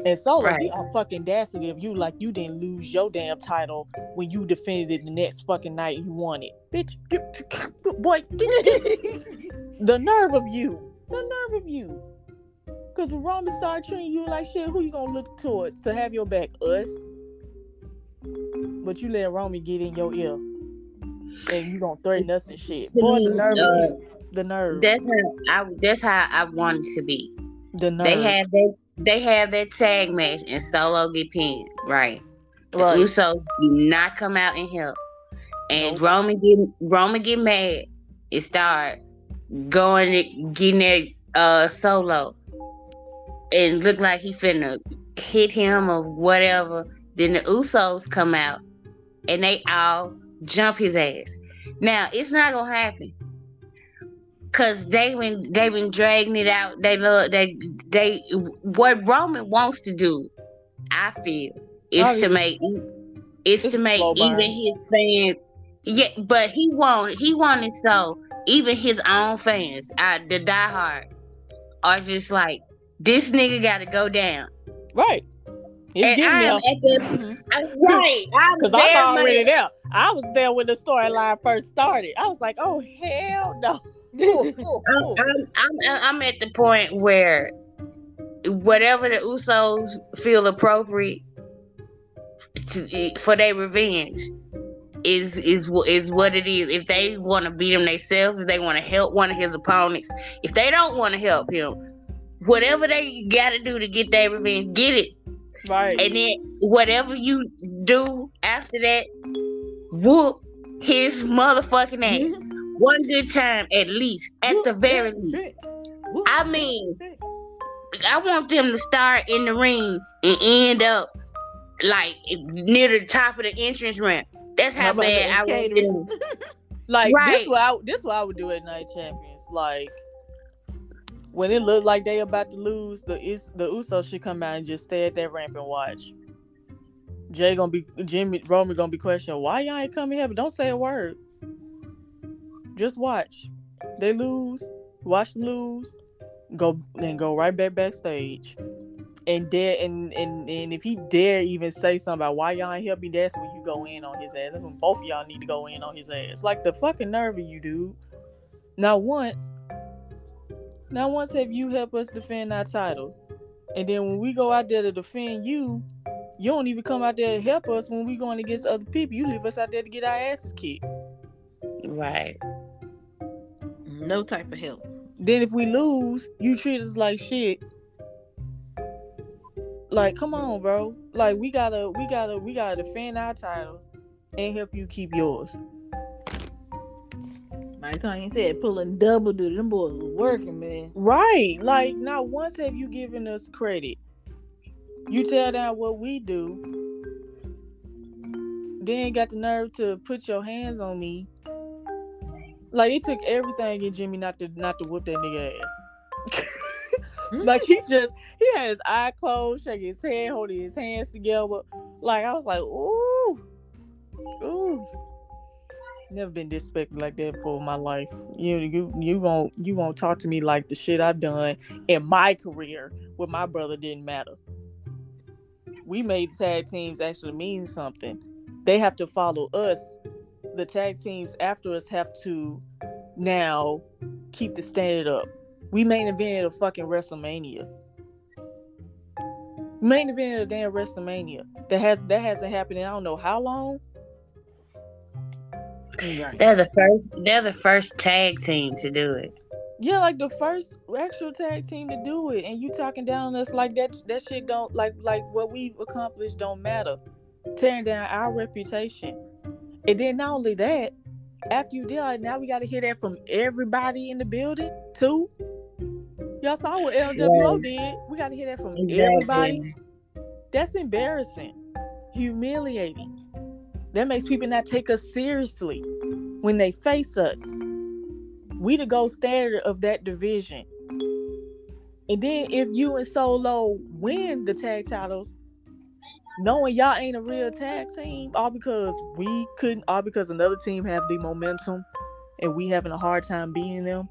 And 0.05 0.17
Solo, 0.17 0.43
Right. 0.45 0.61
you 0.61 0.71
are 0.71 0.89
fucking 0.93 1.23
audacity 1.23 1.71
of 1.71 1.83
you 1.83 1.93
like 1.93 2.13
you 2.19 2.31
didn't 2.31 2.61
lose 2.61 2.93
your 2.93 3.09
damn 3.09 3.37
title 3.37 3.85
when 4.15 4.31
you 4.31 4.45
defended 4.45 4.91
it 4.91 5.03
the 5.03 5.11
next 5.11 5.41
fucking 5.41 5.75
night 5.75 5.97
you 5.97 6.05
won 6.05 6.41
it. 6.41 6.53
Bitch, 6.73 6.95
boy, 8.01 8.23
the 8.31 9.99
nerve 9.99 10.33
of 10.33 10.47
you. 10.47 10.79
The 11.09 11.49
nerve 11.49 11.61
of 11.61 11.67
you. 11.67 12.01
Cause 12.97 13.11
when 13.11 13.21
Roman 13.21 13.53
started 13.53 13.87
treating 13.87 14.11
you 14.11 14.25
like 14.25 14.47
shit, 14.47 14.69
who 14.69 14.81
you 14.81 14.91
gonna 14.91 15.13
look 15.13 15.37
towards 15.39 15.79
to 15.81 15.93
have 15.93 16.15
your 16.15 16.25
back? 16.25 16.49
Us. 16.61 16.89
But 18.83 18.97
you 19.03 19.09
let 19.09 19.31
Roman 19.31 19.63
get 19.63 19.81
in 19.81 19.95
your 19.95 20.11
ear. 20.15 20.33
And 20.33 21.71
you 21.71 21.79
gonna 21.79 21.99
threaten 22.03 22.31
us 22.31 22.47
and 22.47 22.59
shit. 22.59 22.85
To 22.85 22.99
Boy, 22.99 23.19
the 23.19 23.29
me, 23.29 23.35
nerve 23.35 23.57
uh. 23.59 23.87
The 24.33 24.43
nerve. 24.43 24.81
That's 24.81 25.05
how 25.05 25.35
I. 25.47 25.65
That's 25.79 26.01
how 26.01 26.27
I 26.31 26.45
want 26.45 26.79
it 26.79 26.95
to 26.95 27.05
be. 27.05 27.31
the 27.75 27.91
nerve. 27.91 28.05
They 28.05 28.21
have 28.23 28.49
that. 28.49 28.75
They 28.97 29.19
have 29.21 29.51
that 29.51 29.69
tag 29.71 30.11
match 30.11 30.41
and 30.47 30.59
Solo 30.59 31.09
get 31.09 31.29
pinned. 31.29 31.69
Right. 31.85 32.19
The 32.71 32.79
right. 32.79 32.97
Usos 32.97 33.35
do 33.35 33.89
not 33.89 34.15
come 34.15 34.35
out 34.35 34.57
and 34.57 34.67
help. 34.71 34.95
And 35.69 35.93
Nope. 35.93 36.01
Roman 36.01 36.39
get 36.39 36.57
Roman 36.81 37.21
get 37.21 37.37
mad 37.37 37.83
and 38.31 38.41
start 38.41 38.97
going 39.69 40.53
getting 40.53 40.79
that 40.79 41.07
uh 41.35 41.67
solo 41.67 42.35
and 43.51 43.83
look 43.83 43.99
like 43.99 44.19
he 44.19 44.33
finna 44.33 44.79
hit 45.15 45.51
him 45.51 45.89
or 45.89 46.01
whatever. 46.01 46.85
Then 47.15 47.33
the 47.33 47.39
Usos 47.41 48.09
come 48.09 48.35
out 48.35 48.59
and 49.27 49.43
they 49.43 49.61
all 49.69 50.15
jump 50.45 50.77
his 50.77 50.95
ass. 50.95 51.37
Now 51.79 52.09
it's 52.13 52.31
not 52.31 52.53
gonna 52.53 52.73
happen. 52.73 53.13
Cause 54.51 54.89
they 54.89 55.13
been 55.13 55.41
they 55.51 55.69
been 55.69 55.91
dragging 55.91 56.35
it 56.35 56.47
out. 56.47 56.81
They 56.81 56.97
love 56.97 57.31
they 57.31 57.55
they 57.89 58.19
what 58.61 59.05
Roman 59.07 59.49
wants 59.49 59.81
to 59.81 59.93
do, 59.93 60.29
I 60.91 61.11
feel, 61.23 61.53
is 61.91 62.17
Oh, 62.17 62.27
to 62.27 62.29
make 62.33 62.59
is 63.45 63.65
It's 63.65 63.73
to 63.73 63.79
make 63.79 64.01
even 64.17 64.51
his 64.51 64.87
fans 64.89 65.35
yeah, 65.89 66.09
but 66.17 66.49
he 66.49 66.69
wanted 66.73 67.17
he 67.17 67.33
wanted 67.33 67.71
so 67.71 68.19
even 68.45 68.75
his 68.75 69.01
own 69.07 69.37
fans, 69.37 69.89
uh, 69.97 70.19
the 70.29 70.37
diehards, 70.37 71.25
are 71.81 71.99
just 71.99 72.29
like 72.29 72.61
this 72.99 73.31
nigga 73.31 73.61
got 73.61 73.79
to 73.79 73.85
go 73.85 74.09
down. 74.09 74.49
Right. 74.93 75.23
It's 75.95 76.21
and 76.21 76.29
I'm 76.29 76.61
the 76.61 77.43
I'm 77.51 77.81
right. 77.81 78.25
I'm 78.39 78.59
Cause 78.59 78.71
I'm 78.73 79.17
already 79.17 79.43
there. 79.43 79.69
I 79.91 80.11
was 80.11 80.23
there 80.33 80.51
when 80.51 80.67
the 80.67 80.75
storyline 80.75 81.41
first 81.41 81.67
started. 81.67 82.13
I 82.17 82.27
was 82.27 82.39
like, 82.41 82.57
oh 82.59 82.83
hell 83.01 83.59
no. 83.59 83.79
Ooh, 84.21 84.53
ooh, 84.59 84.83
I'm, 84.87 85.03
ooh. 85.03 85.15
I'm, 85.17 85.47
I'm, 85.57 86.03
I'm 86.03 86.21
at 86.21 86.39
the 86.39 86.49
point 86.51 86.93
where 86.93 87.51
whatever 88.45 89.09
the 89.09 89.17
Usos 89.17 89.89
feel 90.17 90.45
appropriate 90.47 91.21
to, 92.67 93.11
for 93.17 93.35
their 93.35 93.55
revenge 93.55 94.19
is 95.03 95.37
is 95.37 95.71
is 95.87 96.11
what 96.11 96.35
it 96.35 96.47
is. 96.47 96.69
If 96.69 96.87
they 96.87 97.17
want 97.17 97.45
to 97.45 97.51
beat 97.51 97.73
him 97.73 97.85
themselves, 97.85 98.39
if 98.39 98.47
they 98.47 98.59
want 98.59 98.77
to 98.77 98.83
help 98.83 99.13
one 99.13 99.31
of 99.31 99.37
his 99.37 99.55
opponents, 99.55 100.11
if 100.43 100.53
they 100.53 100.69
don't 100.69 100.97
want 100.97 101.13
to 101.13 101.19
help 101.19 101.51
him, 101.51 101.73
whatever 102.45 102.87
they 102.87 103.23
got 103.25 103.49
to 103.49 103.59
do 103.59 103.79
to 103.79 103.87
get 103.87 104.11
their 104.11 104.29
revenge, 104.29 104.75
get 104.75 104.95
it. 104.95 105.09
Right. 105.69 105.99
And 105.99 106.15
then 106.15 106.33
whatever 106.59 107.15
you 107.15 107.49
do 107.83 108.31
after 108.43 108.79
that, 108.81 109.05
whoop 109.91 110.35
his 110.81 111.23
motherfucking 111.23 112.03
ass. 112.03 112.43
One 112.77 113.01
good 113.03 113.31
time 113.31 113.67
at 113.73 113.87
least, 113.87 114.33
at 114.43 114.55
the 114.63 114.73
very 114.73 115.11
least. 115.11 115.51
I 116.27 116.43
mean, 116.43 116.97
I 118.07 118.19
want 118.19 118.49
them 118.49 118.71
to 118.71 118.77
start 118.77 119.23
in 119.27 119.45
the 119.45 119.55
ring 119.55 119.99
and 120.23 120.37
end 120.41 120.83
up 120.83 121.09
like 121.83 122.15
near 122.29 122.87
the 122.87 123.05
top 123.05 123.37
of 123.39 123.45
the 123.45 123.53
entrance 123.57 123.99
ramp. 123.99 124.27
That's 124.55 124.75
how 124.75 124.93
bad 124.93 125.31
I 125.31 125.43
want 125.43 125.75
them. 125.75 126.19
Like 126.89 127.13
this 127.13 127.13
Right. 127.15 127.49
what 127.49 127.61
I 127.61 127.75
this 127.83 128.01
what 128.01 128.15
I 128.15 128.23
would 128.23 128.37
do 128.37 128.49
at 128.51 128.63
Night 128.63 128.85
Champions. 128.95 129.41
Like 129.51 129.89
when 131.37 131.51
it 131.51 131.61
looked 131.61 131.85
like 131.85 132.03
they 132.03 132.17
about 132.17 132.49
to 132.49 132.57
lose, 132.57 133.03
the 133.03 133.13
the 133.55 133.65
Usos 133.65 134.09
should 134.09 134.23
come 134.23 134.41
out 134.41 134.57
and 134.57 134.65
just 134.65 134.85
stay 134.85 135.05
at 135.05 135.13
that 135.13 135.31
ramp 135.31 135.55
and 135.55 135.67
watch. 135.67 136.11
Jay 137.29 137.55
gonna 137.55 137.71
be 137.71 137.85
Jimmy 138.05 138.41
Roman 138.47 138.75
gonna 138.75 138.89
be 138.89 138.97
questioning 138.97 139.39
why 139.39 139.59
y'all 139.59 139.77
ain't 139.77 139.93
coming 139.93 140.17
here, 140.17 140.27
but 140.27 140.35
don't 140.35 140.51
say 140.51 140.69
a 140.69 140.75
word. 140.75 141.15
Just 142.73 142.97
watch. 142.97 143.51
They 143.99 144.13
lose, 144.13 144.63
watch 145.03 145.35
them 145.35 145.43
lose, 145.43 145.95
go 146.55 146.81
and 146.95 147.19
go 147.19 147.35
right 147.35 147.55
back 147.55 147.75
backstage. 147.75 148.57
And 149.27 149.47
dare 149.51 149.77
and, 149.79 150.11
and 150.15 150.49
and 150.49 150.73
if 150.73 150.81
he 150.81 150.95
dare 151.11 151.43
even 151.43 151.69
say 151.69 151.99
something 151.99 152.17
about 152.17 152.35
why 152.35 152.53
y'all 152.53 152.73
ain't 152.73 152.87
help 152.87 152.99
me, 152.99 153.09
that's 153.09 153.37
when 153.37 153.53
you 153.53 153.61
go 153.63 153.85
in 153.85 154.03
on 154.03 154.19
his 154.19 154.33
ass. 154.33 154.53
That's 154.53 154.63
when 154.63 154.77
both 154.77 154.97
of 154.97 155.03
y'all 155.03 155.27
need 155.27 155.41
to 155.41 155.45
go 155.45 155.67
in 155.67 155.83
on 155.83 155.95
his 155.95 156.09
ass. 156.09 156.41
Like 156.41 156.63
the 156.63 156.73
fucking 156.73 157.11
nerve 157.11 157.37
of 157.37 157.45
you, 157.45 157.59
dude. 157.59 157.95
Not 158.75 159.03
once, 159.03 159.51
not 160.89 161.11
once 161.11 161.33
have 161.33 161.51
you 161.51 161.69
helped 161.69 161.93
us 161.93 162.07
defend 162.07 162.53
our 162.53 162.63
titles. 162.63 163.19
And 163.75 163.87
then 163.87 164.01
when 164.03 164.19
we 164.19 164.33
go 164.33 164.51
out 164.51 164.69
there 164.69 164.81
to 164.81 164.91
defend 164.91 165.45
you, 165.45 165.83
you 166.39 166.51
don't 166.51 166.67
even 166.67 166.83
come 166.83 167.03
out 167.03 167.17
there 167.17 167.37
to 167.37 167.41
help 167.41 167.67
us 167.67 167.89
when 167.89 168.05
we 168.05 168.15
going 168.15 168.39
against 168.39 168.65
other 168.65 168.85
people. 168.85 169.15
You 169.15 169.27
leave 169.27 169.45
us 169.45 169.57
out 169.57 169.71
there 169.71 169.83
to 169.83 169.89
get 169.89 170.03
our 170.03 170.15
asses 170.15 170.53
kicked. 170.53 170.85
Right. 171.83 172.37
No 173.85 174.23
type 174.23 174.51
of 174.51 174.59
help. 174.59 174.87
Then 175.19 175.41
if 175.41 175.51
we 175.51 175.65
lose, 175.65 176.27
you 176.39 176.55
treat 176.57 176.81
us 176.81 176.95
like 176.95 177.19
shit. 177.19 177.61
Like, 179.89 180.15
come 180.15 180.33
on, 180.33 180.61
bro. 180.61 180.95
Like 181.13 181.37
we 181.37 181.51
gotta, 181.51 181.89
we 181.89 182.07
gotta, 182.07 182.37
we 182.37 182.53
gotta 182.53 182.83
defend 182.83 183.17
our 183.17 183.33
titles 183.33 183.87
and 184.37 184.55
help 184.55 184.73
you 184.73 184.85
keep 184.87 185.13
yours. 185.13 185.55
Like 187.87 188.01
Tony 188.01 188.29
said, 188.33 188.59
pulling 188.59 188.97
double 188.97 189.31
duty. 189.31 189.55
Them 189.55 189.69
boys 189.69 189.93
was 189.93 190.11
working, 190.13 190.59
man. 190.59 190.91
Right. 190.93 191.57
Like, 191.61 191.95
not 191.95 192.27
once 192.27 192.57
have 192.57 192.75
you 192.75 192.89
given 192.89 193.29
us 193.29 193.47
credit. 193.47 193.97
You 195.07 195.23
tell 195.23 195.53
down 195.53 195.77
what 195.77 195.97
we 195.97 196.19
do, 196.19 197.15
then 198.81 199.13
got 199.13 199.29
the 199.29 199.37
nerve 199.37 199.71
to 199.77 200.01
put 200.03 200.27
your 200.27 200.43
hands 200.43 200.81
on 200.81 200.99
me. 200.99 201.27
Like 202.71 202.91
it 202.91 203.05
took 203.05 203.23
everything 203.23 203.81
in 203.81 203.93
Jimmy 203.93 204.17
not 204.17 204.37
to 204.39 204.49
not 204.57 204.77
to 204.79 204.89
whoop 204.89 205.05
that 205.05 205.15
nigga 205.15 205.53
ass. 206.33 206.45
like 207.31 207.63
he 207.63 207.79
just 207.89 208.11
he 208.37 208.51
had 208.53 208.71
his 208.71 208.79
eye 208.85 209.13
closed, 209.17 209.63
shaking 209.63 209.87
his 209.87 210.01
head, 210.01 210.31
holding 210.31 210.59
his 210.59 210.75
hands 210.75 211.09
together. 211.09 211.61
Like 212.01 212.25
I 212.25 212.33
was 212.33 212.45
like, 212.45 212.59
ooh, 212.59 213.39
ooh. 214.43 214.85
Never 216.11 216.31
been 216.31 216.49
disrespected 216.49 217.01
like 217.01 217.17
that 217.17 217.35
in 217.35 217.65
my 217.65 217.75
life. 217.75 218.07
You 218.37 218.57
you 218.57 218.93
you 218.99 219.19
won't 219.19 219.53
you 219.57 219.75
won't 219.75 219.97
talk 219.97 220.19
to 220.19 220.27
me 220.27 220.41
like 220.41 220.69
the 220.69 220.75
shit 220.75 221.01
I've 221.01 221.19
done 221.19 221.57
in 221.87 222.05
my 222.05 222.33
career 222.33 222.93
with 223.17 223.29
my 223.29 223.45
brother 223.45 223.75
didn't 223.75 224.05
matter. 224.05 224.35
We 225.85 226.01
made 226.01 226.33
tag 226.33 226.67
teams 226.67 227.01
actually 227.01 227.33
mean 227.33 227.65
something. 227.67 228.21
They 228.63 228.79
have 228.79 228.95
to 228.97 229.07
follow 229.07 229.49
us. 229.53 229.79
The 230.55 230.65
tag 230.65 231.01
teams 231.01 231.35
after 231.39 231.73
us 231.73 231.87
have 231.87 232.07
to 232.23 232.59
now 233.15 233.81
keep 234.31 234.55
the 234.55 234.61
standard 234.61 235.07
up. 235.07 235.25
We 235.71 235.83
main 235.83 236.07
evented 236.07 236.45
a 236.45 236.51
fucking 236.51 236.85
WrestleMania. 236.85 237.67
Main 239.81 240.09
event 240.09 240.41
a 240.41 240.45
damn 240.45 240.71
WrestleMania. 240.71 241.43
That 241.69 241.79
has 241.79 242.01
that 242.05 242.21
hasn't 242.21 242.51
happened 242.51 242.79
in 242.79 242.85
I 242.85 242.89
don't 242.89 243.03
know 243.03 243.17
how 243.17 243.39
long. 243.41 243.79
Right. 246.01 246.37
They're 246.37 246.55
the 246.55 246.69
first. 246.75 247.13
They're 247.23 247.41
the 247.41 247.53
first 247.53 247.97
tag 247.97 248.39
team 248.39 248.73
to 248.75 248.89
do 248.91 249.13
it. 249.13 249.33
Yeah, 249.79 249.99
like 249.99 250.17
the 250.17 250.29
first 250.29 250.75
actual 250.99 251.31
tag 251.31 251.67
team 251.67 251.89
to 251.89 252.01
do 252.03 252.31
it, 252.31 252.43
and 252.45 252.59
you 252.61 252.71
talking 252.71 253.05
down 253.05 253.35
on 253.35 253.35
us 253.35 253.51
like 253.51 253.75
that. 253.75 253.95
That 254.07 254.23
shit 254.27 254.45
don't 254.47 254.73
like 254.75 254.93
like 255.01 255.23
what 255.31 255.51
we've 255.51 255.79
accomplished 255.79 256.39
don't 256.39 256.61
matter. 256.61 256.97
Tearing 257.57 257.83
down 257.83 258.05
our 258.07 258.31
reputation, 258.33 259.15
and 259.87 259.99
then 259.99 260.17
not 260.17 260.33
only 260.33 260.55
that, 260.55 260.93
after 261.51 261.75
you 261.75 261.85
did 261.85 261.97
it, 261.99 262.21
now 262.21 262.39
we 262.39 262.47
got 262.47 262.59
to 262.59 262.65
hear 262.65 262.81
that 262.81 262.99
from 262.99 263.17
everybody 263.29 264.09
in 264.09 264.17
the 264.17 264.25
building 264.25 264.71
too. 264.95 265.29
Y'all 266.41 266.57
saw 266.57 266.81
what 266.83 266.93
LWO 266.93 267.53
Right. 267.53 267.61
did. 267.61 267.95
We 268.09 268.17
got 268.17 268.29
to 268.29 268.35
hear 268.35 268.47
that 268.47 268.57
from 268.57 268.75
Exactly. 268.77 269.01
everybody. 269.03 269.73
That's 270.51 270.75
embarrassing, 270.75 271.53
humiliating. 272.13 273.26
That 273.97 274.07
makes 274.07 274.27
people 274.27 274.47
not 274.47 274.67
take 274.67 274.91
us 274.91 275.01
seriously 275.11 275.83
when 276.41 276.59
they 276.59 276.71
face 276.71 277.17
us. 277.17 277.41
We 278.59 278.77
the 278.77 278.85
gold 278.85 279.11
standard 279.11 279.61
of 279.63 279.81
that 279.81 280.03
division. 280.03 280.65
And 282.07 282.21
then 282.21 282.51
if 282.51 282.67
you 282.71 282.95
and 282.97 283.07
Solo 283.07 283.79
win 283.89 284.45
the 284.45 284.53
tag 284.53 284.87
titles, 284.87 285.33
knowing 286.37 286.75
y'all 286.75 286.93
ain't 286.93 287.17
a 287.17 287.21
real 287.21 287.49
tag 287.49 287.87
team, 287.95 288.29
all 288.35 288.51
because 288.51 288.93
we 289.15 289.47
couldn't, 289.57 289.83
all 289.87 290.03
because 290.03 290.29
another 290.29 290.57
team 290.63 290.85
have 290.85 291.01
the 291.09 291.17
momentum 291.17 291.83
and 292.43 292.53
we 292.53 292.67
having 292.67 292.91
a 292.91 292.99
hard 292.99 293.23
time 293.23 293.51
beating 293.51 293.83
them. 293.83 294.07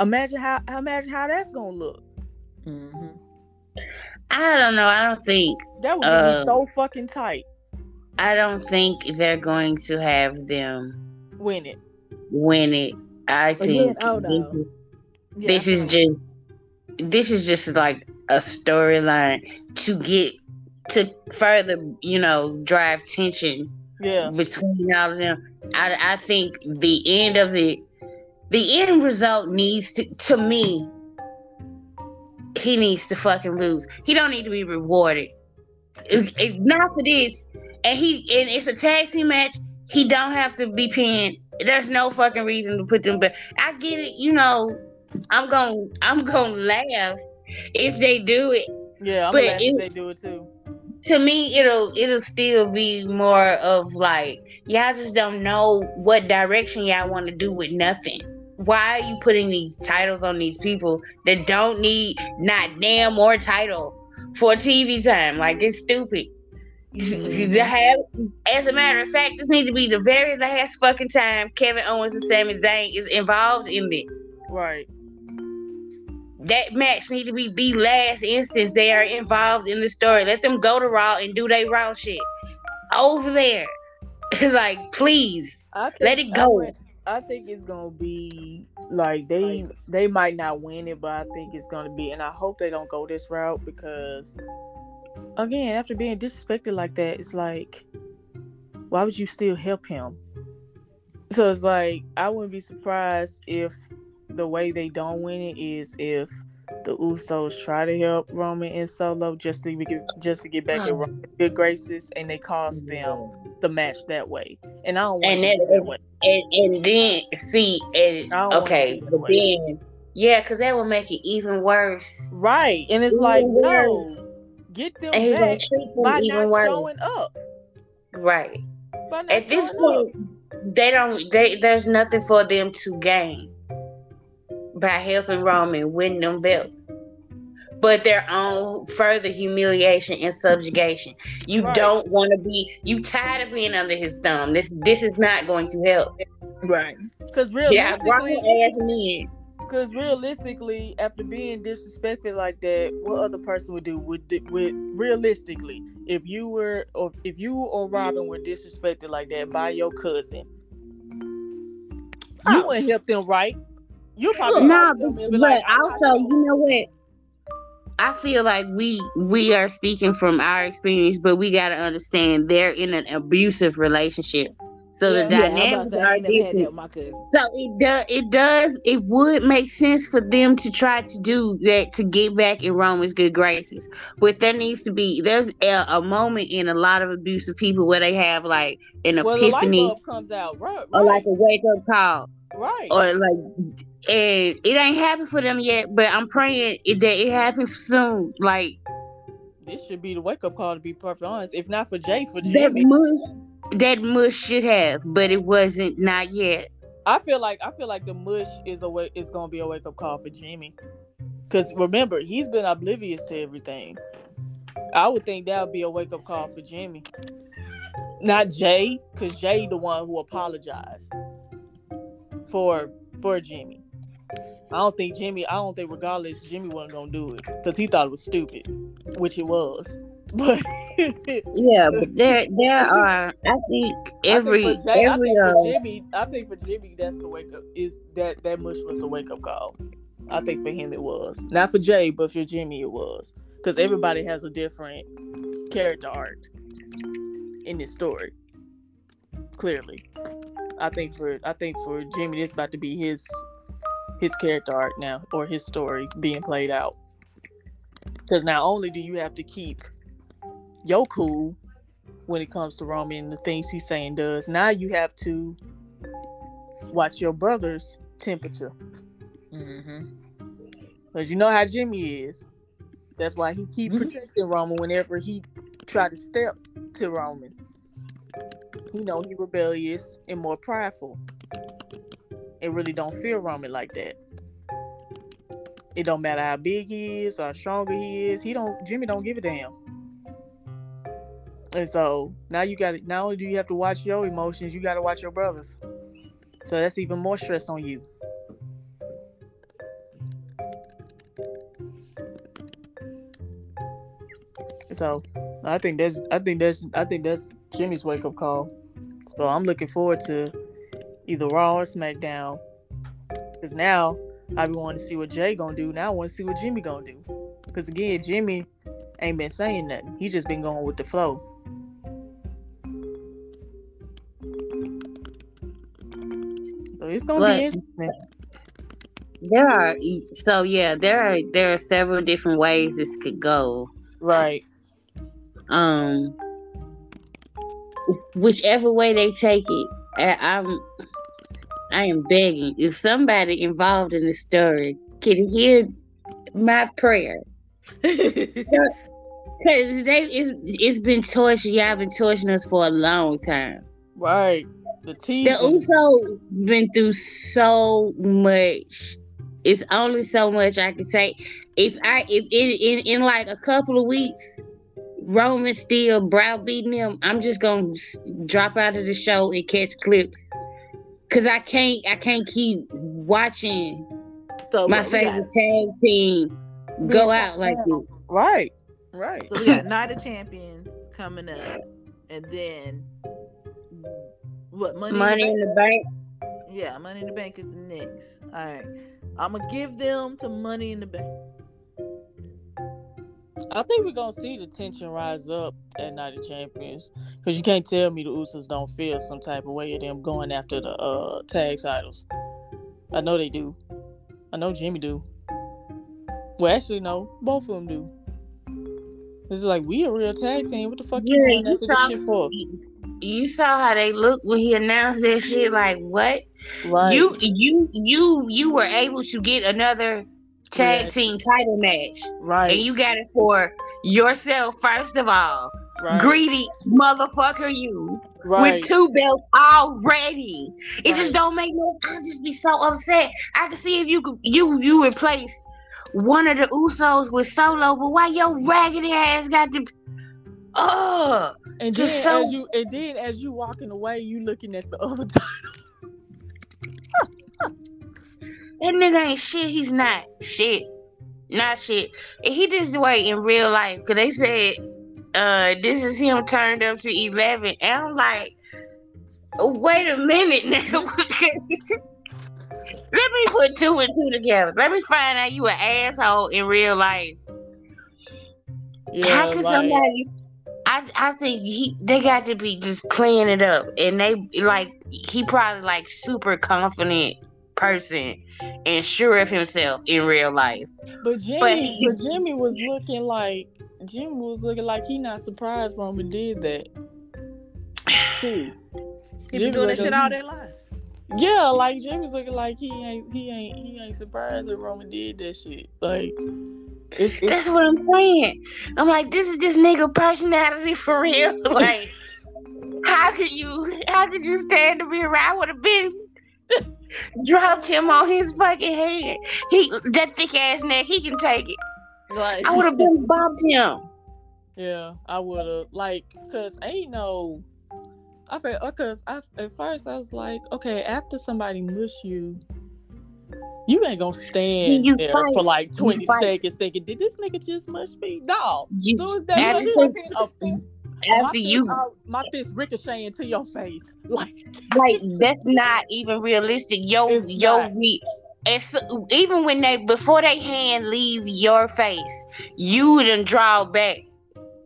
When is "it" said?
11.66-11.78, 12.72-12.94, 27.54-27.80, 36.06-36.32, 36.40-36.60, 44.00-44.14, 48.52-48.66, 49.62-49.78, 50.10-50.18, 86.18-86.32, 90.88-91.00, 105.40-105.58, 121.10-121.20, 177.54-177.78, 178.08-178.30, 178.84-179.00, 194.64-194.76, 196.84-197.00, 197.20-197.30, 205.30-205.44, 227.34-227.42, 228.06-228.10, 229.38-229.46, 240.92-241.00, 242.80-242.90, 262.42-262.50, 285.94-286.04, 339.68-339.88, 423.16-423.26, 431.04-431.14, 473.48-473.60, 511.68-511.76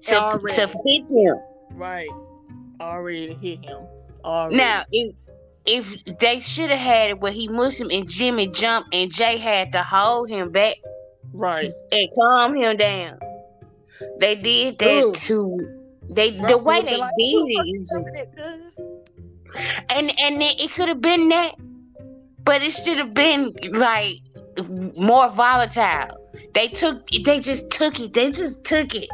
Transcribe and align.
to 0.02 0.14
Already. 0.20 0.54
to 0.54 0.68
fit 0.68 1.04
him. 1.10 1.36
right, 1.72 2.08
already 2.80 3.34
hit 3.34 3.64
him. 3.64 3.78
Already. 4.24 4.56
Now, 4.56 4.82
if 4.92 5.14
if 5.66 6.02
they 6.20 6.40
should 6.40 6.70
have 6.70 6.78
had 6.78 7.10
it 7.10 7.20
where 7.20 7.32
he 7.32 7.48
mushed 7.48 7.80
him 7.80 7.90
and 7.90 8.08
Jimmy 8.08 8.48
jumped 8.48 8.94
and 8.94 9.12
Jay 9.12 9.36
had 9.38 9.72
to 9.72 9.82
hold 9.82 10.28
him 10.30 10.50
back 10.50 10.76
Right. 11.32 11.72
and 11.92 12.08
calm 12.14 12.56
him 12.56 12.76
down. 12.76 13.18
They 14.20 14.34
did 14.34 14.78
that 14.78 15.04
Ooh. 15.04 15.12
to 15.12 15.76
they 16.10 16.30
the 16.30 16.58
way 16.58 16.82
they 16.82 16.96
like, 16.96 17.12
did 17.18 17.30
"Who 17.32 17.44
the 17.44 17.62
it 17.64 17.78
is 17.78 17.90
jumping 17.92 18.16
at, 18.16 18.36
cuz?" 18.36 18.60
and 19.90 20.12
and 20.18 20.40
then 20.40 20.54
it 20.58 20.70
could 20.72 20.88
have 20.88 21.00
been 21.00 21.28
that, 21.28 21.54
but 22.44 22.62
it 22.62 22.72
should 22.72 22.98
have 22.98 23.14
been 23.14 23.52
like 23.72 24.16
more 24.96 25.28
volatile. 25.30 26.16
They 26.54 26.68
took 26.68 27.08
they 27.10 27.40
just 27.40 27.70
took 27.70 28.00
it. 28.00 28.14
They 28.14 28.30
just 28.30 28.64
took 28.64 28.94
it. 28.94 29.08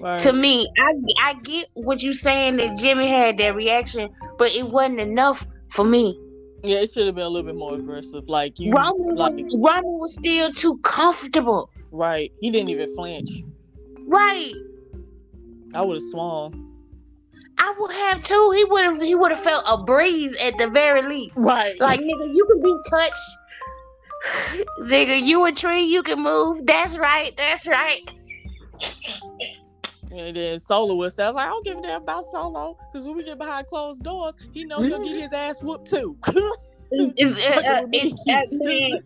Right. 0.00 0.18
To 0.20 0.32
me, 0.32 0.66
I 0.78 0.94
I 1.30 1.34
get 1.42 1.66
what 1.74 2.02
you're 2.02 2.12
saying 2.14 2.56
that 2.56 2.78
Jimmy 2.78 3.06
had 3.06 3.38
that 3.38 3.54
reaction, 3.54 4.10
but 4.38 4.52
it 4.54 4.68
wasn't 4.68 5.00
enough 5.00 5.46
for 5.74 5.84
me. 5.84 6.16
yeah, 6.62 6.78
it 6.78 6.92
should 6.92 7.06
have 7.06 7.16
been 7.16 7.24
a 7.24 7.28
little 7.28 7.46
bit 7.46 7.56
more 7.56 7.74
aggressive. 7.74 8.28
Like 8.28 8.58
you, 8.60 8.72
Roman 8.72 9.16
like 9.16 9.34
was, 9.34 9.54
Roman 9.54 9.98
was 9.98 10.14
still 10.14 10.52
too 10.52 10.78
comfortable. 10.78 11.68
right. 11.90 12.32
He 12.40 12.50
didn't 12.50 12.70
even 12.70 12.94
flinch. 12.94 13.30
Right. 14.06 14.52
I 15.74 15.82
would 15.82 15.96
have 15.96 16.10
swung. 16.10 16.60
I 17.58 17.74
would 17.78 17.92
have 17.92 18.22
too. 18.24 18.52
He 18.56 18.64
would 18.64 18.84
have 18.84 19.02
he 19.02 19.14
would 19.16 19.32
have 19.32 19.40
felt 19.40 19.64
a 19.68 19.82
breeze 19.82 20.36
at 20.36 20.56
the 20.58 20.68
very 20.68 21.02
least. 21.02 21.36
Right. 21.36 21.78
Like 21.80 22.00
nigga, 22.00 22.32
you 22.32 22.46
can 22.46 22.62
be 22.62 22.76
touched. 22.88 24.66
nigga, 24.82 25.20
you 25.20 25.44
a 25.44 25.52
tree, 25.52 25.82
you 25.82 26.02
can 26.04 26.22
move. 26.22 26.64
That's 26.66 26.96
right. 26.96 27.32
That's 27.36 27.66
right. 27.66 28.00
And 30.16 30.36
then 30.36 30.58
Solo 30.58 30.94
was 30.94 31.18
I 31.18 31.26
was 31.26 31.34
like, 31.36 31.46
I 31.46 31.48
don't 31.50 31.64
give 31.64 31.78
a 31.78 31.82
damn 31.82 32.02
about 32.02 32.24
Solo. 32.32 32.78
Because 32.92 33.06
when 33.06 33.16
we 33.16 33.24
get 33.24 33.38
behind 33.38 33.66
closed 33.66 34.02
doors, 34.02 34.34
he 34.52 34.64
know 34.64 34.82
he'll 34.82 35.02
get 35.02 35.16
his 35.20 35.32
ass 35.32 35.62
whooped 35.62 35.88
too. 35.88 36.16
It's- 36.90 37.48
uh, 37.48 37.82
it's- 37.92 38.12
man, 38.52 39.00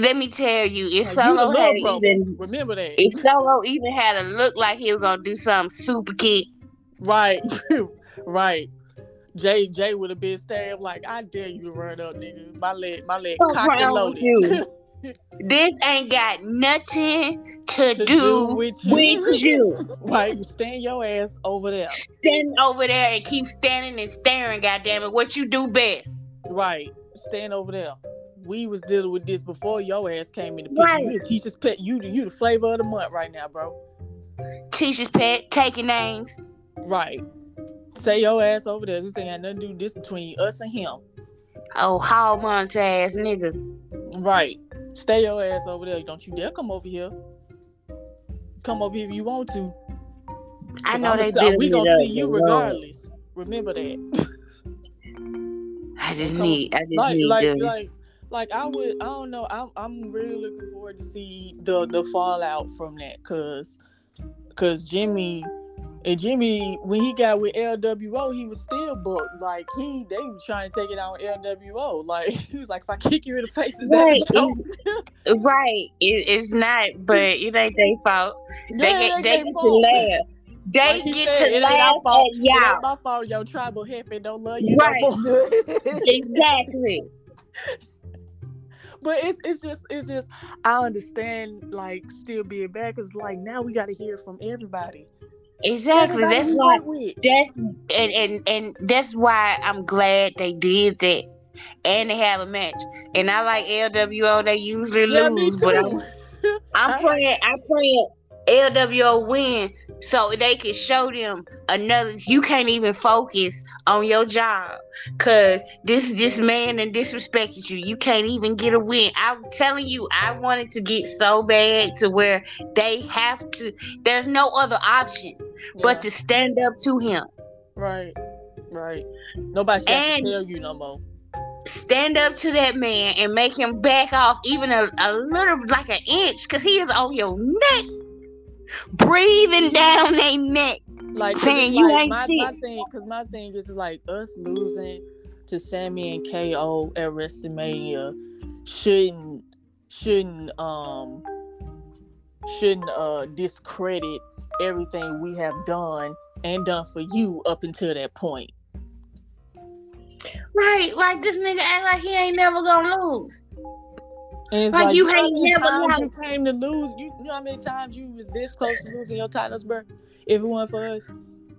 let 0.00 0.16
me 0.16 0.28
tell 0.28 0.66
you, 0.66 0.86
if 0.92 1.16
Like, 1.16 1.26
Solo 1.26 1.50
the 1.52 1.58
had 1.58 1.76
even 1.76 2.36
Remember 2.38 2.74
that. 2.76 3.00
if 3.02 3.12
Solo 3.14 3.64
even 3.64 3.90
had 3.92 4.16
a 4.24 4.28
look 4.28 4.54
like 4.56 4.78
he 4.78 4.92
was 4.92 5.00
gonna 5.02 5.22
do 5.22 5.34
something 5.34 5.70
super 5.70 6.12
kick, 6.14 6.44
Right. 7.00 7.40
right. 8.26 8.70
Jay 9.34 9.66
Jay 9.68 9.94
would 9.94 10.10
have 10.10 10.20
been 10.20 10.38
stabbed 10.38 10.80
like 10.80 11.02
I 11.08 11.22
dare 11.22 11.48
you 11.48 11.62
to 11.62 11.70
run 11.72 12.00
up, 12.00 12.14
nigga. 12.14 12.54
My 12.58 12.72
leg, 12.72 13.04
my 13.06 13.18
leg 13.18 13.36
What's 13.38 13.54
cocked 13.54 13.80
and 13.80 13.92
loaded. 13.92 14.66
this 15.40 15.78
ain't 15.84 16.10
got 16.10 16.42
nothing 16.42 17.62
to, 17.68 17.94
To 17.94 18.04
do, 18.04 18.46
with 18.54 18.74
with 18.86 19.42
you. 19.42 19.76
you. 19.78 19.96
right, 20.00 20.36
you 20.36 20.44
stand 20.44 20.82
your 20.82 21.04
ass 21.04 21.36
over 21.44 21.70
there. 21.70 21.86
Stand 21.88 22.54
over 22.60 22.86
there 22.86 23.10
and 23.10 23.24
keep 23.24 23.46
standing 23.46 24.00
and 24.00 24.10
staring, 24.10 24.60
goddamn 24.60 25.02
it. 25.02 25.12
What 25.12 25.36
you 25.36 25.48
do 25.48 25.68
best. 25.68 26.16
Right. 26.48 26.90
Stand 27.14 27.52
over 27.52 27.72
there. 27.72 27.94
We 28.44 28.66
was 28.66 28.80
dealing 28.82 29.10
with 29.10 29.26
this 29.26 29.42
before 29.42 29.80
your 29.80 30.10
ass 30.10 30.30
came 30.30 30.58
in 30.58 30.64
the 30.64 30.70
picture. 30.70 30.82
Right. 30.82 31.04
You 31.04 31.18
the 31.18 31.24
teacher's 31.24 31.56
pet. 31.56 31.78
You 31.80 32.00
the 32.00 32.08
you 32.08 32.24
the 32.24 32.30
flavor 32.30 32.72
of 32.72 32.78
the 32.78 32.84
month 32.84 33.12
right 33.12 33.30
now, 33.30 33.48
bro. 33.48 33.76
Teacher's 34.72 35.08
pet, 35.08 35.50
taking 35.50 35.86
names. 35.86 36.38
Right. 36.78 37.20
Say 37.94 38.20
your 38.20 38.42
ass 38.42 38.66
over 38.66 38.86
there. 38.86 39.00
This 39.02 39.16
ain't 39.18 39.28
got 39.28 39.40
nothing 39.40 39.60
to 39.60 39.66
do 39.66 39.68
with 39.70 39.78
this 39.80 39.92
between 39.92 40.38
us 40.38 40.60
and 40.60 40.72
him. 40.72 40.98
Oh, 41.76 41.98
hall 41.98 42.38
monster 42.38 42.78
ass 42.78 43.16
nigga. 43.16 43.52
Right. 44.16 44.58
Stay 44.98 45.22
your 45.22 45.42
ass 45.44 45.62
over 45.68 45.84
there. 45.86 46.02
Don't 46.02 46.26
you 46.26 46.34
dare 46.34 46.50
come 46.50 46.72
over 46.72 46.88
here. 46.88 47.12
Come 48.64 48.82
over 48.82 48.96
here 48.96 49.06
if 49.08 49.14
you 49.14 49.22
want 49.22 49.48
to. 49.50 49.72
I 50.84 50.98
know 50.98 51.12
I'ma 51.12 51.22
they 51.22 51.30
building 51.30 51.58
We 51.58 51.70
gonna 51.70 51.88
up, 51.88 52.00
see 52.00 52.06
you 52.06 52.28
regardless. 52.28 53.10
Remember 53.36 53.72
that. 53.74 54.28
I 56.00 56.14
just 56.14 56.32
Come- 56.32 56.42
need, 56.42 56.74
I 56.74 56.80
just 56.80 56.96
like 56.96 57.16
need 57.16 57.26
like 57.26 57.42
to. 57.42 57.54
like 57.54 57.90
like 58.30 58.50
I 58.50 58.66
would 58.66 58.96
I 59.00 59.04
don't 59.04 59.30
know 59.30 59.46
I'm 59.48 59.70
I'm 59.76 60.10
really 60.10 60.34
looking 60.34 60.72
forward 60.72 60.98
to 60.98 61.04
see 61.04 61.54
the 61.62 61.86
the 61.86 62.02
fallout 62.12 62.68
from 62.76 62.94
that 62.94 63.22
cuz 63.22 63.78
cuz 64.56 64.88
Jimmy 64.88 65.44
and 66.08 66.18
Jimmy 66.18 66.78
when 66.82 67.02
he 67.02 67.12
got 67.12 67.38
with 67.38 67.54
LWO 67.54 68.34
he 68.34 68.46
was 68.46 68.60
still 68.60 68.96
booked 68.96 69.34
like 69.40 69.66
he 69.76 70.06
they 70.08 70.16
was 70.16 70.42
trying 70.44 70.70
to 70.70 70.80
take 70.80 70.90
it 70.90 70.98
out 70.98 71.22
on 71.22 71.42
LWO 71.42 72.04
like 72.06 72.28
he 72.30 72.58
was 72.58 72.70
like 72.70 72.82
if 72.82 72.90
I 72.90 72.96
kick 72.96 73.26
you 73.26 73.36
in 73.36 73.42
the 73.42 73.48
face 73.48 73.78
is 73.78 73.90
Right, 73.90 74.22
joke? 74.32 74.58
Right, 75.36 75.86
it, 76.00 76.24
it's 76.28 76.54
not, 76.54 76.88
but 77.04 77.18
it 77.18 77.54
ain't 77.54 77.76
their 77.76 77.96
fault. 78.02 78.36
They 78.70 78.76
Yeah, 78.78 78.98
they 78.98 79.22
they 79.22 79.44
get 79.44 79.60
to 79.60 79.68
laugh. 79.70 80.26
They 80.66 81.02
Like 81.02 81.04
get 81.12 81.28
said, 81.28 81.48
to 81.50 81.60
laugh 81.60 81.96
at 82.06 82.26
It 82.42 82.62
ain't 82.62 82.80
my 82.80 82.96
fault 83.02 83.26
your 83.28 83.44
tribal 83.44 83.84
heifer 83.84 84.18
don't 84.18 84.42
love 84.42 84.60
you 84.60 84.76
Right. 84.78 85.04
no. 85.24 85.48
Exactly. 86.06 87.02
But 89.00 89.18
it's 89.22 89.38
it's 89.44 89.60
just 89.60 89.82
it's 89.90 90.08
just 90.08 90.26
I 90.64 90.84
understand 90.84 91.62
like 91.72 92.04
still 92.10 92.42
being 92.42 92.68
bad 92.72 92.96
because 92.96 93.14
like 93.14 93.38
now 93.38 93.62
we 93.62 93.72
got 93.72 93.86
to 93.86 93.94
hear 93.94 94.18
from 94.18 94.38
everybody. 94.42 95.06
Exactly. 95.64 96.22
Everybody 96.22 96.34
That's 96.34 96.50
why. 96.50 96.78
with. 96.84 97.14
That's 97.22 97.58
and, 97.58 98.12
and 98.12 98.42
and 98.48 98.76
that's 98.80 99.14
why 99.14 99.56
I'm 99.62 99.84
glad 99.84 100.34
they 100.36 100.52
did 100.52 100.98
that, 101.00 101.24
and 101.84 102.10
they 102.10 102.16
have 102.16 102.40
a 102.40 102.46
match. 102.46 102.74
And 103.14 103.30
I 103.30 103.42
like 103.42 103.64
LWO. 103.64 104.44
They 104.44 104.56
usually 104.56 105.06
Yeah, 105.06 105.28
lose, 105.28 105.56
but 105.60 105.76
I'm. 105.76 105.96
I'm 106.74 106.90
I- 106.92 107.00
praying. 107.02 107.36
I'm 107.42 107.58
praying 107.70 108.08
LWO 108.48 109.26
win 109.26 109.70
so 110.00 110.30
they 110.38 110.56
can 110.56 110.72
show 110.74 111.10
them 111.10 111.44
another. 111.68 112.12
You 112.26 112.40
can't 112.40 112.68
even 112.68 112.92
focus 112.92 113.62
on 113.86 114.04
your 114.04 114.24
job 114.24 114.72
because 115.16 115.62
this 115.84 116.12
this 116.14 116.38
man 116.38 116.78
and 116.78 116.94
disrespected 116.94 117.68
you. 117.70 117.78
You 117.78 117.96
can't 117.96 118.26
even 118.26 118.54
get 118.56 118.74
a 118.74 118.80
win. 118.80 119.10
I'm 119.16 119.42
telling 119.52 119.86
you, 119.86 120.08
I 120.12 120.32
wanted 120.38 120.70
to 120.72 120.80
get 120.80 121.06
so 121.18 121.42
bad 121.42 121.96
to 121.96 122.10
where 122.10 122.44
they 122.74 123.02
have 123.02 123.48
to. 123.52 123.72
There's 124.02 124.28
no 124.28 124.50
other 124.56 124.78
option 124.86 125.32
Yeah, 125.38 125.80
but 125.82 126.00
to 126.02 126.10
stand 126.10 126.58
up 126.66 126.74
to 126.84 126.98
him. 126.98 127.24
right, 127.74 128.12
right. 128.70 129.04
Nobody 129.36 129.80
should 129.80 129.88
have 129.90 130.16
And- 130.18 130.26
to 130.26 130.32
tell 130.32 130.42
you 130.44 130.60
no 130.60 130.74
more. 130.74 131.00
Stand 131.66 132.16
up 132.16 132.32
to 132.36 132.52
that 132.52 132.76
man 132.76 133.12
and 133.18 133.34
make 133.34 133.58
him 133.58 133.80
back 133.82 134.12
off 134.14 134.38
even 134.46 134.72
a, 134.72 134.88
a 135.00 135.12
little 135.12 135.58
like 135.68 135.90
an 135.90 135.98
inch 136.06 136.44
because 136.48 136.62
he 136.62 136.80
is 136.80 136.90
on 136.90 137.12
your 137.12 137.36
neck, 137.38 137.84
breathing 138.92 139.72
down 139.72 140.12
their 140.12 140.38
neck. 140.38 140.78
like 141.12 141.36
saying 141.36 141.72
you 141.72 141.90
like 141.90 142.02
ain't 142.02 142.10
my, 142.10 142.26
shit. 142.26 142.36
my 142.38 142.52
thing, 142.60 142.84
because 142.90 143.06
my 143.06 143.24
thing 143.24 143.54
is 143.54 143.68
like 143.68 144.00
us 144.08 144.32
losing 144.36 145.02
to 145.46 145.58
Sami 145.58 146.16
and 146.16 146.26
KO 146.30 146.92
at 146.96 147.10
WrestleMania 147.10 148.14
shouldn't 148.64 149.44
shouldn't 149.88 150.50
um 150.58 151.22
shouldn't 152.58 152.88
uh 152.90 153.26
discredit 153.34 154.20
everything 154.60 155.20
we 155.20 155.34
have 155.36 155.54
done 155.66 156.14
and 156.44 156.64
done 156.64 156.84
for 156.84 157.00
you 157.00 157.42
up 157.46 157.64
until 157.64 157.94
that 157.94 158.14
point. 158.14 158.50
Right, 160.54 160.92
like 160.96 161.22
this 161.22 161.38
nigga 161.38 161.60
act 161.60 161.84
like 161.84 162.02
he 162.02 162.14
ain't 162.14 162.36
never 162.36 162.62
gonna 162.62 162.96
lose. 162.96 163.44
It's 164.50 164.72
Like, 164.72 164.94
you 164.94 165.08
ain't 165.08 165.34
many 165.34 165.50
never 165.50 165.64
times 165.64 166.00
you 166.00 166.10
came 166.22 166.44
to 166.46 166.52
lose. 166.52 166.92
You, 166.96 167.12
you 167.18 167.24
know 167.24 167.34
how 167.34 167.42
many 167.42 167.58
times 167.58 167.96
you 167.96 168.08
was 168.08 168.28
this 168.28 168.54
close 168.54 168.82
to 168.84 168.90
losing 168.90 169.18
your 169.18 169.28
titles, 169.28 169.62
bro? 169.62 169.82
If 170.26 170.40
it 170.40 170.42
wasn't 170.42 170.70
for 170.70 170.88
us. 170.88 171.08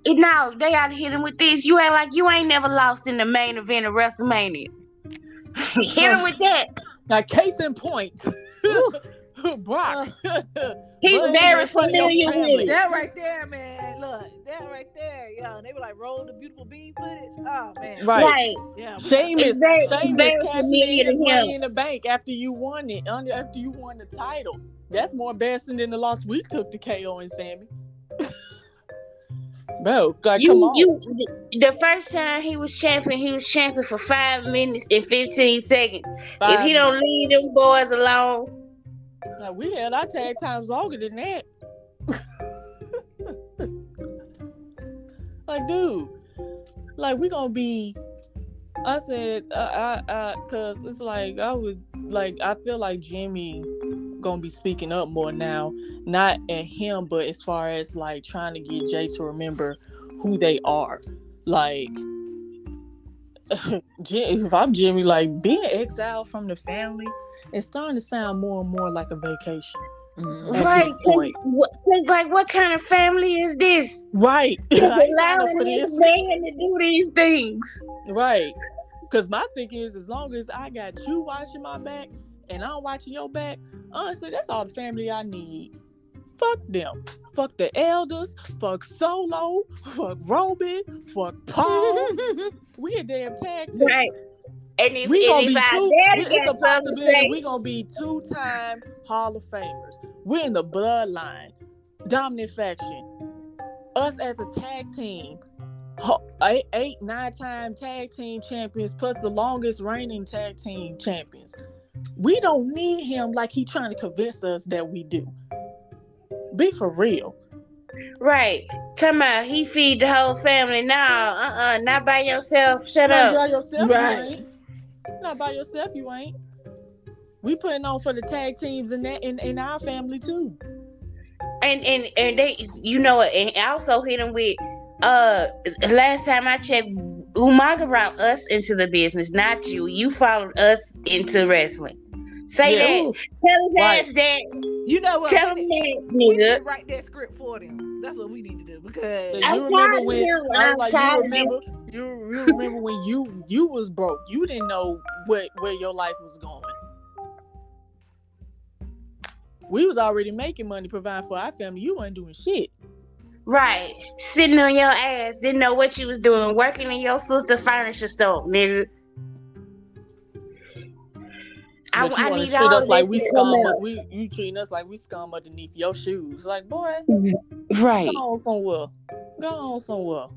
And 0.06 0.20
now 0.20 0.52
they 0.52 0.72
to 0.72 0.95
hit 0.95 1.11
him 1.11 1.22
with 1.22 1.38
this. 1.38 1.66
You 1.66 1.80
ain't 1.80 1.94
like 1.94 2.10
you 2.14 2.30
ain't 2.30 2.48
never 2.48 2.68
lost 2.68 3.06
in 3.06 3.18
the 3.18 3.26
main 3.26 3.57
event 3.57 3.86
of 3.86 3.94
WrestleMania. 3.94 4.72
hit 5.56 6.11
him 6.11 6.24
with 6.24 6.38
that. 6.40 6.68
Now, 7.10 7.22
case 7.22 7.60
in 7.60 7.74
point, 7.74 8.14
Brock. 9.60 10.10
Uh, 10.26 10.41
he's 11.02 11.22
very 11.40 11.61
in 11.61 11.68
front 11.68 11.95
of 11.95 12.11
your 12.11 12.32
familiar 12.32 12.56
with 12.57 12.61
it. 12.64 12.68
that 12.68 12.91
right 12.91 13.14
there, 13.16 13.45
man. 13.45 14.02
Look, 14.02 14.45
that 14.45 14.70
right 14.72 14.88
there, 14.95 15.30
yo. 15.38 15.57
And 15.57 15.66
they 15.66 15.74
were 15.74 15.80
like, 15.80 15.98
roll 15.98 16.26
the 16.26 16.34
beautiful 16.34 16.66
bean 16.66 16.94
footage. 16.98 17.30
Oh 17.40 17.74
man, 17.80 18.06
Right. 18.06 18.24
Right. 18.26 18.56
Yeah. 18.78 18.98
Sheamus, 18.98 19.44
It's 19.45 19.57
very- 19.60 19.84
it's 19.84 19.94
Sheamus 20.02 20.18
very 20.24 20.41
cashing 20.45 20.74
in 20.74 21.06
his 21.07 21.20
money 21.20 21.53
in 21.56 21.61
the 21.61 21.70
bank 21.70 22.06
after 22.06 22.32
you 22.32 22.52
won 22.52 22.90
it, 22.90 23.07
under 23.07 23.32
after 23.34 23.60
you 23.60 23.72
won 23.72 23.98
the 23.99 24.06
title. 24.06 24.60
That's 24.91 25.14
more 25.14 25.32
embarrassing 25.32 25.78
than 25.78 25.90
the 25.91 25.98
loss 25.98 26.26
we 26.26 26.41
took 26.44 26.72
to 26.72 26.78
KO 26.78 27.20
and 27.20 27.32
Sami. 27.32 27.68
Bro, 29.84 30.16
like 30.26 30.41
come 30.45 30.57
You, 30.57 30.64
on. 30.64 30.76
you, 30.76 31.60
the 31.61 31.72
first 31.80 32.11
time 32.11 32.41
he 32.41 32.57
was 32.57 32.78
champion, 32.78 33.18
he 33.20 33.32
was 33.32 33.48
champion 33.48 33.84
for 33.84 33.98
five 33.98 34.44
minutes 34.45 34.86
and 34.91 35.06
fifteen 35.06 35.61
seconds. 35.61 36.02
if 36.07 36.38
Five 36.40 36.61
he 36.66 36.74
don't 36.74 36.99
leave 36.99 37.30
them 37.30 37.53
boys 37.53 37.90
alone, 37.91 38.59
Now, 39.40 39.52
we 39.52 39.74
had 39.74 39.94
our 39.94 40.06
tag 40.06 40.36
times 40.40 40.70
longer 40.70 40.98
than 40.98 41.16
that. 41.16 41.46
like, 45.48 45.68
dude, 45.68 46.10
like 46.96 47.18
we 47.18 47.30
gonna 47.30 47.50
be. 47.50 47.96
I 48.86 49.00
said, 49.00 49.44
uh, 49.52 50.02
I, 50.08 50.14
I, 50.14 50.36
cause 50.50 50.78
it's 50.86 51.02
like 51.02 51.38
I 51.40 51.52
would 51.52 51.84
like 51.98 52.38
I 52.41 52.56
feel 52.56 52.78
like 52.78 53.02
Jimmy 53.02 53.64
gonna 54.22 54.41
be 54.41 54.50
speaking 54.50 54.91
up 54.91 55.10
more 55.10 55.32
now, 55.32 55.74
not 56.06 56.40
at 56.50 56.66
him, 56.66 57.06
but 57.06 57.28
as 57.28 57.44
far 57.44 57.70
as 57.70 57.96
like 57.96 58.24
trying 58.24 58.54
to 58.54 58.60
get 58.60 58.90
Jay 58.90 59.08
to 59.08 59.24
remember 59.24 59.78
who 60.22 60.38
they 60.38 60.60
are. 60.64 61.02
Like, 61.46 61.90
if 64.10 64.54
I'm 64.54 64.74
Jimmy, 64.74 65.04
like 65.04 65.42
being 65.42 65.68
exiled 65.72 66.30
from 66.30 66.48
the 66.48 66.56
family, 66.56 67.08
it's 67.54 67.68
starting 67.68 67.96
to 67.96 68.02
sound 68.02 68.40
more 68.40 68.62
and 68.62 68.70
more 68.70 68.92
like 68.92 69.08
a 69.12 69.16
vacation. 69.16 69.82
Mhm. 70.18 70.64
Right? 70.64 70.92
point. 71.06 71.34
What, 71.44 71.70
like, 72.08 72.30
what 72.30 72.50
kind 72.50 72.74
of 72.74 72.82
family 72.82 73.42
is 73.42 73.56
this? 73.56 74.08
Right. 74.14 74.60
I 74.72 74.76
ain't 74.76 75.14
signed 75.18 75.42
up 75.42 75.50
allowing 75.50 75.58
this 75.60 75.90
this. 75.90 75.92
man 76.00 76.44
to 76.44 76.52
do 76.52 76.78
these 76.80 77.10
things. 77.12 77.84
Right. 78.10 78.54
Because 79.02 79.30
my 79.30 79.46
thing 79.56 79.74
is, 79.74 79.96
as 79.96 80.08
long 80.08 80.36
as 80.36 80.50
I 80.50 80.70
got 80.70 80.94
you 81.08 81.22
watching 81.22 81.62
my 81.62 81.78
back 81.78 82.10
and 82.50 82.64
I'm 82.64 82.84
watching 82.84 83.14
your 83.14 83.30
back, 83.30 83.58
honestly, 83.92 84.30
that's 84.30 84.50
all 84.50 84.66
the 84.66 84.74
family 84.74 85.10
I 85.10 85.24
need. 85.24 85.80
Fuck 86.38 86.60
them. 86.70 87.04
Fuck 87.34 87.58
the 87.58 87.76
elders. 87.78 88.36
Fuck 88.60 88.84
Solo. 88.84 89.64
Fuck 89.84 90.18
Roman. 90.26 90.82
Fuck 91.14 91.36
Paul. 91.48 92.10
we 92.80 92.96
a 92.96 93.04
damn 93.04 93.36
tag 93.38 93.72
team. 93.72 93.86
Right. 93.86 94.10
And 94.80 94.96
if, 94.96 95.10
We 95.10 95.28
gonna 95.28 95.46
be 95.46 95.54
two. 95.54 95.92
daddy 96.06 96.38
a 96.38 96.46
possibility 96.46 97.14
say, 97.14 97.28
we 97.30 97.42
gonna 97.42 97.62
be 97.62 97.84
two-time 97.84 98.82
Hall 99.06 99.36
of 99.36 99.44
Famers. 99.44 99.96
We're 100.24 100.46
in 100.46 100.54
the 100.54 100.64
bloodline, 100.64 101.52
dominant 102.08 102.52
faction. 102.52 103.36
Us 103.96 104.18
as 104.20 104.40
a 104.40 104.46
tag 104.58 104.86
team, 104.96 105.38
eight, 106.44 106.64
eight 106.74 107.02
nine-time 107.02 107.76
tag 107.76 108.12
team 108.12 108.42
champions, 108.42 108.94
plus 108.94 109.18
the 109.22 109.30
longest 109.30 109.82
reigning 109.82 110.24
tag 110.24 110.56
team 110.56 110.98
champions. 110.98 111.54
We 112.16 112.40
don't 112.40 112.70
need 112.70 113.04
him 113.04 113.34
like 113.34 113.52
he 113.52 113.66
trying 113.66 113.92
to 113.94 114.00
convince 114.00 114.44
us 114.46 114.64
that 114.66 114.88
we 114.88 115.04
do. 115.04 115.28
Be 116.56 116.72
for 116.72 116.90
real. 116.90 117.36
Right? 118.20 118.61
Talking 118.98 119.18
about 119.18 119.45
he 119.45 119.66
feed 119.66 119.99
the 120.02 120.14
whole 120.14 120.36
family. 120.36 120.82
No, 120.84 120.95
uh, 120.95 121.52
uh 121.57 121.78
not 121.82 122.06
by 122.06 122.20
yourself. 122.22 122.88
Shut 122.88 123.10
Not 123.10 123.20
up. 123.20 123.36
by 123.36 123.45
yourself, 123.48 123.90
Right. 123.90 124.18
you 124.32 124.36
ain't. 124.38 124.48
Not 125.22 125.38
by 125.38 125.52
yourself, 125.52 125.91
you 125.95 126.11
ain't. 126.11 126.36
We 127.41 127.56
putting 127.56 127.86
on 127.86 127.99
for 128.02 128.14
the 128.14 128.22
tag 128.22 128.57
teams 128.57 128.91
in 128.91 129.02
that 129.03 129.24
in, 129.24 129.40
in 129.40 129.57
our 129.60 129.80
family 129.80 130.20
too. 130.20 130.57
and 131.64 131.84
and 131.86 132.07
and 132.18 132.38
they 132.38 132.57
you 132.82 132.99
know 132.99 133.18
what 133.18 133.34
and 133.34 133.52
also 133.57 134.02
hit 134.02 134.20
him 134.20 134.34
with 134.34 134.56
uh 135.03 135.48
last 135.90 136.26
time 136.26 136.48
i 136.48 136.57
checked 136.57 136.90
umaga 137.36 137.88
brought 137.88 138.20
us 138.20 138.45
into 138.52 138.76
the 138.76 138.88
business 138.88 139.32
not 139.32 139.66
you 139.68 139.86
you 139.88 140.11
followed 140.11 140.57
us 140.60 140.94
into 141.06 141.48
wrestling 141.48 141.98
say 142.50 142.76
Yeah. 142.76 142.88
that 142.88 143.06
Ooh, 143.06 143.14
tell 143.46 143.70
his 143.70 143.74
Right. 143.78 144.00
ass 144.00 144.14
that 144.14 144.42
you 144.88 145.00
know 145.02 145.20
what? 145.20 145.30
tell 145.30 145.54
we 145.56 145.62
him 145.62 145.68
need, 145.70 145.98
that 146.08 146.14
we 146.16 146.38
need 146.38 146.56
to 146.58 146.64
write 146.64 146.88
that 146.88 147.06
script 147.06 147.36
for 147.38 147.60
them. 147.60 148.02
That's 148.02 148.18
what 148.18 148.30
we 148.30 148.42
need 148.42 148.58
to 148.60 148.66
do 148.66 148.82
because 148.82 149.36
You 149.36 149.46
I'm 149.46 149.64
remember 149.64 150.02
when 150.02 150.18
him. 150.24 150.38
I 150.56 150.66
I'm 150.66 150.78
was 150.78 150.92
like, 150.92 150.94
you 150.94 151.22
remember 151.22 151.60
you, 151.92 152.34
you 152.36 152.42
remember 152.48 152.82
when 152.82 153.04
you 153.04 153.44
you 153.48 153.68
was 153.68 153.90
broke. 153.90 154.20
You 154.30 154.48
didn't 154.48 154.68
know 154.68 155.00
what 155.28 155.50
where 155.60 155.74
your 155.74 155.94
life 155.94 156.16
was 156.22 156.38
going. 156.38 156.64
We 159.70 159.86
was 159.86 160.00
already 160.00 160.32
making 160.32 160.68
money 160.68 160.88
providing 160.88 161.28
for 161.30 161.38
our 161.38 161.52
family. 161.52 161.82
You 161.82 161.98
weren't 161.98 162.16
doing 162.16 162.34
shit. 162.34 162.72
right 163.46 163.94
sitting 164.18 164.60
on 164.60 164.74
your 164.76 164.90
ass 164.90 165.40
didn't 165.40 165.60
know 165.60 165.74
what 165.74 165.98
you 165.98 166.08
was 166.08 166.20
doing 166.20 166.56
working 166.56 166.92
in 166.92 167.00
your 167.00 167.18
sister 167.20 167.58
furniture 167.58 168.08
store 168.08 168.46
nigga 168.48 168.86
I, 171.94 172.07
I 172.07 172.30
need 172.32 172.49
treat 172.49 172.56
all 172.56 172.76
us 172.76 172.88
like 172.88 173.07
we 173.07 173.20
scum. 173.20 173.64
but 173.64 173.82
We 173.82 174.06
you 174.11 174.30
treating 174.30 174.57
us 174.57 174.72
like 174.72 174.88
we 174.88 174.98
scum 174.98 175.34
underneath 175.34 175.72
your 175.76 175.94
shoes. 175.94 176.45
Like 176.45 176.68
boy, 176.68 176.94
mm-hmm. 177.10 177.84
right 177.84 178.10
go 178.14 178.34
on 178.34 178.44
somewhere. 178.44 178.88
Go 179.41 179.48
on 179.48 179.80
somewhere. 179.80 180.28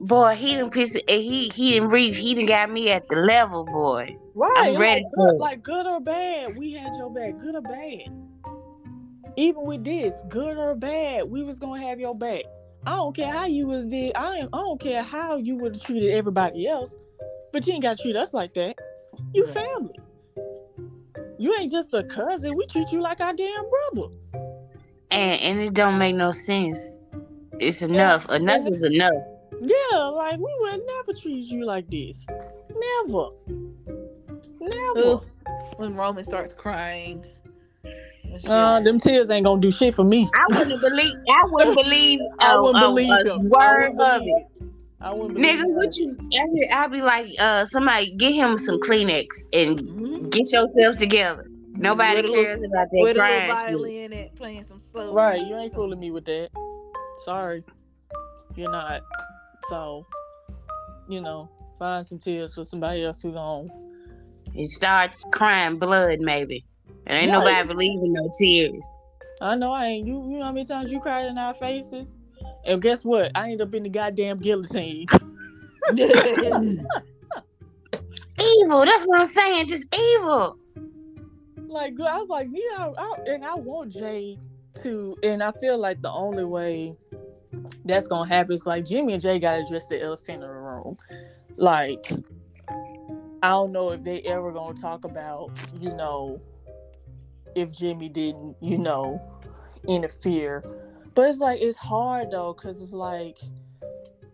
boy 0.00 0.34
he 0.34 0.56
done 0.56 0.70
pissed 0.70 0.98
he 1.08 1.48
he 1.48 1.72
didn't 1.72 1.88
reach 1.90 2.16
he 2.16 2.34
didn't 2.34 2.48
got 2.48 2.70
me 2.70 2.90
at 2.90 3.08
the 3.08 3.16
level 3.16 3.64
boy 3.64 4.16
Right. 4.34 4.52
I'm 4.56 4.74
like, 4.74 4.80
ready 4.80 5.06
for 5.14 5.30
good, 5.32 5.38
like 5.38 5.62
good 5.62 5.86
or 5.86 6.00
bad, 6.00 6.56
we 6.56 6.72
had 6.72 6.94
your 6.96 7.10
back. 7.10 7.38
Good 7.38 7.54
or 7.54 7.60
bad. 7.60 8.00
Even 9.36 9.64
with 9.64 9.84
this, 9.84 10.14
good 10.28 10.56
or 10.56 10.74
bad, 10.74 11.24
we 11.24 11.42
was 11.42 11.58
gonna 11.58 11.80
have 11.80 12.00
your 12.00 12.14
back. 12.14 12.44
I 12.86 12.96
don't 12.96 13.14
care 13.14 13.30
how 13.30 13.46
you 13.46 13.66
was 13.66 13.86
did. 13.86 14.12
I 14.16 14.40
I 14.40 14.46
don't 14.46 14.80
care 14.80 15.02
how 15.02 15.36
you 15.36 15.56
would 15.56 15.74
have 15.74 15.84
treated 15.84 16.12
everybody 16.12 16.66
else, 16.66 16.96
but 17.52 17.66
you 17.66 17.74
ain't 17.74 17.82
gotta 17.82 18.00
treat 18.00 18.16
us 18.16 18.32
like 18.32 18.54
that. 18.54 18.76
You 19.34 19.44
Right. 19.46 19.54
family. 19.54 19.98
You 21.38 21.54
ain't 21.58 21.70
just 21.72 21.92
a 21.94 22.02
cousin. 22.04 22.54
We 22.56 22.66
treat 22.66 22.90
you 22.92 23.00
like 23.00 23.20
our 23.20 23.32
damn 23.32 23.64
brother. 23.68 24.08
and 25.10 25.40
and 25.42 25.60
it 25.60 25.74
don't 25.74 25.98
make 25.98 26.14
no 26.16 26.32
sense. 26.32 26.98
It's 27.58 27.82
enough. 27.82 28.30
Enough 28.30 28.66
is 28.68 28.82
enough. 28.82 29.12
Yeah, 29.60 29.98
like 29.98 30.38
we 30.38 30.50
would 30.60 30.80
never 30.86 31.12
treat 31.12 31.46
you 31.48 31.64
like 31.66 31.88
this. 31.90 32.26
Never. 32.70 33.28
Never. 34.60 35.00
Ooh, 35.00 35.22
when 35.76 35.94
Roman 35.94 36.24
starts 36.24 36.52
crying. 36.52 37.24
and. 37.84 38.48
Uh, 38.48 38.80
them 38.80 38.98
tears 38.98 39.28
ain't 39.30 39.44
gonna 39.44 39.60
do 39.60 39.70
shit 39.70 39.94
for 39.94 40.04
me. 40.04 40.28
I 40.34 40.46
wouldn't 40.58 40.80
believe. 40.80 41.14
I 41.28 41.44
wouldn't 41.50 41.76
believe. 41.84 42.20
I 42.40 42.54
a- 42.54 42.62
wouldn't 42.62 42.82
a- 42.82 42.88
believe 42.88 43.10
a 43.10 43.34
him. 43.34 43.40
I 43.40 43.44
Word 43.44 43.92
wouldn't 43.94 44.00
of 44.00 44.18
believe 44.20 44.36
it, 44.36 44.40
it. 44.40 44.46
I 45.02 45.12
wouldn't 45.12 45.38
nigga. 45.38 45.62
it. 45.64 45.70
What 45.70 45.96
you? 45.96 46.16
I 46.20 46.46
be, 46.46 46.68
I 46.72 46.86
be 46.88 47.02
like, 47.02 47.26
uh, 47.40 47.64
somebody 47.66 48.14
get 48.16 48.32
him 48.34 48.56
some 48.58 48.78
Kleenex 48.80 49.26
and 49.52 49.80
Mhm. 49.80 50.30
get 50.30 50.52
yourselves 50.52 50.98
together. 50.98 51.44
Nobody 51.74 52.16
With 52.22 52.26
a 52.26 52.28
little- 52.28 52.44
cares 52.44 52.62
about 52.62 52.90
that 52.90 52.98
with 53.00 53.16
a 53.16 53.20
little 53.20 53.38
shit. 53.40 53.48
violin 53.48 54.12
and 54.12 54.34
playing 54.36 54.64
some 54.64 54.78
slow. 54.78 55.12
Right, 55.12 55.40
you 55.40 55.56
ain't 55.56 55.72
fooling 55.74 55.98
me 55.98 56.10
with 56.10 56.24
that. 56.26 56.50
Sorry, 57.24 57.64
you're 58.56 58.70
not. 58.70 59.00
So, 59.68 60.06
you 61.08 61.20
know, 61.20 61.48
find 61.78 62.06
some 62.06 62.18
tears 62.18 62.54
for 62.54 62.64
somebody 62.64 63.04
else 63.04 63.20
who 63.22 63.32
gon' 63.32 63.70
It 64.54 64.68
starts 64.68 65.24
crying 65.32 65.78
blood, 65.78 66.18
maybe. 66.20 66.62
And 67.06 67.18
ain't 67.18 67.32
Right. 67.32 67.38
nobody 67.44 67.68
believing 67.68 68.12
no 68.12 68.28
tears. 68.38 68.86
I 69.40 69.56
know 69.56 69.72
I 69.72 69.86
ain't. 69.86 70.06
You, 70.06 70.22
you 70.30 70.38
know 70.38 70.44
how 70.44 70.52
many 70.52 70.66
times 70.66 70.92
you 70.92 71.00
cried 71.00 71.24
in 71.26 71.38
our 71.38 71.54
faces? 71.54 72.14
And 72.64 72.80
guess 72.80 73.04
what? 73.04 73.32
I 73.34 73.50
end 73.50 73.60
up 73.60 73.74
in 73.74 73.82
the 73.82 73.88
goddamn 73.88 74.38
guillotine. 74.38 75.06
Evil. 75.96 76.86
That's 78.84 79.04
what 79.04 79.20
I'm 79.20 79.26
saying. 79.26 79.66
Just 79.66 79.94
evil. 79.94 80.56
like, 81.66 81.94
I 82.00 82.18
was 82.18 82.28
like, 82.28 82.48
yeah, 82.52 82.92
I, 82.96 83.14
and 83.26 83.44
I 83.44 83.54
want 83.54 83.92
Jay 83.92 84.38
to, 84.82 85.16
and 85.22 85.42
I 85.42 85.52
feel 85.52 85.78
like 85.78 86.00
the 86.02 86.10
only 86.10 86.44
way 86.44 86.96
that's 87.84 88.06
gonna 88.06 88.28
happen 88.28 88.54
is 88.54 88.66
like 88.66 88.84
Jimmy 88.84 89.14
and 89.14 89.22
Jay 89.22 89.38
gotta 89.38 89.62
address 89.62 89.86
the 89.86 90.00
elephant 90.00 90.42
in 90.42 90.48
the 90.48 90.48
room. 90.48 90.96
Like, 91.56 92.10
I 93.42 93.48
don't 93.48 93.72
know 93.72 93.90
if 93.90 94.02
they 94.02 94.20
ever 94.22 94.52
gonna 94.52 94.80
talk 94.80 95.04
about, 95.04 95.50
you 95.78 95.94
know, 95.94 96.40
if 97.54 97.72
Jimmy 97.72 98.08
didn't, 98.08 98.56
you 98.60 98.78
know, 98.78 99.20
interfere. 99.86 100.62
But 101.14 101.28
it's 101.28 101.40
like 101.40 101.60
it's 101.60 101.78
hard 101.78 102.30
though, 102.30 102.54
cause 102.54 102.80
it's 102.80 102.92
like 102.92 103.38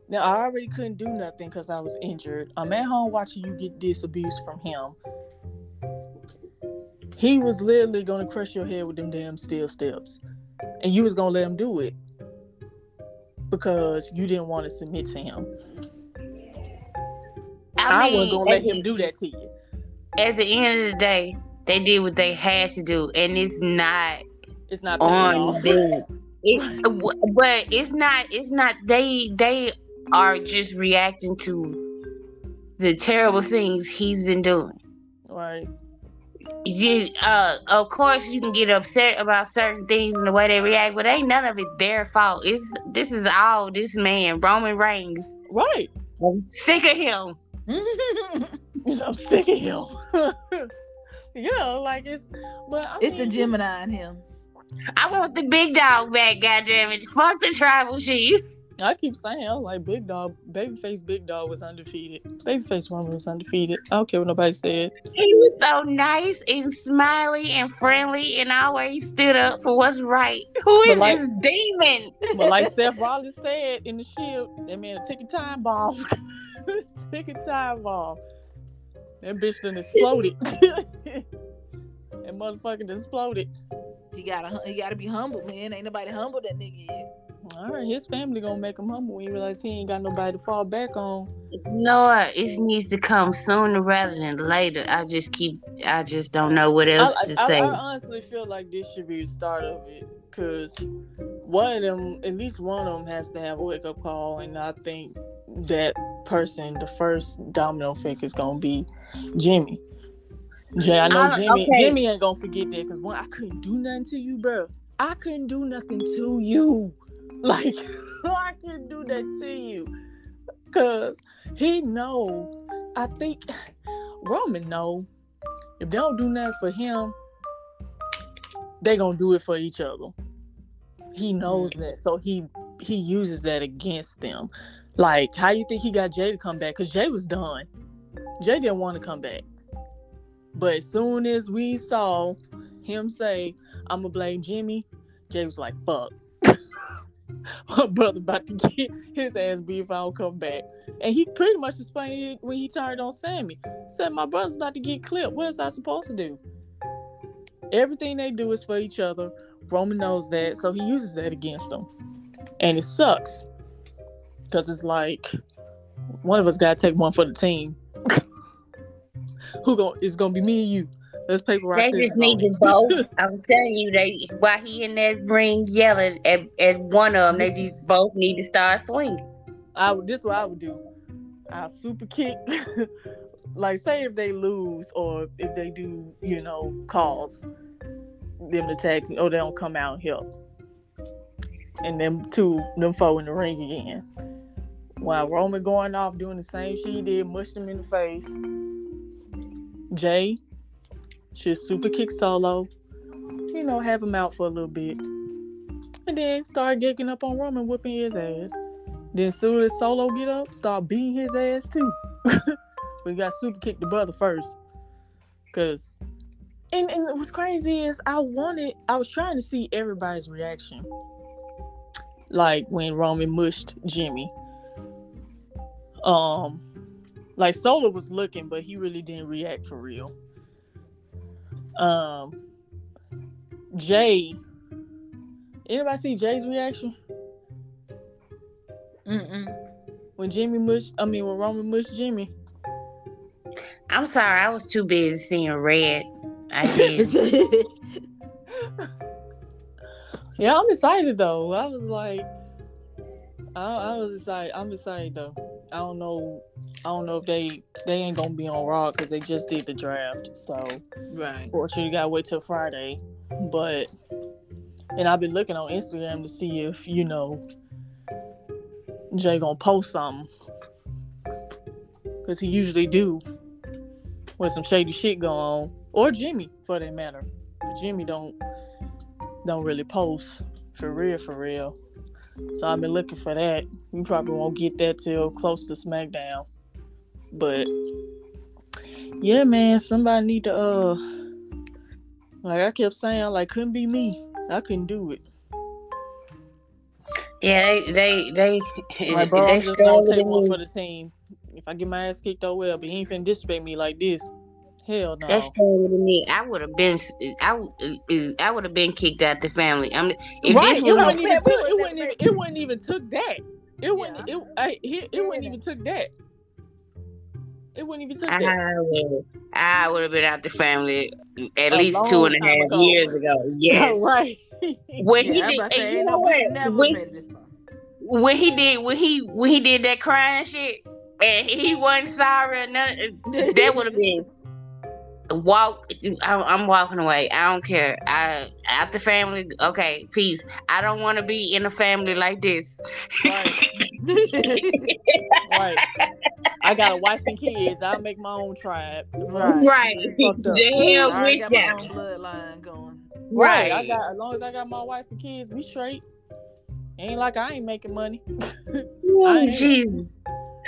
now 0.09 0.23
I 0.23 0.37
already 0.43 0.69
couldn't 0.69 0.97
do 0.97 1.09
nothing 1.09 1.49
because 1.49 1.71
I 1.71 1.81
was 1.81 1.97
injured. 2.03 2.53
I'm 2.57 2.73
at 2.73 2.85
home 2.85 3.11
watching 3.11 3.45
you 3.45 3.55
get 3.55 3.81
this 3.81 4.05
abuse 4.05 4.41
from 4.45 4.61
him. 4.61 4.95
He 7.17 7.39
was 7.39 7.61
literally 7.61 8.05
gonna 8.05 8.27
crush 8.27 8.55
your 8.55 8.65
head 8.65 8.85
with 8.85 8.97
them 8.97 9.11
damn 9.11 9.37
steel 9.37 9.69
steps, 9.69 10.21
and 10.83 10.95
you 10.95 11.03
was 11.03 11.15
gonna 11.15 11.31
let 11.31 11.45
him 11.45 11.57
do 11.57 11.81
it 11.81 11.95
because 13.51 14.13
you 14.15 14.27
didn't 14.27 14.47
want 14.47 14.65
to 14.65 14.71
submit 14.71 15.07
to 15.07 15.19
him. 15.19 15.47
I, 17.77 18.09
I, 18.09 18.15
wasn't 18.15 18.33
gonna 18.33 18.51
let 18.51 18.63
him 18.63 18.83
do 18.83 18.97
that 18.99 19.17
to 19.17 19.27
you. 19.27 19.51
At 20.19 20.37
the 20.37 20.45
end 20.45 20.81
of 20.81 20.93
the 20.93 20.99
day, 20.99 21.37
they 21.65 21.83
did 21.83 22.01
what 22.01 22.15
they 22.15 22.35
had 22.35 22.71
to 22.73 22.83
do, 22.83 23.11
and 23.15 23.37
it's 23.37 23.61
not 23.61 24.23
It's 24.69 24.83
not 24.83 25.01
on 25.01 25.61
them. 25.63 26.05
It, 26.43 26.83
but 27.35 27.67
it's 27.73 27.93
not. 27.93 28.27
It's 28.31 28.53
not. 28.53 28.77
They 28.85 29.31
they 29.35 29.71
are 30.13 30.39
just 30.39 30.75
reacting 30.75 31.37
to 31.37 31.89
the 32.79 32.95
terrible 32.95 33.43
things 33.43 33.89
he's 33.89 34.25
been 34.25 34.43
doing. 34.43 34.79
right? 35.29 35.69
You, 36.65 37.09
uh, 37.23 37.57
of 37.69 37.89
course, 37.89 38.27
you 38.29 38.41
can 38.41 38.53
get 38.53 38.71
upset 38.71 39.21
about 39.21 39.49
certain 39.49 39.87
things 39.87 40.15
and 40.15 40.27
the 40.27 40.33
way 40.33 40.49
they 40.49 40.61
react, 40.61 40.95
but 40.95 41.07
ain't 41.07 41.29
none 41.29 41.45
of 41.45 41.59
it 41.59 41.67
their 41.79 42.05
fault. 42.05 42.45
It's 42.47 42.73
this 42.87 43.13
is 43.13 43.29
all 43.37 43.71
this 43.71 43.97
man 43.97 44.41
Roman 44.41 44.77
Reigns. 44.77 45.39
Right. 45.51 45.91
I'm 46.25 46.45
sick 46.45 46.85
of 46.85 46.97
him. 46.97 47.37
I'm 49.03 49.15
sick 49.15 49.49
of 49.49 49.59
him. 49.59 49.85
yeah, 51.35 51.65
like 51.65 52.07
it's, 52.07 52.25
but 52.71 52.87
I 52.87 52.99
it's 53.01 53.17
the 53.17 53.27
Gemini 53.27 53.85
in 53.85 53.91
him. 53.91 54.19
I 54.97 55.11
want 55.11 55.35
the 55.35 55.45
big 55.45 55.75
dog 55.75 56.13
back. 56.13 56.41
Goddamn 56.41 56.93
it! 56.93 57.07
Fuck 57.09 57.41
the 57.41 57.51
tribal 57.51 57.99
chief. 57.99 58.41
I 58.81 58.95
keep 58.95 59.17
saying, 59.17 59.47
I 59.47 59.55
was 59.55 59.65
like, 59.65 59.85
Big 59.85 60.07
Dog, 60.07 60.37
Babyface 60.53 61.05
Big 61.05 61.27
Dog 61.27 61.51
was 61.51 61.63
undefeated. 61.63 62.23
Babyface 62.45 62.91
Roman 62.91 63.13
was 63.13 63.27
undefeated. 63.27 63.81
I 63.91 63.97
don't 63.97 64.09
care 64.09 64.21
what 64.21 64.29
nobody 64.29 64.53
said. 64.53 64.93
He 65.15 65.35
was 65.35 65.59
so 65.59 65.83
nice 65.83 66.45
and 66.47 66.73
smiley 66.73 67.51
and 67.53 67.71
friendly 67.73 68.37
and 68.37 68.53
always 68.53 69.09
stood 69.09 69.35
up 69.35 69.63
for 69.63 69.77
what's 69.77 70.01
right. 70.01 70.45
Who 70.63 70.83
is 70.83 70.99
like- 70.99 71.17
this 71.17 71.27
demon? 71.41 72.13
But 72.37 72.51
like 72.51 72.71
Seth 72.73 72.97
Rollins 72.99 73.35
said 73.43 73.83
in 73.85 73.97
the 73.97 74.05
Shield, 74.05 74.69
that 74.69 74.79
man 74.79 74.97
took 74.97 75.05
a 75.05 75.09
ticking 75.09 75.29
time 75.29 75.63
bomb. 75.65 76.05
ticking 77.11 77.43
time 77.45 77.83
bomb. 77.83 78.19
That 79.23 79.37
bitch 79.37 79.61
done 79.61 79.77
exploded. 79.77 80.39
that 80.41 81.25
motherfucker 82.33 82.89
exploded. 82.89 83.49
He 84.19 84.25
gotta 84.25 84.61
he 84.67 84.75
gotta 84.75 84.97
be 84.97 85.07
humble, 85.07 85.45
man. 85.47 85.73
Ain't 85.73 85.85
nobody 85.85 86.11
humble 86.11 86.41
that 86.41 86.59
nigga 86.59 86.89
yet. 86.89 87.55
All 87.55 87.69
right, 87.69 87.87
his 87.87 88.05
family 88.05 88.41
gonna 88.41 88.59
make 88.59 88.77
him 88.77 88.89
humble 88.89 89.15
when 89.15 89.27
he 89.27 89.31
realize 89.31 89.63
he 89.63 89.69
ain't 89.69 89.89
got 89.89 90.03
nobody 90.03 90.37
to 90.37 90.43
fall 90.43 90.65
back 90.65 90.97
on. 90.97 91.33
No, 91.69 92.11
it 92.35 92.59
needs 92.59 92.89
to 92.89 92.99
come 92.99 93.33
sooner 93.33 93.81
rather 93.81 94.19
than 94.19 94.39
later. 94.39 94.85
I 94.89 95.05
just 95.05 95.33
keep, 95.33 95.61
I 95.87 96.03
just 96.03 96.33
don't 96.33 96.53
know 96.53 96.73
what 96.73 96.89
else 96.89 97.17
I, 97.23 97.27
to 97.27 97.43
I- 97.43 97.47
say. 97.47 97.61
I 97.61 97.67
honestly 97.67 98.21
feel 98.21 98.45
like 98.45 98.73
this 98.73 98.93
should 98.93 99.07
be 99.07 99.21
the 99.21 99.29
start 99.29 99.63
of 99.63 99.87
it 99.87 100.09
because 100.29 100.75
one 101.45 101.77
of 101.77 101.83
them, 101.83 102.21
at 102.25 102.37
least 102.37 102.59
one 102.59 102.89
of 102.89 102.99
them, 102.99 103.07
has 103.07 103.31
to 103.31 103.41
have 103.41 103.61
a 103.61 103.63
wake 103.63 103.85
up 103.85 104.03
call, 104.03 104.41
and 104.41 104.59
I 104.59 104.73
think 104.73 105.17
that 105.69 105.95
person, 106.27 106.75
the 106.81 106.89
first 106.89 107.41
domino 107.53 107.93
effect, 107.93 108.25
is 108.25 108.33
gonna 108.33 108.59
be 108.59 108.85
Jimmy. 109.37 109.79
Jay, 110.77 110.99
I 110.99 111.09
know 111.09 111.23
I- 111.23 111.37
Jimmy. 111.37 111.63
okay. 111.65 111.81
Jimmy 111.81 112.07
ain't 112.07 112.21
gonna 112.21 112.39
forget 112.39 112.71
that 112.71 112.83
because 112.85 113.01
one, 113.01 113.17
I 113.17 113.27
couldn't 113.29 113.61
do 113.63 113.75
nothing 113.77 114.05
to 114.07 114.19
you, 114.19 114.37
bro. 114.37 114.69
I 114.99 115.15
couldn't 115.15 115.47
do 115.47 115.65
nothing 115.65 116.01
to 116.01 116.41
you. 116.41 116.93
Like 117.41 117.77
I 118.25 118.55
couldn't 118.61 118.89
do 118.89 119.05
that 119.05 119.39
to 119.41 119.49
you, 119.49 119.87
cause 120.73 121.17
he 121.55 121.81
know. 121.83 122.51
I 122.97 123.07
think 123.17 123.45
Roman 124.25 124.69
know 124.69 125.07
if 125.79 125.89
they 125.89 125.97
don't 125.97 126.17
do 126.17 126.29
nothing 126.29 126.55
for 126.59 126.73
him, 126.73 127.15
they 128.83 128.97
gonna 128.97 129.17
do 129.17 129.35
it 129.35 129.43
for 129.43 129.57
each 129.57 129.81
other. 129.81 130.07
He 131.15 131.31
mm-hmm. 131.31 131.39
knows 131.39 131.71
that, 131.73 131.99
so 131.99 132.17
he 132.17 132.45
he 132.81 132.97
uses 132.97 133.43
that 133.43 133.63
against 133.63 134.21
them. 134.21 134.51
Like, 134.97 135.33
how 135.37 135.53
you 135.53 135.65
think 135.69 135.83
he 135.83 135.93
got 135.93 136.13
Jay 136.13 136.33
to 136.33 136.39
come 136.39 136.59
back? 136.59 136.75
Cause 136.75 136.91
Jay 136.91 137.09
was 137.09 137.25
done. 137.25 137.67
Jay 138.43 138.59
didn't 138.59 138.79
want 138.79 139.01
to 139.01 139.05
come 139.05 139.21
back. 139.21 139.43
But 140.55 140.75
as 140.75 140.91
soon 140.91 141.27
as 141.27 141.51
we 141.51 141.77
saw 141.77 142.35
him 142.83 143.09
say, 143.09 143.55
"I'm 143.89 144.03
gonna 144.03 144.09
blame 144.11 144.41
Jimmy," 144.41 144.87
Jay 145.31 145.45
was 145.45 145.59
like, 145.59 145.75
"Fuck." 145.85 146.13
My 147.69 147.87
brother 147.87 148.19
about 148.19 148.47
to 148.47 148.55
get 148.55 148.91
his 149.15 149.37
ass 149.37 149.61
beat 149.61 149.81
if 149.81 149.91
I 149.91 149.97
don't 149.97 150.17
come 150.17 150.39
back. 150.39 150.65
And 151.01 151.15
he 151.15 151.25
pretty 151.27 151.59
much 151.59 151.79
explained 151.79 152.33
it 152.33 152.39
when 152.41 152.57
he 152.57 152.69
turned 152.69 153.01
on 153.01 153.13
Sami. 153.13 153.59
Said 153.89 154.11
my 154.11 154.27
brother's 154.27 154.55
about 154.55 154.75
to 154.75 154.81
get 154.81 155.03
clipped. 155.03 155.33
What 155.33 155.49
is 155.49 155.59
I 155.59 155.71
supposed 155.71 156.09
to 156.09 156.15
do? 156.15 156.39
Everything 157.73 158.17
they 158.17 158.31
do 158.31 158.51
is 158.53 158.65
for 158.65 158.79
each 158.79 158.99
other. 158.99 159.31
Roman 159.69 159.99
knows 159.99 160.31
that, 160.31 160.57
so 160.57 160.73
he 160.73 160.83
uses 160.83 161.15
that 161.15 161.33
against 161.33 161.69
them. 161.69 161.87
And 162.61 162.79
it 162.79 162.85
sucks. 162.85 163.45
Cause 164.51 164.69
it's 164.69 164.83
like 164.83 165.31
one 166.23 166.41
of 166.41 166.47
us 166.47 166.57
gotta 166.57 166.75
take 166.75 166.95
one 166.95 167.13
for 167.13 167.27
the 167.27 167.35
team. 167.35 167.77
Who 169.65 169.77
going 169.77 169.99
it's 170.03 170.17
gonna 170.17 170.33
be 170.33 170.41
me 170.41 170.63
and 170.63 170.73
you. 170.73 170.89
Let's 171.29 171.43
paper 171.43 171.67
rock 171.67 171.79
They 171.79 171.93
just 171.93 172.17
need 172.17 172.39
to 172.39 172.57
both. 172.59 172.91
I'm 173.19 173.39
telling 173.39 173.75
you, 173.75 173.91
they 173.91 174.27
while 174.39 174.59
he 174.59 174.85
in 174.85 174.95
that 174.95 175.25
ring 175.25 175.67
yelling 175.69 176.21
at, 176.27 176.47
at 176.59 176.81
one 176.81 177.15
of 177.15 177.23
them, 177.23 177.39
they 177.39 177.51
just 177.51 177.87
both 177.87 178.15
need 178.15 178.37
to 178.37 178.43
start 178.43 178.81
swinging. 178.81 179.25
I 179.77 179.93
would 179.93 180.07
this 180.07 180.21
is 180.21 180.25
what 180.25 180.37
I 180.37 180.45
would 180.45 180.59
do. 180.59 180.79
I 181.51 181.69
super 181.81 182.07
kick 182.07 182.37
like 183.55 183.79
say 183.79 184.05
if 184.05 184.15
they 184.15 184.33
lose 184.33 184.91
or 184.95 185.27
if 185.39 185.55
they 185.55 185.71
do, 185.71 186.13
you 186.23 186.41
know, 186.41 186.75
calls 186.87 187.43
them 187.43 188.69
to 188.69 188.77
team 188.77 189.19
or 189.19 189.23
oh, 189.23 189.29
they 189.29 189.37
don't 189.37 189.57
come 189.57 189.77
out 189.77 189.95
and 189.95 190.03
help. 190.03 190.35
And 191.85 192.01
them 192.01 192.31
two 192.31 192.63
them 192.77 192.93
four 192.93 193.21
in 193.21 193.27
the 193.27 193.33
ring 193.33 193.63
again. 193.63 194.03
While 194.99 195.29
Roman 195.29 195.63
going 195.63 195.95
off 195.95 196.19
doing 196.19 196.37
the 196.37 196.43
same 196.43 196.77
shit 196.77 196.87
he 196.87 197.03
did, 197.03 197.27
mushed 197.27 197.57
him 197.57 197.69
in 197.69 197.79
the 197.79 197.85
face. 197.85 198.37
Jay 199.95 200.37
should 201.35 201.57
super 201.57 201.89
kick 201.89 202.11
solo. 202.11 202.67
You 203.53 203.65
know, 203.65 203.81
have 203.81 204.03
him 204.03 204.15
out 204.15 204.35
for 204.35 204.47
a 204.47 204.51
little 204.51 204.69
bit. 204.69 205.01
And 206.07 206.17
then 206.17 206.45
start 206.45 206.81
gicking 206.81 207.09
up 207.09 207.23
on 207.23 207.39
Roman, 207.39 207.67
whooping 207.67 207.95
his 207.95 208.15
ass. 208.15 208.53
Then 209.15 209.33
soon 209.33 209.63
as 209.63 209.79
Solo 209.79 210.09
get 210.11 210.29
up, 210.29 210.55
start 210.55 210.89
beating 210.89 211.15
his 211.15 211.35
ass 211.35 211.69
too. 211.69 211.93
we 213.05 213.15
got 213.15 213.33
super 213.41 213.59
kick 213.59 213.81
the 213.81 213.87
brother 213.87 214.13
first. 214.13 214.57
Cause 215.53 215.99
and, 216.73 216.91
and 216.91 217.19
what's 217.19 217.31
crazy 217.31 217.85
is 217.85 218.01
I 218.07 218.19
wanted 218.21 218.75
I 218.89 218.97
was 218.97 219.09
trying 219.09 219.37
to 219.37 219.43
see 219.43 219.69
everybody's 219.73 220.29
reaction. 220.29 220.85
Like 222.31 222.67
when 222.69 222.95
Roman 222.95 223.31
mushed 223.31 223.75
Jimmy. 223.87 224.33
Um 226.05 226.61
like 227.39 227.55
Solo 227.55 227.89
was 227.89 228.11
looking, 228.11 228.49
but 228.49 228.63
he 228.63 228.77
really 228.77 229.03
didn't 229.03 229.29
react 229.29 229.67
for 229.67 229.77
real. 229.77 230.13
Um 231.79 232.43
Jay 233.77 234.35
Anybody 235.69 235.97
see 235.99 236.17
Jay's 236.17 236.47
reaction? 236.47 236.97
Mm-mm. 239.07 239.69
when 240.17 240.31
Jimmy 240.31 240.59
mushed, 240.59 240.95
I 240.99 241.07
mean, 241.07 241.25
when 241.27 241.37
Roman 241.37 241.71
mushed 241.71 241.95
Jimmy. 241.95 242.31
I'm 243.89 244.07
sorry, 244.07 244.41
I 244.41 244.51
was 244.51 244.67
too 244.67 244.85
busy 244.85 245.17
seeing 245.17 245.53
red. 245.53 246.05
I 246.53 246.67
did. 246.77 247.67
Yeah, 250.39 250.57
I'm 250.57 250.71
excited 250.71 251.19
though. 251.19 251.53
I 251.53 251.67
was 251.67 251.83
like, 251.83 252.21
I, 253.57 253.65
I 253.65 253.97
was 253.97 254.21
excited. 254.21 254.53
I'm 254.55 254.73
excited 254.73 255.17
though. 255.17 255.35
I 255.73 255.79
don't 255.79 255.99
know. 255.99 256.41
I 256.85 256.91
don't 256.91 257.07
know 257.07 257.17
if 257.17 257.27
they 257.27 257.63
they 257.87 257.95
ain't 257.95 258.17
gonna 258.17 258.31
be 258.31 258.49
on 258.49 258.65
Raw 258.65 258.93
because 258.93 259.11
they 259.11 259.21
just 259.21 259.49
did 259.49 259.67
the 259.67 259.75
draft. 259.75 260.37
So, 260.37 260.81
right. 261.13 261.51
you 261.53 261.91
gotta 261.91 262.09
wait 262.09 262.25
till 262.25 262.41
Friday? 262.41 263.01
But, 263.51 263.87
and 264.97 265.09
I've 265.09 265.21
been 265.21 265.35
looking 265.35 265.57
on 265.57 265.71
Instagram 265.71 266.23
to 266.23 266.29
see 266.29 266.61
if 266.61 266.87
you 266.87 267.05
know 267.05 267.43
Jay 269.17 269.39
gonna 269.39 269.57
post 269.57 269.91
something 269.91 270.29
because 272.21 272.39
he 272.39 272.47
usually 272.47 272.87
do 272.87 273.21
when 274.37 274.51
some 274.51 274.63
shady 274.63 274.93
shit 274.93 275.19
go 275.19 275.33
on, 275.33 275.73
or 275.93 276.13
Jimmy 276.13 276.49
for 276.65 276.79
that 276.79 276.95
matter. 276.95 277.25
But 277.61 277.81
Jimmy 277.81 278.05
don't 278.05 278.35
don't 279.47 279.65
really 279.65 279.85
post 279.85 280.43
for 280.75 280.93
real, 280.93 281.19
for 281.19 281.37
real. 281.37 281.77
So 282.55 282.69
I've 282.69 282.81
been 282.81 282.93
looking 282.93 283.19
for 283.19 283.35
that. 283.35 283.65
We 283.91 284.05
probably 284.05 284.35
won't 284.35 284.57
get 284.57 284.79
that 284.79 284.99
till 284.99 285.31
close 285.33 285.67
to 285.67 285.75
SmackDown. 285.75 286.47
But 287.33 287.67
yeah, 289.21 289.45
man, 289.45 289.81
somebody 289.81 290.27
need 290.27 290.45
to 290.45 290.55
uh 290.55 290.95
like 292.43 292.61
I 292.61 292.71
kept 292.71 292.95
saying, 292.95 293.27
like 293.27 293.49
couldn't 293.49 293.73
be 293.73 293.87
me. 293.87 294.25
I 294.51 294.61
couldn't 294.61 294.87
do 294.87 295.13
it. 295.13 295.21
yeah, 297.43 297.63
they 297.63 297.91
they 297.91 298.31
they 298.31 299.13
Like 299.13 299.31
bro, 299.31 299.47
they 299.47 299.61
just 299.61 299.79
gonna 299.79 300.07
take 300.09 300.25
one 300.25 300.47
for 300.47 300.59
the 300.59 300.67
team. 300.67 301.13
If 301.55 301.67
I 301.67 301.75
get 301.75 301.89
my 301.89 302.09
ass 302.09 302.21
kicked, 302.21 302.45
oh 302.45 302.55
well, 302.55 302.79
but 302.79 302.89
he 302.89 302.99
ain't 302.99 303.09
finna 303.09 303.25
disrespect 303.25 303.65
me 303.65 303.77
like 303.77 303.99
this. 303.99 304.23
Hell 304.87 305.19
no. 305.21 305.29
That's 305.29 305.49
stronger 305.49 305.89
than 305.89 306.03
me. 306.03 306.25
I 306.31 306.43
would 306.47 306.63
have 306.63 306.75
been. 306.77 306.99
I 307.43 307.53
would. 307.53 308.41
I 308.41 308.51
would 308.51 308.65
have 308.65 308.73
been 308.73 308.93
kicked 308.93 309.21
out 309.21 309.43
the 309.43 309.51
family. 309.51 309.95
I'm. 309.95 310.11
If 310.43 310.55
right, 310.55 310.63
this 310.63 310.79
it 310.79 310.85
was 310.85 310.97
wouldn't 310.97 311.21
even 311.21 311.43
took, 311.43 311.69
it 311.69 311.77
wouldn't 311.77 311.99
even 311.99 312.15
it 312.19 312.37
wouldn't 312.37 312.57
even 312.57 312.81
took 312.81 313.11
that. 313.11 313.39
It 313.83 313.97
wouldn't 313.97 314.29
it, 314.29 314.39
I, 314.57 314.79
it, 314.83 315.09
it 315.13 315.27
wouldn't 315.27 315.45
even 315.45 315.61
took 315.61 315.85
that. 315.85 316.09
It 317.79 317.87
wouldn't 317.87 318.11
even 318.11 318.21
took 318.21 318.29
that. 318.29 318.43
I 318.43 318.75
would. 318.77 319.25
I 319.53 319.89
would 319.89 320.03
have 320.03 320.11
been 320.11 320.25
out 320.25 320.43
the 320.43 320.51
family 320.51 321.13
at 321.57 321.73
A 321.73 321.77
least 321.77 322.05
two 322.09 322.25
and 322.25 322.35
a 322.35 322.39
long 322.39 322.49
time 322.49 322.59
half 322.59 322.67
ago. 322.67 322.83
years 322.83 323.15
ago. 323.15 323.35
Yes. 323.59 323.97
right. 324.03 324.37
When 324.99 325.25
he 325.25 325.39
Yeah, 325.39 325.45
I'm 325.45 325.51
did, 325.51 325.59
about 325.61 325.71
to 325.71 325.77
say, 325.77 325.87
and 325.89 325.99
you 325.99 326.05
know 326.05 326.19
what? 326.19 326.75
When, 326.75 326.93
made 326.93 327.03
it 327.03 327.13
this 327.13 327.25
far. 327.33 327.43
when 328.01 328.37
he 328.37 328.51
did, 328.51 328.83
when 328.85 328.97
he 328.97 329.21
when 329.21 329.51
he 329.51 329.61
did 329.61 329.85
that 329.85 330.01
crying 330.01 330.45
shit, 330.45 330.81
and 331.23 331.47
he 331.49 331.77
wasn't 331.77 332.09
sorry 332.09 332.63
or 332.63 332.67
nothing, 332.67 333.21
that 333.55 333.73
would 333.77 333.87
have 333.87 333.95
been 333.97 334.25
walk. 335.31 335.87
I, 336.23 336.35
I'm 336.35 336.67
walking 336.67 336.99
away. 336.99 337.31
I 337.31 337.53
don't 337.53 337.65
care. 337.65 337.97
I 338.09 338.49
out 338.69 338.91
the 338.91 338.99
family. 338.99 339.49
Okay, 339.61 340.09
peace. 340.13 340.45
I 340.69 340.81
don't 340.81 341.01
want 341.01 341.19
to 341.19 341.25
be 341.25 341.55
in 341.55 341.65
a 341.65 341.71
family 341.71 342.17
like 342.17 342.41
this. 342.43 342.81
Right. 343.25 343.55
right. 345.53 345.79
I 346.63 346.75
got 346.75 346.93
a 346.93 346.97
wife 346.97 347.21
and 347.27 347.39
kids. 347.39 347.83
I'll 347.83 348.01
make 348.01 348.19
my 348.19 348.33
own 348.33 348.57
tribe. 348.57 349.07
Right. 349.15 349.65
right. 349.65 349.97
The 350.19 350.93
hell 350.93 351.13
I 351.13 351.25
with 351.25 351.41
got 351.41 351.53
my 351.53 351.73
own 351.73 351.83
you. 351.83 351.91
bloodline 351.91 352.61
going. 352.63 353.01
Right. 353.31 353.73
I 353.73 353.87
got 353.87 354.13
as 354.13 354.17
long 354.17 354.35
as 354.35 354.43
I 354.43 354.53
got 354.53 354.69
my 354.69 354.83
wife 354.83 355.07
and 355.11 355.21
kids, 355.21 355.51
we 355.51 355.63
straight. 355.63 356.03
Ain't 356.99 357.19
like 357.19 357.37
I 357.37 357.53
ain't 357.55 357.65
making 357.65 357.95
money. 357.95 358.23
Oh, 359.21 359.45
Jesus 359.47 360.07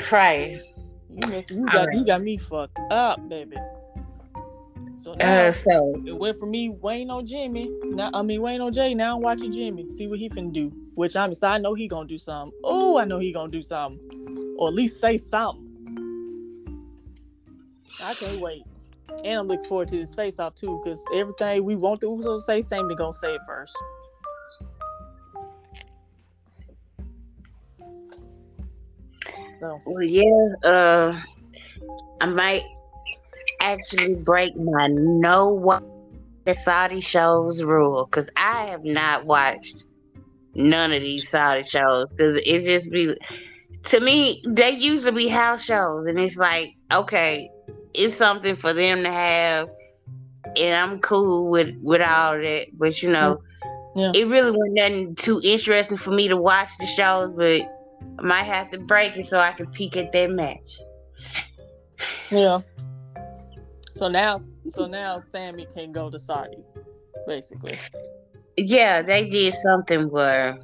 Christ. 0.00 0.66
You 1.08 1.30
miss, 1.30 1.50
you 1.50 1.66
got 1.66 1.86
right. 1.86 1.96
you 1.96 2.04
got 2.04 2.22
me 2.22 2.36
fucked 2.36 2.80
up, 2.90 3.28
baby. 3.28 3.56
So 5.02 5.14
now 5.14 5.46
Uh, 5.46 5.52
so 5.52 5.94
it 6.06 6.12
went 6.12 6.38
for 6.38 6.44
me 6.44 6.68
Wayne 6.68 7.10
on 7.10 7.26
Jimmy. 7.26 7.70
Now 7.84 8.10
I 8.12 8.20
mean 8.20 8.42
Wayne 8.42 8.60
on 8.60 8.70
Jay. 8.70 8.92
Now 8.92 9.16
I'm 9.16 9.22
watching 9.22 9.50
Jimmy. 9.50 9.88
See 9.88 10.06
what 10.06 10.18
he 10.18 10.28
finna 10.28 10.52
do. 10.52 10.70
Which 10.94 11.16
I'm 11.16 11.30
excited. 11.30 11.54
I 11.54 11.58
know 11.58 11.72
he 11.72 11.88
gonna 11.88 12.06
do 12.06 12.18
something. 12.18 12.52
Oh, 12.64 12.98
I 12.98 13.06
know 13.06 13.18
he 13.18 13.32
gonna 13.32 13.50
do 13.50 13.62
something, 13.62 14.56
or 14.58 14.68
at 14.68 14.74
least 14.74 15.00
say 15.00 15.16
something. 15.16 15.68
I 18.02 18.14
can't 18.14 18.40
wait. 18.42 18.64
And 19.24 19.40
I'm 19.40 19.48
looking 19.48 19.64
forward 19.64 19.88
to 19.88 19.96
this 19.96 20.14
face 20.14 20.38
off 20.38 20.54
too, 20.54 20.80
because 20.84 21.02
everything 21.14 21.64
we 21.64 21.76
want 21.76 22.00
the 22.00 22.06
Usos 22.06 22.36
to 22.36 22.40
say, 22.40 22.60
same 22.60 22.86
they 22.86 22.94
gonna 22.94 23.14
say 23.14 23.34
it 23.34 23.40
first. 23.46 23.76
So 29.60 29.78
well, 29.86 30.02
yeah, 30.02 30.54
uh, 30.64 31.20
I 32.20 32.26
might 32.26 32.64
actually 33.60 34.14
break 34.14 34.56
my 34.56 34.88
no 34.90 35.48
watch 35.48 35.82
the 36.46 36.54
Saudi 36.54 37.00
shows 37.00 37.62
rule 37.62 38.06
because 38.06 38.30
I 38.36 38.66
have 38.66 38.84
not 38.84 39.26
watched 39.26 39.84
none 40.54 40.92
of 40.92 41.02
these 41.02 41.28
Saudi 41.28 41.62
shows 41.62 42.12
because 42.12 42.40
it's 42.44 42.64
just 42.66 42.90
be 42.90 43.14
to 43.84 44.00
me 44.00 44.42
they 44.46 44.70
usually 44.70 45.12
be 45.24 45.28
house 45.28 45.64
shows 45.64 46.06
and 46.06 46.18
it's 46.18 46.38
like 46.38 46.74
okay 46.92 47.48
it's 47.94 48.14
something 48.14 48.54
for 48.56 48.72
them 48.72 49.02
to 49.02 49.10
have 49.10 49.68
and 50.56 50.74
I'm 50.74 51.00
cool 51.00 51.50
with 51.50 51.74
with 51.82 52.00
all 52.00 52.38
that 52.38 52.66
but 52.78 53.02
you 53.02 53.10
know 53.10 53.40
Yeah. 53.94 54.12
it 54.14 54.26
really 54.26 54.50
wasn't 54.50 54.74
nothing 54.74 55.14
too 55.14 55.40
interesting 55.44 55.96
for 55.96 56.10
me 56.10 56.28
to 56.28 56.36
watch 56.36 56.70
the 56.80 56.86
shows 56.86 57.32
but 57.32 57.62
I 58.18 58.22
might 58.22 58.44
have 58.44 58.70
to 58.72 58.78
break 58.78 59.16
it 59.16 59.26
so 59.26 59.38
I 59.38 59.52
can 59.52 59.66
peek 59.66 59.96
at 59.96 60.12
that 60.12 60.30
match. 60.30 60.78
yeah. 62.30 62.60
So 63.92 64.08
now, 64.08 64.40
so 64.68 64.86
now 64.86 65.18
Sami 65.18 65.66
can 65.74 65.92
go 65.92 66.10
to 66.10 66.18
Saudi, 66.18 66.58
basically. 67.26 67.78
Yeah, 68.56 69.02
they 69.02 69.28
did 69.28 69.54
something 69.54 70.10
where 70.10 70.58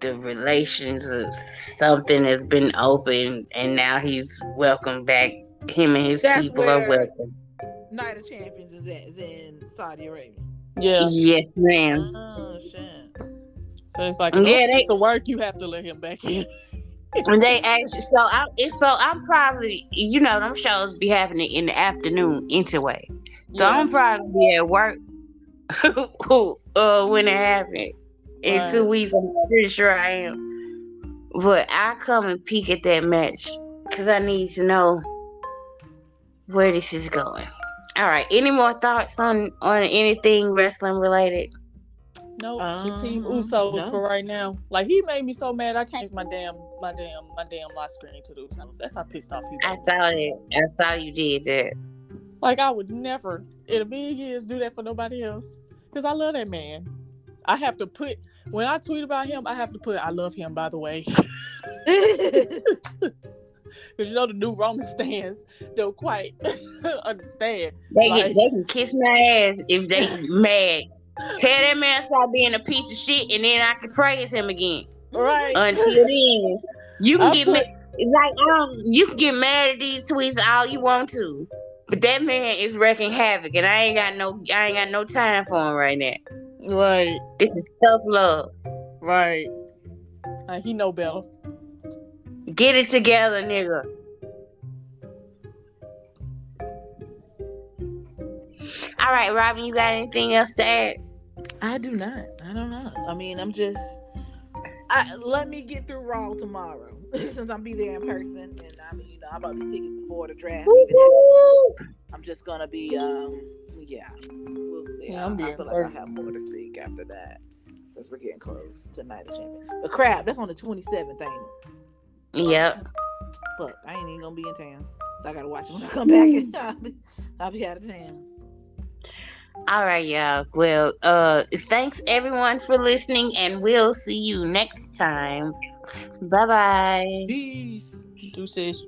the 0.00 0.16
relations 0.18 1.08
of 1.10 1.32
something 1.34 2.24
has 2.24 2.44
been 2.44 2.72
open 2.76 3.46
and 3.52 3.76
now 3.76 3.98
he's 3.98 4.40
welcome 4.56 5.04
back. 5.04 5.32
Him 5.68 5.96
and 5.96 6.06
his 6.06 6.22
That's 6.22 6.42
people 6.42 6.68
are 6.68 6.86
welcome. 6.88 7.34
Night 7.90 8.18
of 8.18 8.28
Champions 8.28 8.72
is, 8.72 8.86
at, 8.86 9.08
is 9.08 9.18
in 9.18 9.68
Saudi 9.68 10.06
Arabia. 10.06 10.40
Yeah. 10.78 11.06
Yes, 11.10 11.56
ma'am. 11.56 12.14
Oh 12.14 12.58
shit. 12.60 13.16
So 13.88 14.02
it's 14.02 14.18
like, 14.18 14.34
Yeah, 14.34 14.42
yeah, 14.42 14.66
they- 14.66 14.86
the 14.88 14.96
work 14.96 15.28
you 15.28 15.38
have 15.38 15.56
to 15.58 15.66
let 15.66 15.84
him 15.84 16.00
back 16.00 16.24
in. 16.24 16.44
And 17.28 17.40
they 17.40 17.60
actually 17.60 18.00
so 18.00 18.18
I 18.18 18.44
it's 18.56 18.78
so 18.78 18.94
I'm 18.98 19.24
probably 19.24 19.86
you 19.92 20.20
know 20.20 20.40
them 20.40 20.54
shows 20.56 20.96
be 20.98 21.08
happening 21.08 21.50
in 21.50 21.66
the 21.66 21.78
afternoon 21.78 22.46
anyway. 22.50 23.08
So 23.56 23.66
I'm 23.68 23.88
probably 23.88 24.32
be 24.32 24.54
at 24.56 24.68
work 24.68 24.98
uh, 26.76 27.06
when 27.06 27.28
it 27.28 27.36
happened. 27.36 27.92
In 28.42 28.60
Right. 28.60 28.70
two 28.72 28.84
weeks, 28.84 29.14
I'm 29.14 29.32
pretty 29.48 29.68
sure 29.68 29.90
I 29.90 30.10
am. 30.10 31.30
But 31.40 31.66
I 31.70 31.94
come 32.00 32.26
and 32.26 32.44
peek 32.44 32.68
at 32.68 32.82
that 32.82 33.04
match 33.04 33.48
because 33.88 34.06
I 34.08 34.18
need 34.18 34.50
to 34.50 34.64
know 34.64 35.00
where 36.46 36.70
this 36.72 36.92
is 36.92 37.08
going. 37.08 37.46
All 37.96 38.06
right. 38.08 38.26
Any 38.30 38.50
more 38.50 38.74
thoughts 38.74 39.18
on 39.20 39.50
on 39.62 39.82
anything 39.84 40.50
wrestling 40.50 40.94
related? 40.94 41.50
No, 42.42 42.58
just 42.84 43.00
Team 43.02 43.24
Um, 43.24 43.32
Usos 43.32 43.76
no. 43.76 43.90
for 43.90 44.02
right 44.02 44.24
now. 44.24 44.58
Like 44.68 44.86
he 44.86 45.00
made 45.02 45.24
me 45.24 45.32
so 45.32 45.52
mad. 45.52 45.76
I 45.76 45.84
changed 45.84 46.12
my 46.12 46.24
damn, 46.24 46.56
my 46.84 46.92
damn, 46.92 47.24
my 47.34 47.44
damn 47.44 47.74
lock 47.74 47.88
screen 47.88 48.22
to 48.22 48.34
the 48.34 48.42
Usos. 48.42 48.76
That's 48.76 48.94
how 48.94 49.04
pissed 49.04 49.32
off 49.32 49.42
he 49.50 49.56
I 49.64 49.74
saw 49.74 50.10
it. 50.10 50.34
I 50.54 50.66
saw 50.66 50.92
you 50.92 51.12
did 51.12 51.44
that. 51.44 51.72
Like 52.42 52.58
I 52.58 52.70
would 52.70 52.90
never 52.90 53.42
in 53.68 53.80
a 53.80 53.84
million 53.86 54.18
years 54.18 54.44
do 54.44 54.58
that 54.58 54.74
for 54.74 54.82
nobody 54.82 55.22
else. 55.24 55.60
Cause 55.94 56.04
I 56.04 56.12
love 56.12 56.34
that 56.34 56.46
man. 56.48 56.86
I 57.46 57.56
have 57.56 57.78
to 57.78 57.86
put 57.86 58.18
when 58.50 58.66
I 58.66 58.76
tweet 58.76 59.02
about 59.02 59.26
him, 59.26 59.46
I 59.46 59.54
have 59.54 59.72
to 59.72 59.78
put 59.78 59.96
I 59.96 60.10
love 60.10 60.34
him 60.34 60.52
by 60.52 60.68
the 60.68 60.76
way. 60.76 61.04
Cause 63.96 64.06
you 64.08 64.14
know 64.14 64.26
the 64.26 64.34
new 64.34 64.54
Roman 64.54 64.86
stands 64.86 65.40
don't 65.74 65.96
quite 65.96 66.34
understand. 67.04 67.72
They 67.96 68.10
Like- 68.10 68.24
can, 68.26 68.36
they 68.36 68.50
can 68.50 68.64
kiss 68.66 68.92
my 68.94 69.18
ass 69.18 69.62
if 69.68 69.88
they 69.88 70.06
mad. 70.28 70.82
Tell 71.38 71.60
that 71.62 71.78
man 71.78 72.02
stop 72.02 72.30
being 72.32 72.52
a 72.54 72.58
piece 72.58 72.90
of 72.90 72.98
shit, 72.98 73.30
and 73.32 73.42
then 73.42 73.62
I 73.62 73.74
can 73.80 73.90
praise 73.90 74.32
him 74.34 74.48
again. 74.48 74.84
Right. 75.14 75.52
Until 75.56 75.94
then, 75.94 76.58
you 77.00 77.18
can 77.18 77.28
I 77.28 77.32
get 77.32 77.44
put- 77.46 77.54
mad. 77.54 77.70
Like 77.96 78.32
I 78.32 78.46
don't, 78.58 78.92
you 78.92 79.06
can 79.06 79.16
get 79.16 79.34
mad 79.36 79.70
at 79.70 79.78
these 79.78 80.10
tweets 80.10 80.40
all 80.44 80.66
you 80.66 80.80
want 80.80 81.08
to, 81.10 81.46
but 81.88 82.00
that 82.00 82.24
man 82.24 82.56
is 82.58 82.76
wrecking 82.76 83.12
havoc, 83.12 83.54
and 83.54 83.64
I 83.64 83.84
ain't 83.84 83.96
got 83.96 84.16
no, 84.16 84.42
I 84.52 84.66
ain't 84.66 84.74
got 84.74 84.90
no 84.90 85.04
time 85.04 85.44
for 85.44 85.56
him 85.68 85.74
right 85.74 85.96
now. 85.96 86.74
Right. 86.74 87.16
This 87.38 87.56
is 87.56 87.62
tough 87.82 88.00
love. 88.04 88.50
Right. 89.00 89.46
Uh, 90.48 90.60
he 90.60 90.74
know 90.74 90.90
better. 90.90 91.20
Get 92.52 92.74
it 92.74 92.88
together, 92.88 93.42
nigga. 93.42 93.84
All 98.98 99.12
right, 99.12 99.32
Robyn, 99.32 99.64
you 99.64 99.72
got 99.74 99.92
anything 99.92 100.34
else 100.34 100.54
to 100.54 100.64
add? 100.64 100.96
I 101.62 101.78
do 101.78 101.92
not. 101.92 102.26
I 102.44 102.52
don't 102.52 102.70
know. 102.70 102.92
I 103.06 103.14
mean, 103.14 103.38
I'm 103.38 103.52
just. 103.52 103.78
I 104.94 105.14
let 105.16 105.48
me 105.48 105.62
get 105.62 105.88
through 105.88 105.98
Raw 105.98 106.34
tomorrow 106.34 106.96
since 107.14 107.50
I'll 107.50 107.58
be 107.58 107.74
there 107.74 107.96
in 107.96 108.06
person, 108.06 108.36
and 108.64 108.76
I 108.90 108.94
mean, 108.94 109.08
you 109.10 109.20
know, 109.20 109.26
I 109.32 109.38
bought 109.40 109.58
these 109.58 109.72
tickets 109.72 109.92
before 109.92 110.28
the 110.28 110.34
draft. 110.34 110.68
I'm 112.12 112.22
just 112.22 112.44
gonna 112.44 112.68
be, 112.68 112.96
um, 112.96 113.40
yeah, 113.76 114.08
we'll 114.30 114.86
see. 114.86 115.08
Yeah, 115.10 115.22
I, 115.22 115.26
I'm 115.26 115.32
I 115.32 115.36
being 115.36 115.56
feel 115.56 115.66
like 115.66 115.86
I 115.86 115.98
have 115.98 116.08
more 116.08 116.30
to 116.30 116.40
speak 116.40 116.78
after 116.78 117.04
that, 117.06 117.40
since 117.90 118.08
we're 118.08 118.18
getting 118.18 118.38
close 118.38 118.88
to 118.94 119.02
Night 119.02 119.26
of 119.28 119.36
Champions. 119.36 119.68
But 119.82 119.90
crap, 119.90 120.26
that's 120.26 120.38
on 120.38 120.46
the 120.46 120.54
27th, 120.54 121.20
ain't 121.20 121.22
it? 121.22 122.44
Yep. 122.44 122.86
Fuck, 123.58 123.76
I 123.84 123.94
ain't 123.94 124.08
even 124.08 124.20
gonna 124.20 124.36
be 124.36 124.44
in 124.48 124.54
town, 124.54 124.86
so 125.22 125.28
I 125.28 125.32
gotta 125.32 125.48
watch 125.48 125.68
it 125.70 125.74
when 125.74 125.82
I 125.82 125.88
come 125.88 126.08
back, 126.08 126.54
I'll 126.64 126.74
be, 126.74 126.94
I'll 127.40 127.50
be 127.50 127.66
out 127.66 127.78
of 127.78 127.88
town. 127.88 128.33
All 129.68 129.84
right, 129.84 130.04
y'all. 130.04 130.46
Well, 130.54 130.92
uh, 131.02 131.44
thanks 131.54 132.00
everyone 132.06 132.60
for 132.60 132.76
listening, 132.78 133.32
and 133.36 133.62
we'll 133.62 133.94
see 133.94 134.18
you 134.18 134.44
next 134.46 134.96
time. 134.96 135.52
Bye 136.20 136.46
bye. 136.46 137.26
Peace. 137.26 137.94
Deuces. 138.32 138.86